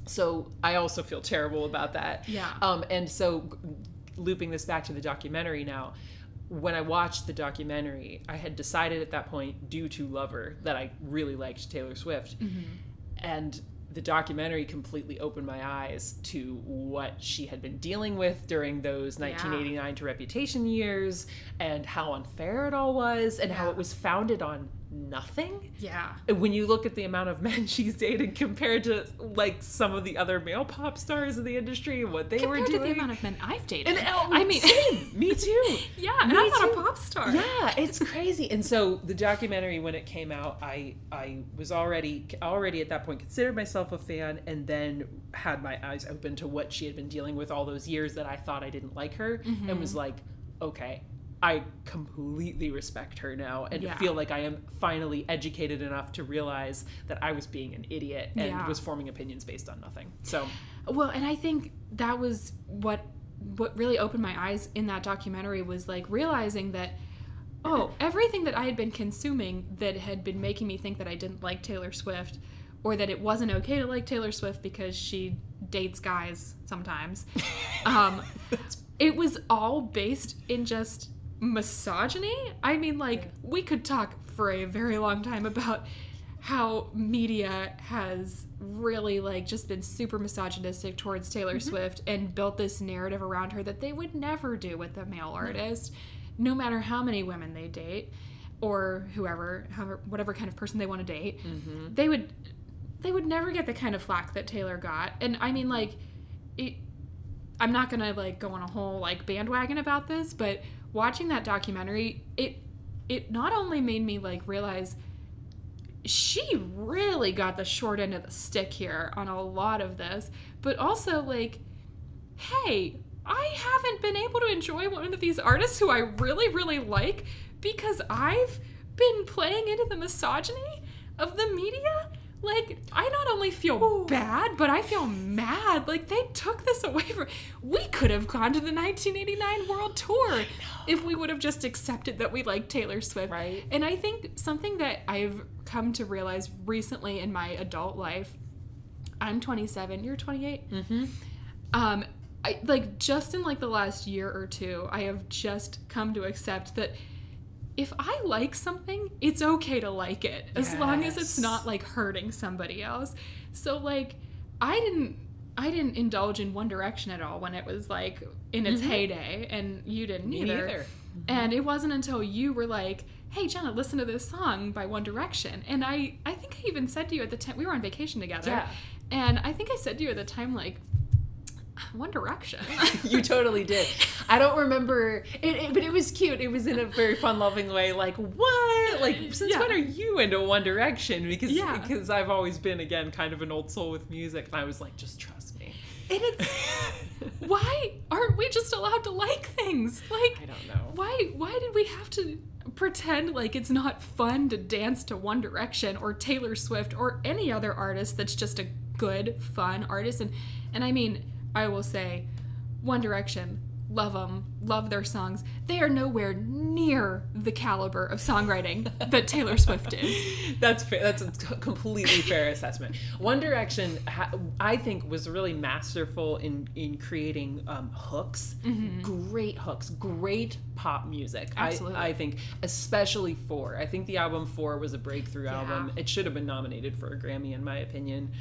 so 0.07 0.51
i 0.63 0.75
also 0.77 1.03
feel 1.03 1.21
terrible 1.21 1.65
about 1.65 1.93
that 1.93 2.23
Mm-hmm. 2.25 2.33
Yeah. 2.33 2.51
um, 2.63 2.85
and 2.91 3.09
so 3.11 3.49
looping 4.17 4.51
this 4.51 4.65
back 4.65 4.85
to 4.85 4.93
the 4.93 5.01
documentary 5.01 5.65
now 5.65 5.93
when 6.49 6.75
i 6.75 6.81
watched 6.81 7.27
the 7.27 7.33
documentary 7.33 8.23
i 8.29 8.37
had 8.37 8.57
decided 8.57 9.03
at 9.03 9.11
that 9.11 9.31
point 9.31 9.69
due 9.71 9.89
to 9.91 10.07
lover 10.07 10.57
that 10.63 10.77
i 10.77 10.91
really 11.03 11.37
liked 11.37 11.71
taylor 11.71 11.95
swift 11.95 12.39
Mm-hmm. 12.41 12.61
and 13.19 13.61
the 13.93 14.03
documentary 14.03 14.65
completely 14.65 15.19
opened 15.21 15.47
my 15.47 15.67
eyes 15.67 16.15
to 16.23 16.61
what 16.65 17.15
she 17.19 17.47
had 17.47 17.63
been 17.63 17.79
dealing 17.79 18.17
with 18.17 18.47
during 18.47 18.83
those 18.83 19.19
1989 19.19 19.95
to 19.95 20.05
reputation 20.05 20.67
years 20.67 21.27
and 21.59 21.87
how 21.87 22.13
unfair 22.13 22.67
it 22.67 22.75
all 22.75 22.95
was 22.95 23.39
and 23.39 23.51
how 23.51 23.71
it 23.71 23.77
was 23.77 23.95
founded 23.95 24.43
on 24.43 24.69
nothing 24.91 25.73
Yeah. 25.79 26.13
and 26.29 26.41
when 26.41 26.53
you 26.53 26.67
look 26.67 26.87
at 26.87 26.95
the 26.95 27.05
amount 27.05 27.29
of 27.29 27.43
men 27.49 27.67
she's 27.67 27.95
dated 27.95 28.35
compared 28.35 28.85
to 28.85 29.07
like 29.19 29.63
some 29.63 29.95
of 29.95 30.05
the 30.05 30.17
other 30.17 30.41
male 30.41 30.65
pop 30.65 30.97
stars 30.99 31.37
in 31.39 31.45
the 31.45 31.57
industry 31.57 32.03
and 32.03 32.13
what 32.13 32.31
they 32.31 32.47
were 32.47 32.57
doing. 32.57 32.65
Compared 32.65 32.83
to 32.83 32.95
the 32.95 32.95
amount 32.95 33.13
of 33.13 33.23
men 33.23 33.37
I've 33.43 33.67
dated. 33.67 33.97
and 33.97 34.07
oh, 34.11 34.29
I 34.33 34.45
mean, 34.45 34.61
same. 34.61 35.11
me 35.19 35.35
too 35.35 35.79
yeah, 35.97 36.13
and 36.23 36.33
I'm 36.33 36.49
not 36.49 36.71
a 36.71 36.75
pop 36.75 36.99
star. 36.99 37.31
yeah, 37.35 37.75
it's 37.77 37.99
crazy. 37.99 38.51
And 38.51 38.65
so 38.65 38.97
the 38.97 39.15
documentary, 39.15 39.79
when 39.79 39.95
it 39.95 40.07
came 40.07 40.33
out, 40.33 40.59
I 40.63 40.95
I 41.11 41.39
was 41.57 41.73
already 41.73 42.27
already 42.43 42.81
at 42.81 42.89
that 42.91 43.05
point 43.05 43.21
considered 43.21 43.57
myself 43.57 43.93
a 43.93 43.99
fan, 43.99 44.41
and 44.47 44.67
then 44.67 45.07
had 45.35 45.63
my 45.63 45.79
eyes 45.87 46.07
open 46.09 46.37
to 46.37 46.49
what 46.49 46.73
she 46.73 46.87
had 46.87 46.97
been 46.97 47.09
dealing 47.09 47.37
with 47.37 47.51
all 47.51 47.65
those 47.65 47.89
years 47.89 48.15
that 48.15 48.27
I 48.27 48.37
thought 48.37 48.63
I 48.63 48.71
didn't 48.71 48.95
like 48.95 49.15
her, 49.15 49.43
and 49.45 49.79
was 49.79 49.91
mm-hmm. 49.91 49.99
like, 49.99 50.17
okay. 50.63 51.03
I 51.43 51.63
completely 51.85 52.71
respect 52.71 53.19
her 53.21 53.37
now 53.37 53.67
and 53.71 53.83
Yeah. 53.83 53.97
feel 53.99 54.13
like 54.15 54.31
I 54.31 54.41
am 54.41 54.63
finally 54.81 55.25
educated 55.29 55.83
enough 55.83 56.13
to 56.13 56.25
realize 56.25 56.85
that 57.07 57.23
I 57.23 57.33
was 57.33 57.47
being 57.47 57.75
an 57.75 57.87
idiot 57.91 58.31
and 58.37 58.47
Yeah. 58.49 58.67
was 58.67 58.79
forming 58.81 59.09
opinions 59.09 59.45
based 59.45 59.69
on 59.69 59.81
nothing. 59.81 60.11
So, 60.23 60.47
Well, 60.87 61.11
and 61.11 61.25
I 61.25 61.35
think 61.35 61.73
that 61.93 62.19
was 62.19 62.53
what 62.67 63.07
what 63.57 63.77
really 63.79 64.01
opened 64.01 64.21
my 64.21 64.35
eyes 64.49 64.69
in 64.75 64.89
that 64.89 65.05
documentary 65.05 65.63
was 65.63 65.87
like 65.87 66.11
realizing 66.11 66.73
that 66.73 66.91
oh, 67.65 67.93
everything 68.01 68.43
that 68.45 68.57
I 68.59 68.65
had 68.65 68.77
been 68.77 68.91
consuming 68.91 69.65
that 69.79 69.97
had 69.97 70.25
been 70.25 70.41
making 70.41 70.67
me 70.67 70.77
think 70.77 70.99
that 70.99 71.07
I 71.07 71.15
didn't 71.15 71.41
like 71.43 71.63
Taylor 71.63 71.93
Swift 71.93 72.39
or 72.83 72.97
that 72.97 73.11
it 73.11 73.21
wasn't 73.21 73.53
okay 73.53 73.79
to 73.79 73.87
like 73.87 74.07
Taylor 74.07 74.33
Swift 74.33 74.61
because 74.63 74.97
she 74.97 75.37
dates 75.71 76.01
guys 76.01 76.55
sometimes. 76.67 77.27
um, 77.87 78.23
it 78.99 79.15
was 79.15 79.39
all 79.49 79.81
based 79.83 80.37
in 80.49 80.65
just 80.65 81.11
misogyny. 81.41 82.53
I 82.63 82.77
mean, 82.77 82.99
like, 82.99 83.31
we 83.43 83.63
could 83.63 83.85
talk 83.85 84.15
for 84.29 84.51
a 84.51 84.65
very 84.65 84.99
long 84.99 85.23
time 85.23 85.47
about 85.47 85.87
how 86.41 86.89
media 86.95 87.75
has 87.79 88.47
really 88.61 89.21
like 89.21 89.47
just 89.47 89.69
been 89.69 89.83
super 89.83 90.19
misogynistic 90.19 90.97
towards 90.97 91.29
Taylor 91.29 91.57
mm-hmm. 91.57 91.69
Swift 91.69 92.03
and 92.07 92.35
built 92.35 92.57
this 92.57 92.81
narrative 92.81 93.23
around 93.23 93.53
her 93.53 93.63
that 93.63 93.81
they 93.81 93.93
would 93.93 94.15
never 94.15 94.57
do 94.57 94.77
with 94.77 94.97
a 94.97 95.07
male 95.07 95.33
artist, 95.35 95.93
no 96.39 96.55
matter 96.55 96.79
how 96.79 97.03
many 97.03 97.23
women 97.23 97.55
they 97.55 97.67
date 97.67 98.13
or 98.61 99.09
whoever, 99.15 99.67
however, 99.71 100.01
whatever 100.09 100.33
kind 100.33 100.49
of 100.49 100.57
person 100.57 100.79
they 100.79 100.87
want 100.87 101.05
to 101.05 101.13
date. 101.13 101.45
Mm-hmm. 101.45 101.95
They 101.95 102.09
would 102.09 102.33
they 103.01 103.13
would 103.13 103.27
never 103.27 103.53
get 103.53 103.67
the 103.67 103.75
kind 103.75 103.95
of 103.95 104.03
flack 104.03 104.35
that 104.35 104.47
Taylor 104.47 104.77
got. 104.77 105.13
And 105.21 105.39
I 105.41 105.53
mean 105.53 105.69
like 105.69 105.97
it 106.57 106.75
I'm 107.61 107.73
not 107.73 107.91
gonna 107.91 108.13
like 108.13 108.39
go 108.39 108.51
on 108.51 108.63
a 108.63 108.71
whole 108.71 109.01
like 109.01 109.27
bandwagon 109.27 109.79
about 109.79 110.07
this, 110.07 110.33
but 110.33 110.63
watching 110.93 111.29
that 111.29 111.45
documentary, 111.45 112.25
it 112.37 112.57
it 113.09 113.31
not 113.31 113.53
only 113.53 113.81
made 113.81 114.05
me 114.05 114.19
like 114.19 114.43
realize 114.47 114.97
she 116.05 116.61
really 116.75 117.33
got 117.33 117.57
the 117.57 117.65
short 117.65 118.01
end 118.01 118.15
of 118.15 118.23
the 118.23 118.31
stick 118.31 118.73
here 118.73 119.13
on 119.17 119.29
a 119.29 119.41
lot 119.41 119.81
of 119.81 119.97
this, 119.97 120.31
but 120.63 120.77
also 120.79 121.23
like, 121.23 121.59
hey, 122.37 122.97
I 123.27 123.55
haven't 123.55 124.03
been 124.03 124.17
able 124.17 124.41
to 124.41 124.47
enjoy 124.47 124.89
one 124.89 125.13
of 125.13 125.21
these 125.21 125.39
artists 125.39 125.79
who 125.79 125.91
I 125.91 125.99
really, 125.99 126.49
really 126.49 126.79
like 126.79 127.25
because 127.61 128.01
I've 128.09 128.59
been 128.97 129.25
playing 129.27 129.69
into 129.69 129.87
the 129.89 129.97
misogyny 129.97 130.83
of 131.19 131.37
the 131.37 131.47
media. 131.49 132.11
Like 132.41 132.79
I 132.93 133.09
not 133.09 133.29
only 133.31 133.51
feel 133.51 134.05
bad, 134.05 134.57
but 134.57 134.71
I 134.71 134.83
feel 134.83 135.07
mad. 135.07 135.89
Like 135.89 136.09
they 136.09 136.23
took 136.35 136.65
this 136.65 136.85
away 136.85 137.03
from 137.03 137.27
we 137.63 137.85
could 137.87 138.11
have 138.11 138.27
gone 138.27 138.53
to 138.53 138.61
the 138.61 138.73
1989 138.73 139.69
world 139.69 139.97
tour 139.97 140.45
if 140.87 141.05
we 141.05 141.15
would 141.15 141.31
have 141.31 141.39
just 141.39 141.65
accepted 141.65 142.19
that 142.19 142.31
we 142.33 142.43
like 142.43 142.69
Taylor 142.69 143.01
Swift. 143.01 143.33
Right. 143.33 143.65
And 143.71 143.85
I 143.85 143.97
think 143.97 144.33
something 144.37 144.79
that 144.79 145.01
I've 145.09 145.43
come 145.65 145.93
to 145.95 146.05
realize 146.05 146.51
recently 146.65 147.21
in 147.21 147.33
my 147.33 147.49
adult 147.51 147.97
life, 147.97 148.33
I'm 149.21 149.41
27, 149.41 150.05
you're 150.05 150.17
28. 150.17 150.71
Mm-hmm. 150.71 151.05
Um, 151.73 152.05
I 152.45 152.61
like 152.65 152.99
just 152.99 153.35
in 153.35 153.43
like 153.43 153.59
the 153.59 153.69
last 153.69 154.07
year 154.07 154.31
or 154.31 154.47
two, 154.47 154.89
I 154.91 155.03
have 155.03 155.29
just 155.29 155.81
come 155.89 156.15
to 156.15 156.23
accept 156.25 156.77
that 156.77 156.93
if 157.79 157.93
I 157.97 158.21
like 158.25 158.57
something, 158.57 159.09
it's 159.21 159.41
okay 159.41 159.79
to 159.79 159.89
like 159.89 160.25
it 160.25 160.47
as 160.57 160.75
long 160.75 161.05
as 161.05 161.17
it's 161.17 161.39
not 161.39 161.65
like 161.65 161.85
hurting 161.85 162.33
somebody 162.33 162.83
else. 162.83 163.15
So 163.53 163.79
like 163.79 164.17
I 164.61 164.81
didn't 164.81 165.17
I 165.57 165.71
didn't 165.71 165.97
indulge 165.97 166.41
in 166.41 166.53
One 166.53 166.67
Direction 166.67 167.13
at 167.13 167.23
all 167.23 167.39
when 167.39 167.55
it 167.55 167.65
was 167.65 167.89
like 167.89 168.21
in 168.53 168.67
its 168.67 168.81
mm-hmm. 168.81 168.91
heyday 168.91 169.47
and 169.49 169.85
you 169.87 170.09
didn't 170.09 170.29
Me 170.29 170.43
either. 170.43 170.67
neither. 170.67 170.79
Mm-hmm. 170.81 171.21
And 171.29 171.53
it 171.53 171.65
wasn't 171.65 171.93
until 171.93 172.21
you 172.21 172.53
were 172.53 172.67
like, 172.67 173.05
"Hey 173.31 173.47
Jenna, 173.47 173.71
listen 173.71 174.01
to 174.01 174.05
this 174.05 174.29
song 174.29 174.73
by 174.73 174.85
One 174.85 175.05
Direction." 175.05 175.63
And 175.69 175.85
I 175.85 176.17
I 176.27 176.35
think 176.35 176.57
I 176.59 176.67
even 176.67 176.89
said 176.89 177.09
to 177.11 177.15
you 177.15 177.23
at 177.23 177.31
the 177.31 177.37
time 177.37 177.57
we 177.57 177.65
were 177.65 177.73
on 177.73 177.81
vacation 177.81 178.21
together. 178.21 178.51
Yeah. 178.51 178.69
And 179.13 179.39
I 179.45 179.53
think 179.53 179.71
I 179.71 179.77
said 179.77 179.99
to 179.99 180.05
you 180.05 180.11
at 180.11 180.17
the 180.17 180.25
time 180.25 180.53
like 180.53 180.81
One 181.93 182.11
Direction. 182.11 182.61
you 183.05 183.21
totally 183.23 183.65
did. 183.65 183.87
I 184.29 184.39
don't 184.39 184.59
remember 184.59 185.25
it, 185.43 185.55
it- 185.57 185.75
but 185.75 185.83
it 185.83 185.93
was 185.93 186.11
cute. 186.11 186.41
It 186.41 186.49
was 186.49 186.67
in 186.67 186.79
a 186.79 186.85
very 186.85 187.15
fun, 187.15 187.39
loving 187.39 187.73
way. 187.73 187.93
Like 187.93 188.17
what? 188.17 189.01
Like 189.01 189.17
since 189.35 189.53
Yeah. 189.53 189.61
when 189.61 189.73
are 189.73 189.77
you 189.77 190.19
into 190.19 190.41
One 190.41 190.63
Direction? 190.63 191.29
Because 191.29 191.51
Yeah. 191.53 191.79
because 191.79 192.11
I've 192.11 192.31
always 192.31 192.59
been 192.59 192.81
again 192.81 193.11
kind 193.11 193.33
of 193.33 193.43
an 193.43 193.53
old 193.53 193.71
soul 193.71 193.91
with 193.91 194.11
music, 194.11 194.47
and 194.47 194.55
I 194.57 194.65
was 194.65 194.81
like, 194.81 194.97
just 194.97 195.19
trust 195.21 195.59
me. 195.59 195.75
And 196.11 196.21
it's 196.23 196.49
why 197.41 197.93
aren't 198.11 198.37
we 198.37 198.49
just 198.49 198.75
allowed 198.75 199.05
to 199.05 199.11
like 199.11 199.47
things? 199.51 200.03
Like 200.11 200.39
I 200.43 200.47
don't 200.47 200.67
know. 200.69 200.93
why 200.95 201.31
why 201.35 201.53
did 201.61 201.75
we 201.75 201.85
have 201.85 202.11
to 202.11 202.39
pretend 202.75 203.35
like 203.35 203.57
it's 203.57 203.71
not 203.71 204.03
fun 204.03 204.49
to 204.51 204.57
dance 204.57 205.05
to 205.05 205.17
One 205.17 205.41
Direction 205.41 205.97
or 205.97 206.13
Taylor 206.13 206.55
Swift 206.55 206.97
or 206.99 207.21
any 207.25 207.51
other 207.53 207.73
artist 207.73 208.17
that's 208.17 208.35
just 208.35 208.59
a 208.59 208.67
good 208.97 209.43
fun 209.43 209.85
artist 209.89 210.21
and 210.21 210.33
and 210.75 210.83
I 210.85 210.93
mean 210.93 211.23
I 211.55 211.69
will 211.69 211.83
say 211.83 212.27
One 212.83 213.01
Direction 213.01 213.61
love 213.91 214.13
them 214.13 214.45
love 214.63 214.91
their 214.91 215.03
songs 215.03 215.43
they 215.67 215.81
are 215.81 215.89
nowhere 215.89 216.35
near 216.35 217.23
the 217.35 217.51
caliber 217.51 218.05
of 218.05 218.19
songwriting 218.19 218.91
that 219.11 219.27
Taylor 219.27 219.57
Swift 219.57 219.95
is 219.95 220.39
That's 220.61 220.83
fair. 220.83 221.03
That's 221.03 221.23
a 221.23 221.57
completely 221.57 222.23
fair 222.23 222.49
assessment. 222.49 222.97
One 223.19 223.41
Direction, 223.41 223.99
I 224.61 224.77
think, 224.77 225.09
was 225.09 225.29
really 225.29 225.53
masterful 225.53 226.39
in 226.39 226.69
in 226.75 226.97
creating 226.97 227.63
um, 227.69 227.91
hooks, 227.95 228.57
great 229.03 229.59
hooks, 229.59 229.91
great 229.91 230.57
pop 230.75 231.07
music. 231.07 231.51
Absolutely. 231.57 231.99
I, 231.99 232.09
I 232.09 232.13
think, 232.15 232.37
especially 232.63 233.35
Four. 233.35 233.77
I 233.77 233.87
think 233.87 234.07
the 234.07 234.17
album 234.17 234.47
Four 234.47 234.79
was 234.79 234.95
a 234.95 234.99
breakthrough 234.99 235.49
album. 235.49 235.93
It 235.97 236.09
should 236.09 236.25
have 236.25 236.35
been 236.35 236.47
nominated 236.47 236.97
for 236.97 237.09
a 237.09 237.17
Grammy, 237.17 237.55
in 237.55 237.63
my 237.63 237.79
opinion. 237.79 238.33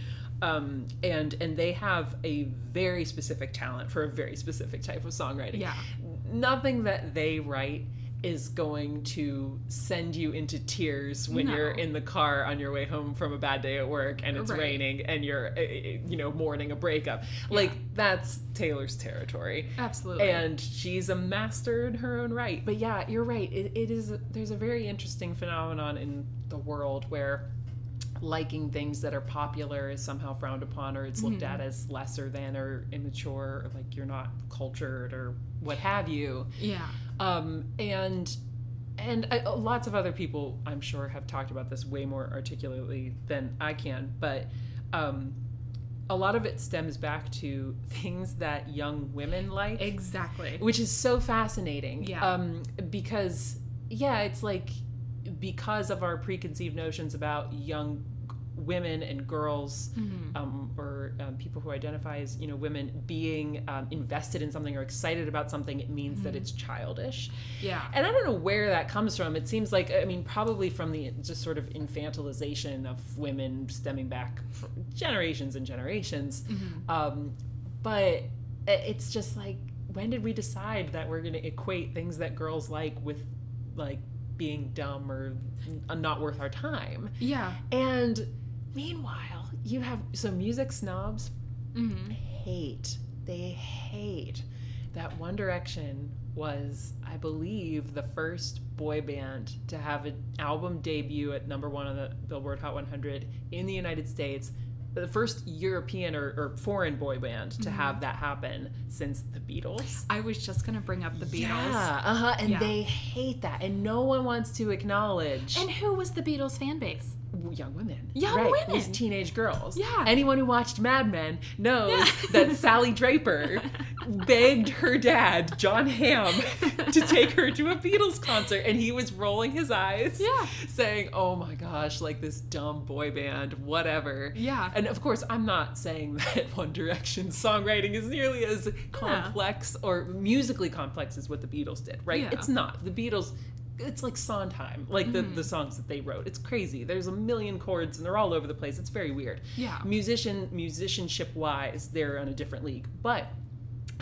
Um, 0.41 0.87
and 1.03 1.33
and 1.41 1.57
they 1.57 1.71
have 1.73 2.15
a 2.23 2.43
very 2.43 3.05
specific 3.05 3.53
talent 3.53 3.89
for 3.91 4.03
a 4.03 4.09
very 4.09 4.35
specific 4.35 4.83
type 4.83 5.03
of 5.03 5.11
songwriting. 5.11 5.59
Yeah. 5.59 5.73
Nothing 6.31 6.83
that 6.83 7.13
they 7.13 7.39
write 7.39 7.85
is 8.23 8.49
going 8.49 9.03
to 9.03 9.59
send 9.67 10.15
you 10.15 10.31
into 10.31 10.57
tears 10.65 11.29
when 11.29 11.45
No. 11.45 11.55
you're 11.55 11.71
in 11.71 11.93
the 11.93 12.01
car 12.01 12.43
on 12.45 12.59
your 12.59 12.71
way 12.71 12.83
home 12.85 13.13
from 13.13 13.31
a 13.31 13.37
bad 13.37 13.61
day 13.61 13.77
at 13.77 13.87
work 13.87 14.21
and 14.23 14.35
it's 14.35 14.49
Right. 14.49 14.59
raining 14.59 15.01
and 15.05 15.23
you're 15.23 15.49
uh, 15.49 15.61
uh, 15.61 15.99
you 16.07 16.17
know 16.17 16.31
mourning 16.31 16.71
a 16.71 16.75
breakup 16.75 17.25
like 17.51 17.69
that's 17.93 18.39
taylor's 18.55 18.95
territory 18.95 19.69
absolutely 19.77 20.31
and 20.31 20.59
she's 20.59 21.09
a 21.09 21.15
master 21.15 21.85
in 21.85 21.93
her 21.93 22.19
own 22.19 22.33
right 22.33 22.65
but 22.65 22.77
yeah 22.77 23.07
you're 23.07 23.23
right 23.23 23.53
it, 23.53 23.71
it 23.75 23.91
is 23.91 24.11
there's 24.31 24.49
a 24.49 24.57
very 24.57 24.87
interesting 24.87 25.35
phenomenon 25.35 25.95
in 25.95 26.25
the 26.49 26.57
world 26.57 27.05
where 27.09 27.51
liking 28.21 28.69
things 28.69 29.01
that 29.01 29.13
are 29.13 29.21
popular 29.21 29.89
is 29.89 30.03
somehow 30.03 30.33
frowned 30.37 30.63
upon 30.63 30.95
or 30.97 31.05
it's 31.05 31.21
looked 31.23 31.37
Mm-hmm. 31.37 31.53
at 31.53 31.61
as 31.61 31.89
lesser 31.89 32.29
than 32.29 32.55
or 32.57 32.85
immature 32.91 33.63
or 33.65 33.71
like 33.75 33.95
you're 33.95 34.05
not 34.05 34.29
cultured 34.49 35.13
or 35.13 35.35
what 35.59 35.77
have 35.77 36.07
you 36.09 36.47
yeah 36.59 36.85
um, 37.19 37.65
and 37.79 38.35
and 38.99 39.27
I, 39.31 39.41
lots 39.43 39.85
of 39.87 39.93
other 39.95 40.11
people 40.11 40.59
I'm 40.65 40.81
sure 40.81 41.07
have 41.07 41.27
talked 41.27 41.51
about 41.51 41.69
this 41.69 41.85
way 41.85 42.05
more 42.05 42.29
articulately 42.33 43.13
than 43.27 43.55
I 43.61 43.73
can, 43.73 44.11
but 44.19 44.47
um, 44.91 45.33
a 46.09 46.15
lot 46.15 46.35
of 46.35 46.45
it 46.45 46.59
stems 46.59 46.97
back 46.97 47.29
to 47.33 47.75
things 47.89 48.35
that 48.37 48.69
young 48.69 49.11
women 49.13 49.51
like, 49.51 49.81
exactly 49.81 50.57
which 50.59 50.79
is 50.79 50.91
so 50.91 51.19
fascinating. 51.19 52.05
Yeah. 52.05 52.27
Um, 52.27 52.63
because 52.89 53.59
yeah, 53.89 54.21
it's 54.21 54.41
like 54.41 54.69
because 55.39 55.89
of 55.89 56.03
our 56.03 56.17
preconceived 56.17 56.75
notions 56.75 57.13
about 57.13 57.53
young 57.53 58.03
women 58.55 59.03
and 59.03 59.25
girls 59.27 59.89
Mm-hmm. 59.89 60.35
um, 60.35 60.71
or 60.77 61.13
um, 61.19 61.35
people 61.37 61.61
who 61.61 61.69
identify 61.71 62.17
as 62.17 62.37
you 62.37 62.47
know 62.47 62.55
women 62.55 63.03
being 63.05 63.63
um, 63.67 63.87
invested 63.91 64.41
in 64.41 64.51
something 64.51 64.75
or 64.75 64.81
excited 64.81 65.27
about 65.27 65.49
something 65.51 65.79
it 65.79 65.89
means 65.89 66.21
that 66.23 66.35
it's 66.35 66.51
childish. 66.51 67.29
Yeah. 67.61 67.81
And 67.93 68.05
i 68.05 68.11
don't 68.11 68.25
know 68.25 68.33
where 68.33 68.69
that 68.69 68.89
comes 68.89 69.15
from. 69.15 69.35
It 69.35 69.47
seems 69.47 69.71
like 69.71 69.91
i 69.91 70.05
mean 70.05 70.23
probably 70.23 70.69
from 70.69 70.91
the 70.91 71.11
just 71.21 71.43
sort 71.43 71.57
of 71.57 71.69
infantilization 71.69 72.85
of 72.89 73.17
women 73.17 73.69
stemming 73.69 74.09
back 74.09 74.41
for 74.51 74.69
generations 74.93 75.55
and 75.55 75.65
generations. 75.65 76.43
Um, 76.89 77.33
but 77.83 78.23
it's 78.67 79.11
just 79.11 79.37
like 79.37 79.57
when 79.93 80.09
did 80.09 80.23
we 80.23 80.33
decide 80.33 80.91
that 80.93 81.07
we're 81.07 81.21
going 81.21 81.33
to 81.33 81.45
equate 81.45 81.93
things 81.93 82.17
that 82.17 82.35
girls 82.35 82.69
like 82.69 82.95
with 83.03 83.23
like 83.75 83.99
being 84.37 84.71
dumb 84.73 85.11
or 85.11 85.35
not 85.95 86.21
worth 86.21 86.39
our 86.39 86.49
time 86.49 87.09
yeah 87.19 87.53
and 87.71 88.27
meanwhile, 88.77 89.49
you 89.65 89.81
have 89.81 89.99
so 90.13 90.29
music 90.29 90.71
snobs 90.71 91.31
mm-hmm. 91.73 92.11
hate, 92.11 92.97
they 93.25 93.49
hate 93.49 94.43
that 94.93 95.17
One 95.17 95.35
Direction 95.35 96.11
was, 96.35 96.93
I 97.05 97.17
believe, 97.17 97.95
the 97.95 98.03
first 98.03 98.61
boy 98.77 99.01
band 99.01 99.53
to 99.69 99.77
have 99.79 100.05
an 100.05 100.23
album 100.37 100.79
debut 100.81 101.33
at 101.33 101.47
number 101.47 101.69
one 101.69 101.87
on 101.87 101.95
the 101.95 102.13
Billboard 102.27 102.59
Hot 102.59 102.75
100 102.75 103.25
in 103.51 103.65
the 103.65 103.73
United 103.73 104.07
States. 104.07 104.51
The 105.01 105.07
first 105.07 105.43
European 105.47 106.15
or, 106.15 106.33
or 106.37 106.53
foreign 106.57 106.95
boy 106.95 107.19
band 107.19 107.51
to 107.63 107.69
have 107.69 108.01
that 108.01 108.15
happen 108.15 108.71
since 108.89 109.21
the 109.33 109.39
Beatles. 109.39 110.05
I 110.09 110.21
was 110.21 110.43
just 110.43 110.65
gonna 110.65 110.81
bring 110.81 111.03
up 111.03 111.19
the 111.19 111.25
Beatles. 111.25 111.41
Yeah, 111.71 112.01
uh 112.03 112.15
huh. 112.15 112.35
And 112.39 112.49
Yeah. 112.49 112.59
they 112.59 112.81
hate 112.81 113.41
that, 113.41 113.61
and 113.61 113.83
no 113.83 114.01
one 114.01 114.23
wants 114.23 114.51
to 114.57 114.71
acknowledge 114.71 115.57
And 115.57 115.69
who 115.69 115.93
was 115.93 116.11
the 116.11 116.21
Beatles 116.23 116.57
fan 116.57 116.79
base? 116.79 117.16
Young 117.51 117.73
women. 117.73 118.11
Young 118.13 118.35
right, 118.35 118.51
women. 118.51 118.71
These 118.73 118.87
teenage 118.89 119.33
girls. 119.33 119.77
Yeah. 119.77 120.03
Anyone 120.05 120.37
who 120.37 120.45
watched 120.45 120.79
Mad 120.79 121.11
Men 121.11 121.39
knows 121.57 121.91
Yeah. 121.91 122.05
that 122.31 122.55
Sally 122.55 122.91
Draper 122.91 123.61
begged 124.07 124.69
her 124.69 124.97
dad, 124.97 125.57
Jon 125.57 125.87
Hamm, 125.87 126.33
to 126.91 127.01
take 127.01 127.31
her 127.31 127.51
to 127.51 127.69
a 127.71 127.75
Beatles 127.75 128.21
concert, 128.21 128.63
and 128.65 128.79
he 128.79 128.91
was 128.91 129.11
rolling 129.13 129.51
his 129.51 129.71
eyes, 129.71 130.19
Yeah. 130.21 130.45
saying, 130.67 131.09
"Oh 131.13 131.35
my 131.35 131.55
gosh, 131.55 132.01
like 132.01 132.21
this 132.21 132.39
dumb 132.39 132.85
boy 132.85 133.11
band, 133.11 133.53
whatever." 133.65 134.33
Yeah. 134.35 134.71
And 134.75 134.87
of 134.87 135.01
course, 135.01 135.23
I'm 135.29 135.45
not 135.45 135.77
saying 135.77 136.15
that 136.35 136.55
One 136.55 136.71
Direction's 136.73 137.35
songwriting 137.41 137.93
is 137.93 138.07
nearly 138.07 138.45
as 138.45 138.69
complex 138.91 139.75
or 139.83 140.05
musically 140.05 140.69
complex 140.69 141.17
as 141.17 141.29
what 141.29 141.41
the 141.41 141.47
Beatles 141.47 141.83
did, 141.83 141.99
right? 142.05 142.21
Yeah. 142.23 142.29
It's 142.31 142.47
not. 142.47 142.83
The 142.83 142.91
Beatles 142.91 143.31
it's 143.79 144.03
like 144.03 144.17
Sondheim, 144.17 144.87
like 144.89 145.11
the, 145.11 145.21
the 145.21 145.41
mm. 145.41 145.45
songs 145.45 145.77
that 145.77 145.87
they 145.87 146.01
wrote. 146.01 146.27
It's 146.27 146.39
crazy. 146.39 146.83
There's 146.83 147.07
a 147.07 147.11
million 147.11 147.59
chords 147.59 147.97
and 147.97 148.05
they're 148.05 148.17
all 148.17 148.33
over 148.33 148.47
the 148.47 148.53
place. 148.53 148.79
It's 148.79 148.89
very 148.89 149.11
weird. 149.11 149.41
Yeah. 149.55 149.79
Musician 149.85 150.49
musicianship 150.51 151.33
wise, 151.35 151.89
they're 151.89 152.19
on 152.19 152.27
a 152.27 152.33
different 152.33 152.65
league. 152.65 152.87
But 153.01 153.27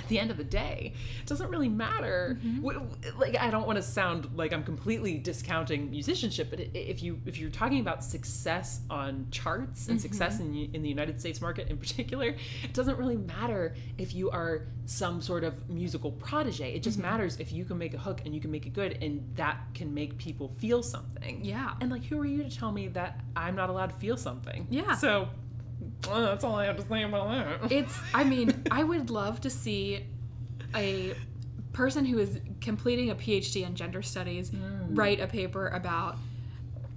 at 0.06 0.10
the 0.10 0.20
end 0.20 0.30
of 0.30 0.38
the 0.38 0.44
day, 0.44 0.94
it 1.20 1.26
doesn't 1.26 1.50
really 1.50 1.68
matter. 1.68 2.38
Mm-hmm. 2.40 2.62
W- 2.62 2.88
Like 3.18 3.36
I 3.38 3.50
don't 3.50 3.66
want 3.66 3.78
to 3.78 3.82
sound 3.82 4.30
like 4.36 4.54
I'm 4.54 4.64
completely 4.64 5.18
discounting 5.18 5.90
musicianship, 5.90 6.52
but 6.52 6.60
if 6.60 7.02
you 7.02 7.20
if 7.26 7.40
you're 7.40 7.50
talking 7.50 7.80
about 7.80 8.04
success 8.04 8.82
on 8.92 9.26
charts 9.32 9.88
and 9.88 9.98
mm-hmm. 9.98 10.04
success 10.08 10.40
in 10.40 10.70
in 10.74 10.84
the 10.84 10.90
United 10.90 11.20
States 11.20 11.42
market 11.42 11.70
in 11.70 11.78
particular, 11.78 12.36
it 12.64 12.74
doesn't 12.74 12.98
really 13.00 13.18
matter 13.18 13.76
if 13.98 14.14
you 14.14 14.30
are 14.30 14.68
some 14.86 15.22
sort 15.22 15.44
of 15.44 15.68
musical 15.68 16.12
protege. 16.12 16.76
It 16.76 16.84
just 16.84 17.00
mm-hmm. 17.00 17.10
matters 17.10 17.40
if 17.40 17.52
you 17.52 17.66
can 17.66 17.80
make 17.80 17.96
a 17.96 17.98
hook 17.98 18.22
and 18.26 18.36
you 18.36 18.42
can 18.42 18.52
make 18.52 18.68
it 18.68 18.74
good, 18.74 19.00
and 19.02 19.28
that 19.36 19.58
can 19.74 19.92
make 19.92 20.20
people 20.20 20.50
feel 20.50 20.84
something. 20.84 21.44
Yeah. 21.44 21.74
And 21.82 21.90
like, 21.90 22.04
who 22.04 22.20
are 22.20 22.28
you 22.28 22.44
to 22.44 22.56
tell 22.56 22.72
me 22.72 22.90
that 22.90 23.22
I'm 23.36 23.56
not 23.56 23.72
allowed 23.72 23.90
to 23.90 23.96
feel 23.96 24.18
something? 24.18 24.68
Yeah. 24.70 24.96
So. 24.96 25.30
Well, 26.08 26.22
that's 26.22 26.44
all 26.44 26.56
I 26.56 26.66
have 26.66 26.78
to 26.78 26.88
say 26.88 27.04
about 27.04 27.62
that. 27.62 27.72
It's 27.72 27.98
I 28.14 28.24
mean, 28.24 28.64
I 28.72 28.84
would 28.84 29.10
love 29.10 29.42
to 29.42 29.50
see 29.50 30.06
a 30.76 31.14
person 31.74 32.06
who 32.06 32.20
is 32.20 32.40
completing 32.62 33.10
a 33.10 33.16
PhD 33.16 33.66
in 33.66 33.76
gender 33.76 34.02
studies 34.02 34.50
mm. 34.50 34.98
write 34.98 35.20
a 35.20 35.28
paper 35.28 35.68
about 35.70 36.18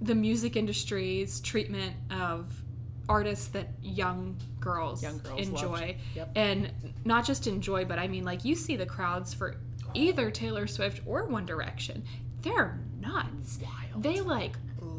the 0.01 0.15
music 0.15 0.55
industry's 0.55 1.41
treatment 1.41 1.93
of 2.09 2.61
artists 3.09 3.47
that 3.49 3.67
young 3.81 4.37
girls, 4.59 5.03
Young 5.03 5.17
girls 5.19 5.39
enjoy. 5.39 5.97
Yep. 6.15 6.31
And 6.35 6.71
not 7.03 7.25
just 7.25 7.47
enjoy, 7.47 7.85
but 7.85 7.99
I 7.99 8.07
mean, 8.07 8.23
like, 8.23 8.45
you 8.45 8.55
see 8.55 8.75
the 8.75 8.85
crowds 8.85 9.33
for 9.33 9.57
either 9.93 10.29
Taylor 10.31 10.67
Swift 10.67 11.01
or 11.05 11.25
One 11.25 11.45
Direction. 11.45 12.05
They're 12.41 12.79
nuts. 13.01 13.59
Wild. 13.61 14.03
They 14.03 14.21
like 14.21 14.53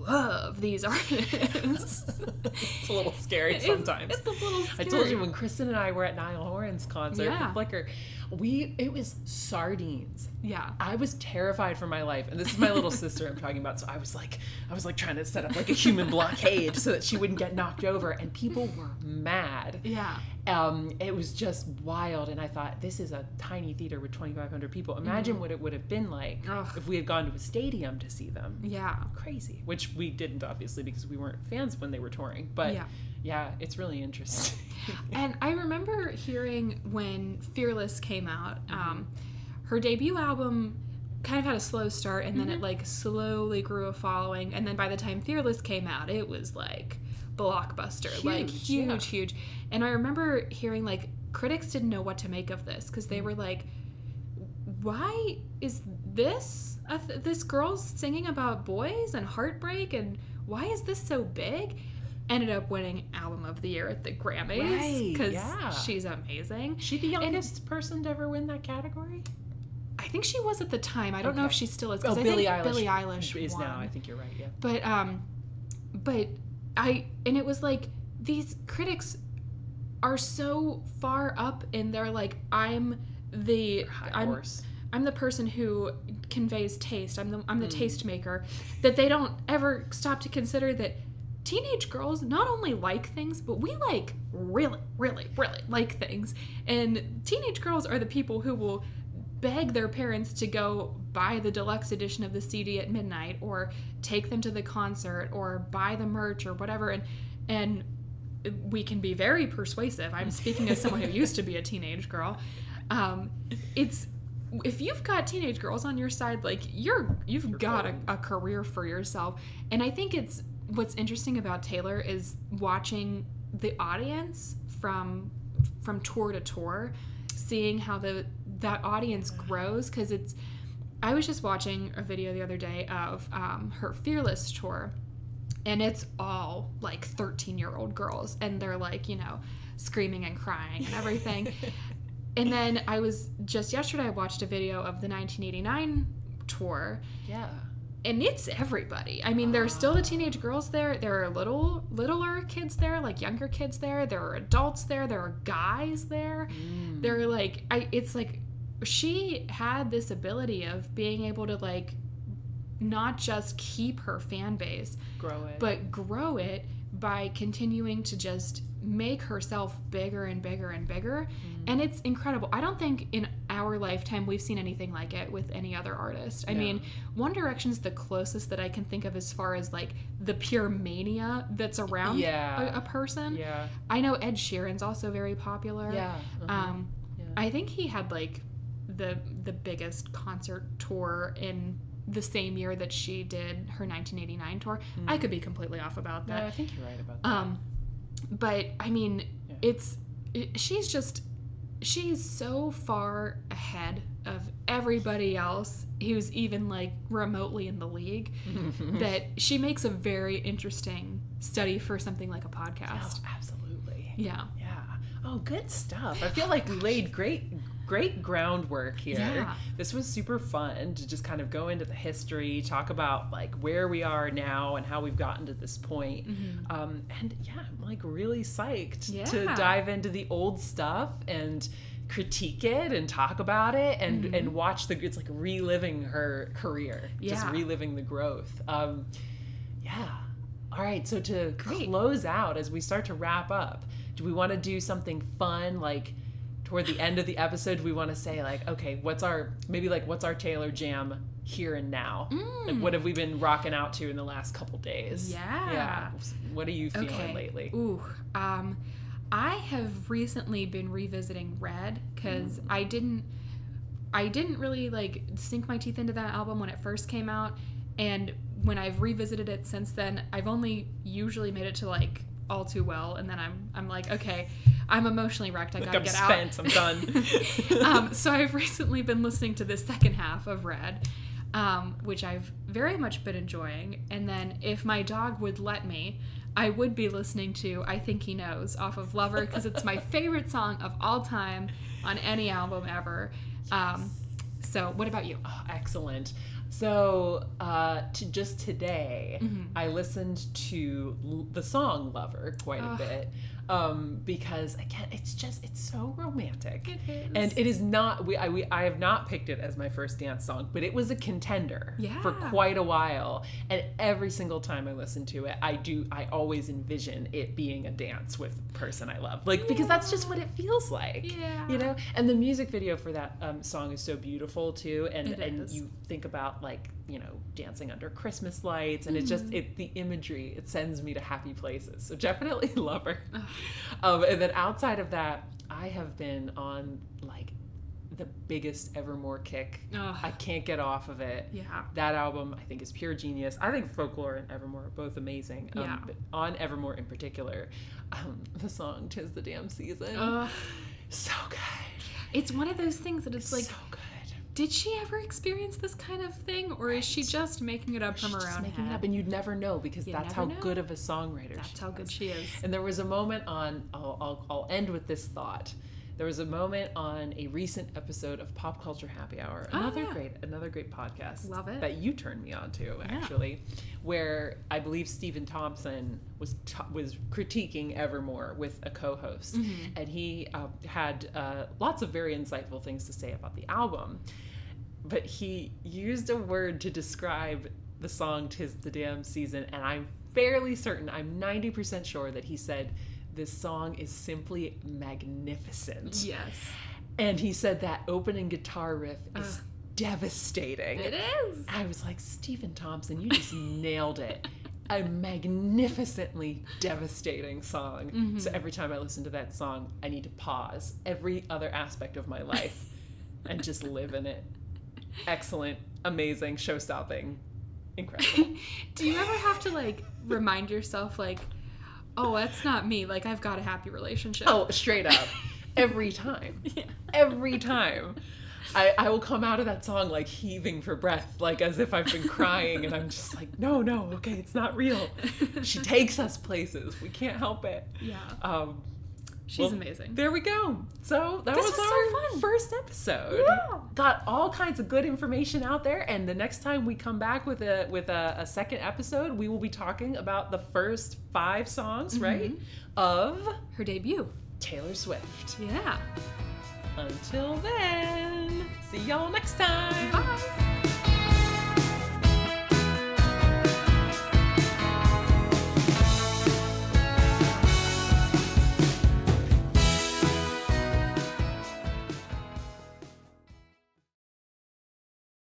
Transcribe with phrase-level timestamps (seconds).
[0.09, 2.05] love these artists.
[2.44, 4.14] it's a little scary sometimes.
[4.14, 4.86] It's, a little scary.
[4.86, 7.48] I told you when Kristen and I were at Niall Horan's concert Yeah.
[7.48, 7.88] for Flicker,
[8.30, 10.28] we it was sardines.
[10.42, 10.70] Yeah.
[10.80, 13.80] I was terrified for my life, and this is my little sister I'm talking about.
[13.80, 14.38] So I was like,
[14.70, 17.38] I was like trying to set up like a human blockade so that she wouldn't
[17.38, 19.80] get knocked over, and people were mad.
[19.84, 20.16] Yeah.
[20.46, 24.70] Um, it was just wild, and I thought this is a tiny theater with 2,500
[24.72, 24.96] people.
[24.96, 26.66] Imagine what it would have been like Ugh.
[26.76, 28.59] if we had gone to a stadium to see them.
[28.62, 28.96] Yeah.
[29.14, 32.51] Crazy, which we didn't obviously because we weren't fans when they were touring.
[32.55, 32.84] But Yeah.
[33.22, 34.59] yeah, it's really interesting.
[35.12, 38.74] And I remember hearing when Fearless came out, Mm-hmm.
[38.91, 39.09] um,
[39.64, 40.78] her debut album
[41.22, 42.55] kind of had a slow start and then Mm-hmm.
[42.57, 44.55] it like slowly grew a following.
[44.55, 46.99] And then by the time Fearless came out, it was like
[47.36, 48.99] blockbuster, like Huge, huge, yeah.
[48.99, 49.34] huge.
[49.70, 53.14] And I remember hearing like critics didn't know what to make of this because Mm-hmm.
[53.14, 53.64] they were like,
[54.82, 55.82] why is
[56.15, 61.77] this th- this girl's singing about boys and heartbreak and why is this so big
[62.29, 65.71] ended up winning album of the year at the grammys Right, because yeah.
[65.71, 69.23] she's amazing she the youngest person to ever win that category?
[69.99, 72.13] i think she was at the time i don't know if she still is Oh,
[72.13, 72.63] I Billie think Eilish.
[72.65, 73.63] billie eilish is won.
[73.63, 73.79] now.
[73.79, 74.33] I think you're right.
[74.39, 74.47] Yeah.
[74.61, 75.23] but um
[75.93, 76.29] but
[76.77, 77.89] i and it was like
[78.21, 79.17] these critics
[80.03, 82.99] are so far up in their like i'm
[83.33, 84.63] the High I'm, horse.
[84.93, 85.93] I'm the person who
[86.30, 87.18] conveys taste.
[87.18, 87.70] I'm the I'm the Hmm.
[87.72, 88.45] taste maker.
[88.82, 90.97] That they don't ever stop to consider that
[91.45, 96.34] teenage girls not only like things, but we like really, really, really like things.
[96.66, 98.84] And teenage girls are the people who will
[99.41, 103.72] beg their parents to go buy the deluxe edition of the CD at midnight or
[104.03, 107.03] take them to the concert or buy the merch or whatever and
[107.49, 107.82] and
[108.70, 110.12] we can be very persuasive.
[110.14, 112.38] I'm speaking as someone who used to be a teenage girl.
[112.91, 113.30] Um,
[113.76, 114.07] it's
[114.64, 118.64] if you've got teenage girls on your side, like you're you've got a, a career
[118.64, 119.40] for yourself.
[119.70, 125.30] And I think it's what's interesting about Taylor is watching the audience from
[125.82, 126.92] from tour to tour,
[127.34, 128.26] seeing how the
[128.61, 130.34] that audience grows because it's.
[131.03, 134.92] I was just watching a video the other day of um, her Fearless tour,
[135.64, 139.40] and it's all like 13 year old girls and they're like you know
[139.76, 141.53] screaming and crying and everything
[142.41, 146.07] and then i was just yesterday i watched a video of the 1989
[146.47, 147.49] tour Yeah.
[148.05, 151.84] and it's everybody i mean there are still the teenage girls there there are little
[151.91, 156.49] littler kids there like younger kids there there are adults there there are guys there
[156.51, 157.03] Mm.
[157.03, 158.41] they're like I it's like
[158.82, 161.95] she had this ability of being able to like
[162.80, 165.59] not just keep her fan base Grow it.
[165.59, 171.28] but grow it by continuing to just make herself bigger and bigger and bigger
[171.66, 175.51] and it's incredible i don't think in our lifetime we've seen anything like it with
[175.53, 176.61] any other artist i No.
[176.61, 176.83] mean
[177.14, 180.68] one direction's the closest that i can think of as far as like the pure
[180.70, 182.74] mania that's around Yeah.
[182.74, 183.68] a, a person yeah.
[183.91, 186.14] i know ed sheeran's also very popular Yeah.
[186.43, 186.53] uh-huh.
[186.53, 187.24] um, Yeah.
[187.37, 188.41] I think he had like
[188.89, 191.78] the the biggest concert tour in
[192.09, 194.81] the same year that she did her 1989 tour.
[195.07, 196.43] I could be completely off about No, that.
[196.45, 197.28] I think you're right about that.
[197.28, 197.59] Um,
[198.31, 199.57] but I mean, Yeah.
[199.62, 199.97] it's
[200.35, 201.22] it, she's just
[201.83, 208.33] she's so far ahead of everybody else who's even like remotely in the league
[208.99, 213.20] that she makes a very interesting study for something like a Oh, podcast.
[213.35, 214.12] absolutely.
[214.16, 214.45] Yeah.
[214.59, 214.76] Yeah.
[215.24, 216.22] Oh, good stuff.
[216.22, 217.45] I feel oh, like we laid great
[217.91, 219.18] great groundwork here.
[219.18, 219.55] Yeah.
[219.76, 223.53] This was super fun to just kind of go into the history, talk about like
[223.57, 226.24] where we are now and how we've gotten to this point.
[226.70, 229.55] Um, and yeah, I'm like really psyched to Mm-hmm.
[229.57, 231.68] Dive into the old stuff and
[232.09, 237.11] critique it and talk about it and and watch the it's like reliving her career
[237.20, 237.53] just Mm-hmm.
[237.57, 239.07] Reliving the growth um
[239.82, 240.09] yeah
[240.72, 241.88] all right so to Great.
[241.88, 243.84] close out as we start to wrap up
[244.16, 246.14] do we want to do something fun like
[246.71, 249.89] toward the end of the episode we want to say like okay what's our maybe
[249.89, 252.29] like what's our taylor jam here and now
[252.64, 255.33] like what have we been rocking out to in the last couple days Mm.
[255.33, 255.73] Yeah.
[255.73, 256.11] yeah
[256.55, 258.01] what are you feeling lately Ooh,
[258.37, 258.77] um,
[259.33, 262.64] I have recently been revisiting Red because Mm.
[262.71, 263.25] I didn't,
[264.14, 267.57] I didn't really like sink my teeth into that album when it first came out,
[267.99, 272.64] and when I've revisited it since then, I've only usually made it to like all
[272.66, 274.48] too well, and then I'm I'm like, okay,
[274.88, 275.74] I'm emotionally wrecked.
[275.76, 276.64] I like gotta i'm get spent out.
[276.66, 277.24] i'm done
[277.84, 281.09] um, so I've recently been listening to the second half of Red.
[281.55, 284.03] um, which I've very much been enjoying.
[284.11, 286.18] And then, if my dog would let me,
[286.57, 289.96] I would be listening to I Think He Knows off of Lover because it's my
[290.11, 291.68] favorite song of all time
[292.05, 293.30] on any album ever.
[293.72, 294.11] Um,
[294.62, 295.38] so, what about you?
[295.44, 296.32] Oh, excellent.
[296.71, 299.41] So, uh, to just today,
[299.77, 303.29] I listened to l- the song "Lover" quite a bit
[303.71, 307.31] um, because again, it's just it's so romantic, It is.
[307.35, 308.27] and it is not.
[308.27, 310.93] We I, we I have not picked it as my first dance song, but it
[310.93, 313.45] was a contender for quite a while.
[313.71, 316.07] And every single time I listen to it, I do.
[316.11, 320.11] I always envision it being a dance with the person I love, like because that's
[320.11, 321.35] just what it feels like.
[321.39, 321.68] Yeah.
[321.68, 325.29] You know, and the music video for that um, song is so beautiful too, and
[325.29, 325.75] It and is.
[325.75, 329.55] you think about like you know dancing under Christmas lights, and it's just Mm-hmm.
[329.57, 332.05] it the imagery it sends me to happy places.
[332.05, 333.18] So definitely Lover.
[334.03, 337.53] Um, and then outside of that, I have been on like
[338.17, 339.81] the biggest Evermore kick.
[339.95, 340.17] Ugh.
[340.23, 341.49] I can't get off of it.
[341.53, 341.85] yeah.
[341.95, 343.59] That album, I think, is pure genius.
[343.61, 345.71] I think Folklore and Evermore are both amazing.
[345.77, 345.99] Um, Yeah.
[346.07, 347.69] But on Evermore in particular,
[348.13, 350.49] um, the song "Tis the Damn Season," Ugh.
[351.11, 351.59] so good.
[352.33, 353.99] It's one of those things that it's like, so good.
[354.55, 358.18] Did she ever experience this kind of thing, or is she just making it up
[358.18, 358.92] from her own making head?
[358.92, 360.57] it up, and you'd never know because You that's how know.
[360.61, 361.57] good of a songwriter.
[361.57, 362.48] That's how good she is.
[362.62, 365.72] And there was a moment on, I'll, I'll, I'll end with this thought.
[366.21, 370.03] There was a moment on a recent episode of Pop Culture Happy Hour, Oh, another
[370.03, 370.12] yeah.
[370.12, 371.49] great, another great podcast.
[371.49, 371.81] Love it.
[371.81, 373.07] That you turned me on to, Yeah.
[373.09, 373.62] actually,
[374.03, 379.93] where I believe Stephen Thompson was t- was critiquing Evermore with a co-host, Mm-hmm.
[379.97, 384.21] and he uh, had uh, lots of very insightful things to say about the album
[385.03, 387.66] but he used a word to describe
[387.99, 392.59] the song "Tis the Damn Season," and I'm fairly certain, I'm 90% sure that he
[392.59, 392.93] said
[393.41, 396.22] this song is simply magnificent.
[396.22, 396.53] Yes.
[397.18, 399.64] And he said that opening guitar riff is Ugh.
[399.97, 401.01] devastating.
[401.01, 401.64] It is.
[401.66, 404.47] I was like, Stephen Thompson, you just nailed it.
[404.91, 408.11] A magnificently devastating song.
[408.11, 408.38] Mm-hmm.
[408.41, 412.18] So every time I listen to that song, I need to pause every other aspect
[412.18, 412.91] of my life
[413.47, 414.45] and just live in it.
[415.26, 417.38] Excellent, amazing, show stopping,
[417.97, 418.55] incredible.
[418.97, 421.38] Do you ever have to like remind yourself like,
[422.27, 423.07] oh, that's not me.
[423.07, 424.47] Like I've got a happy relationship.
[424.51, 425.29] Oh, straight up.
[425.77, 426.62] Every time.
[426.77, 426.85] Yeah.
[427.12, 428.16] Every time.
[428.75, 431.93] I, I will come out of that song like heaving for breath, like as if
[431.93, 435.09] I've been crying, and I'm just like, no, no, okay, it's not real.
[435.62, 437.01] She takes us places.
[437.01, 437.85] We can't help it.
[438.01, 438.16] Yeah.
[438.43, 438.81] Um,
[439.51, 440.14] She's well, amazing.
[440.14, 440.76] There we go.
[441.03, 442.40] So that This was, was so our fun.
[442.40, 443.44] first episode.
[443.48, 443.78] Yeah.
[443.96, 447.46] Got all kinds of good information out there, and the next time we come back
[447.46, 451.66] with a with a, a second episode, we will be talking about the first five
[451.66, 452.24] songs, Mm-hmm.
[452.24, 452.53] right,
[452.96, 454.28] of Her debut.
[454.61, 455.59] Taylor Swift.
[455.59, 455.98] Yeah.
[456.96, 460.12] Until then, see y'all next time.
[460.12, 460.89] Bye.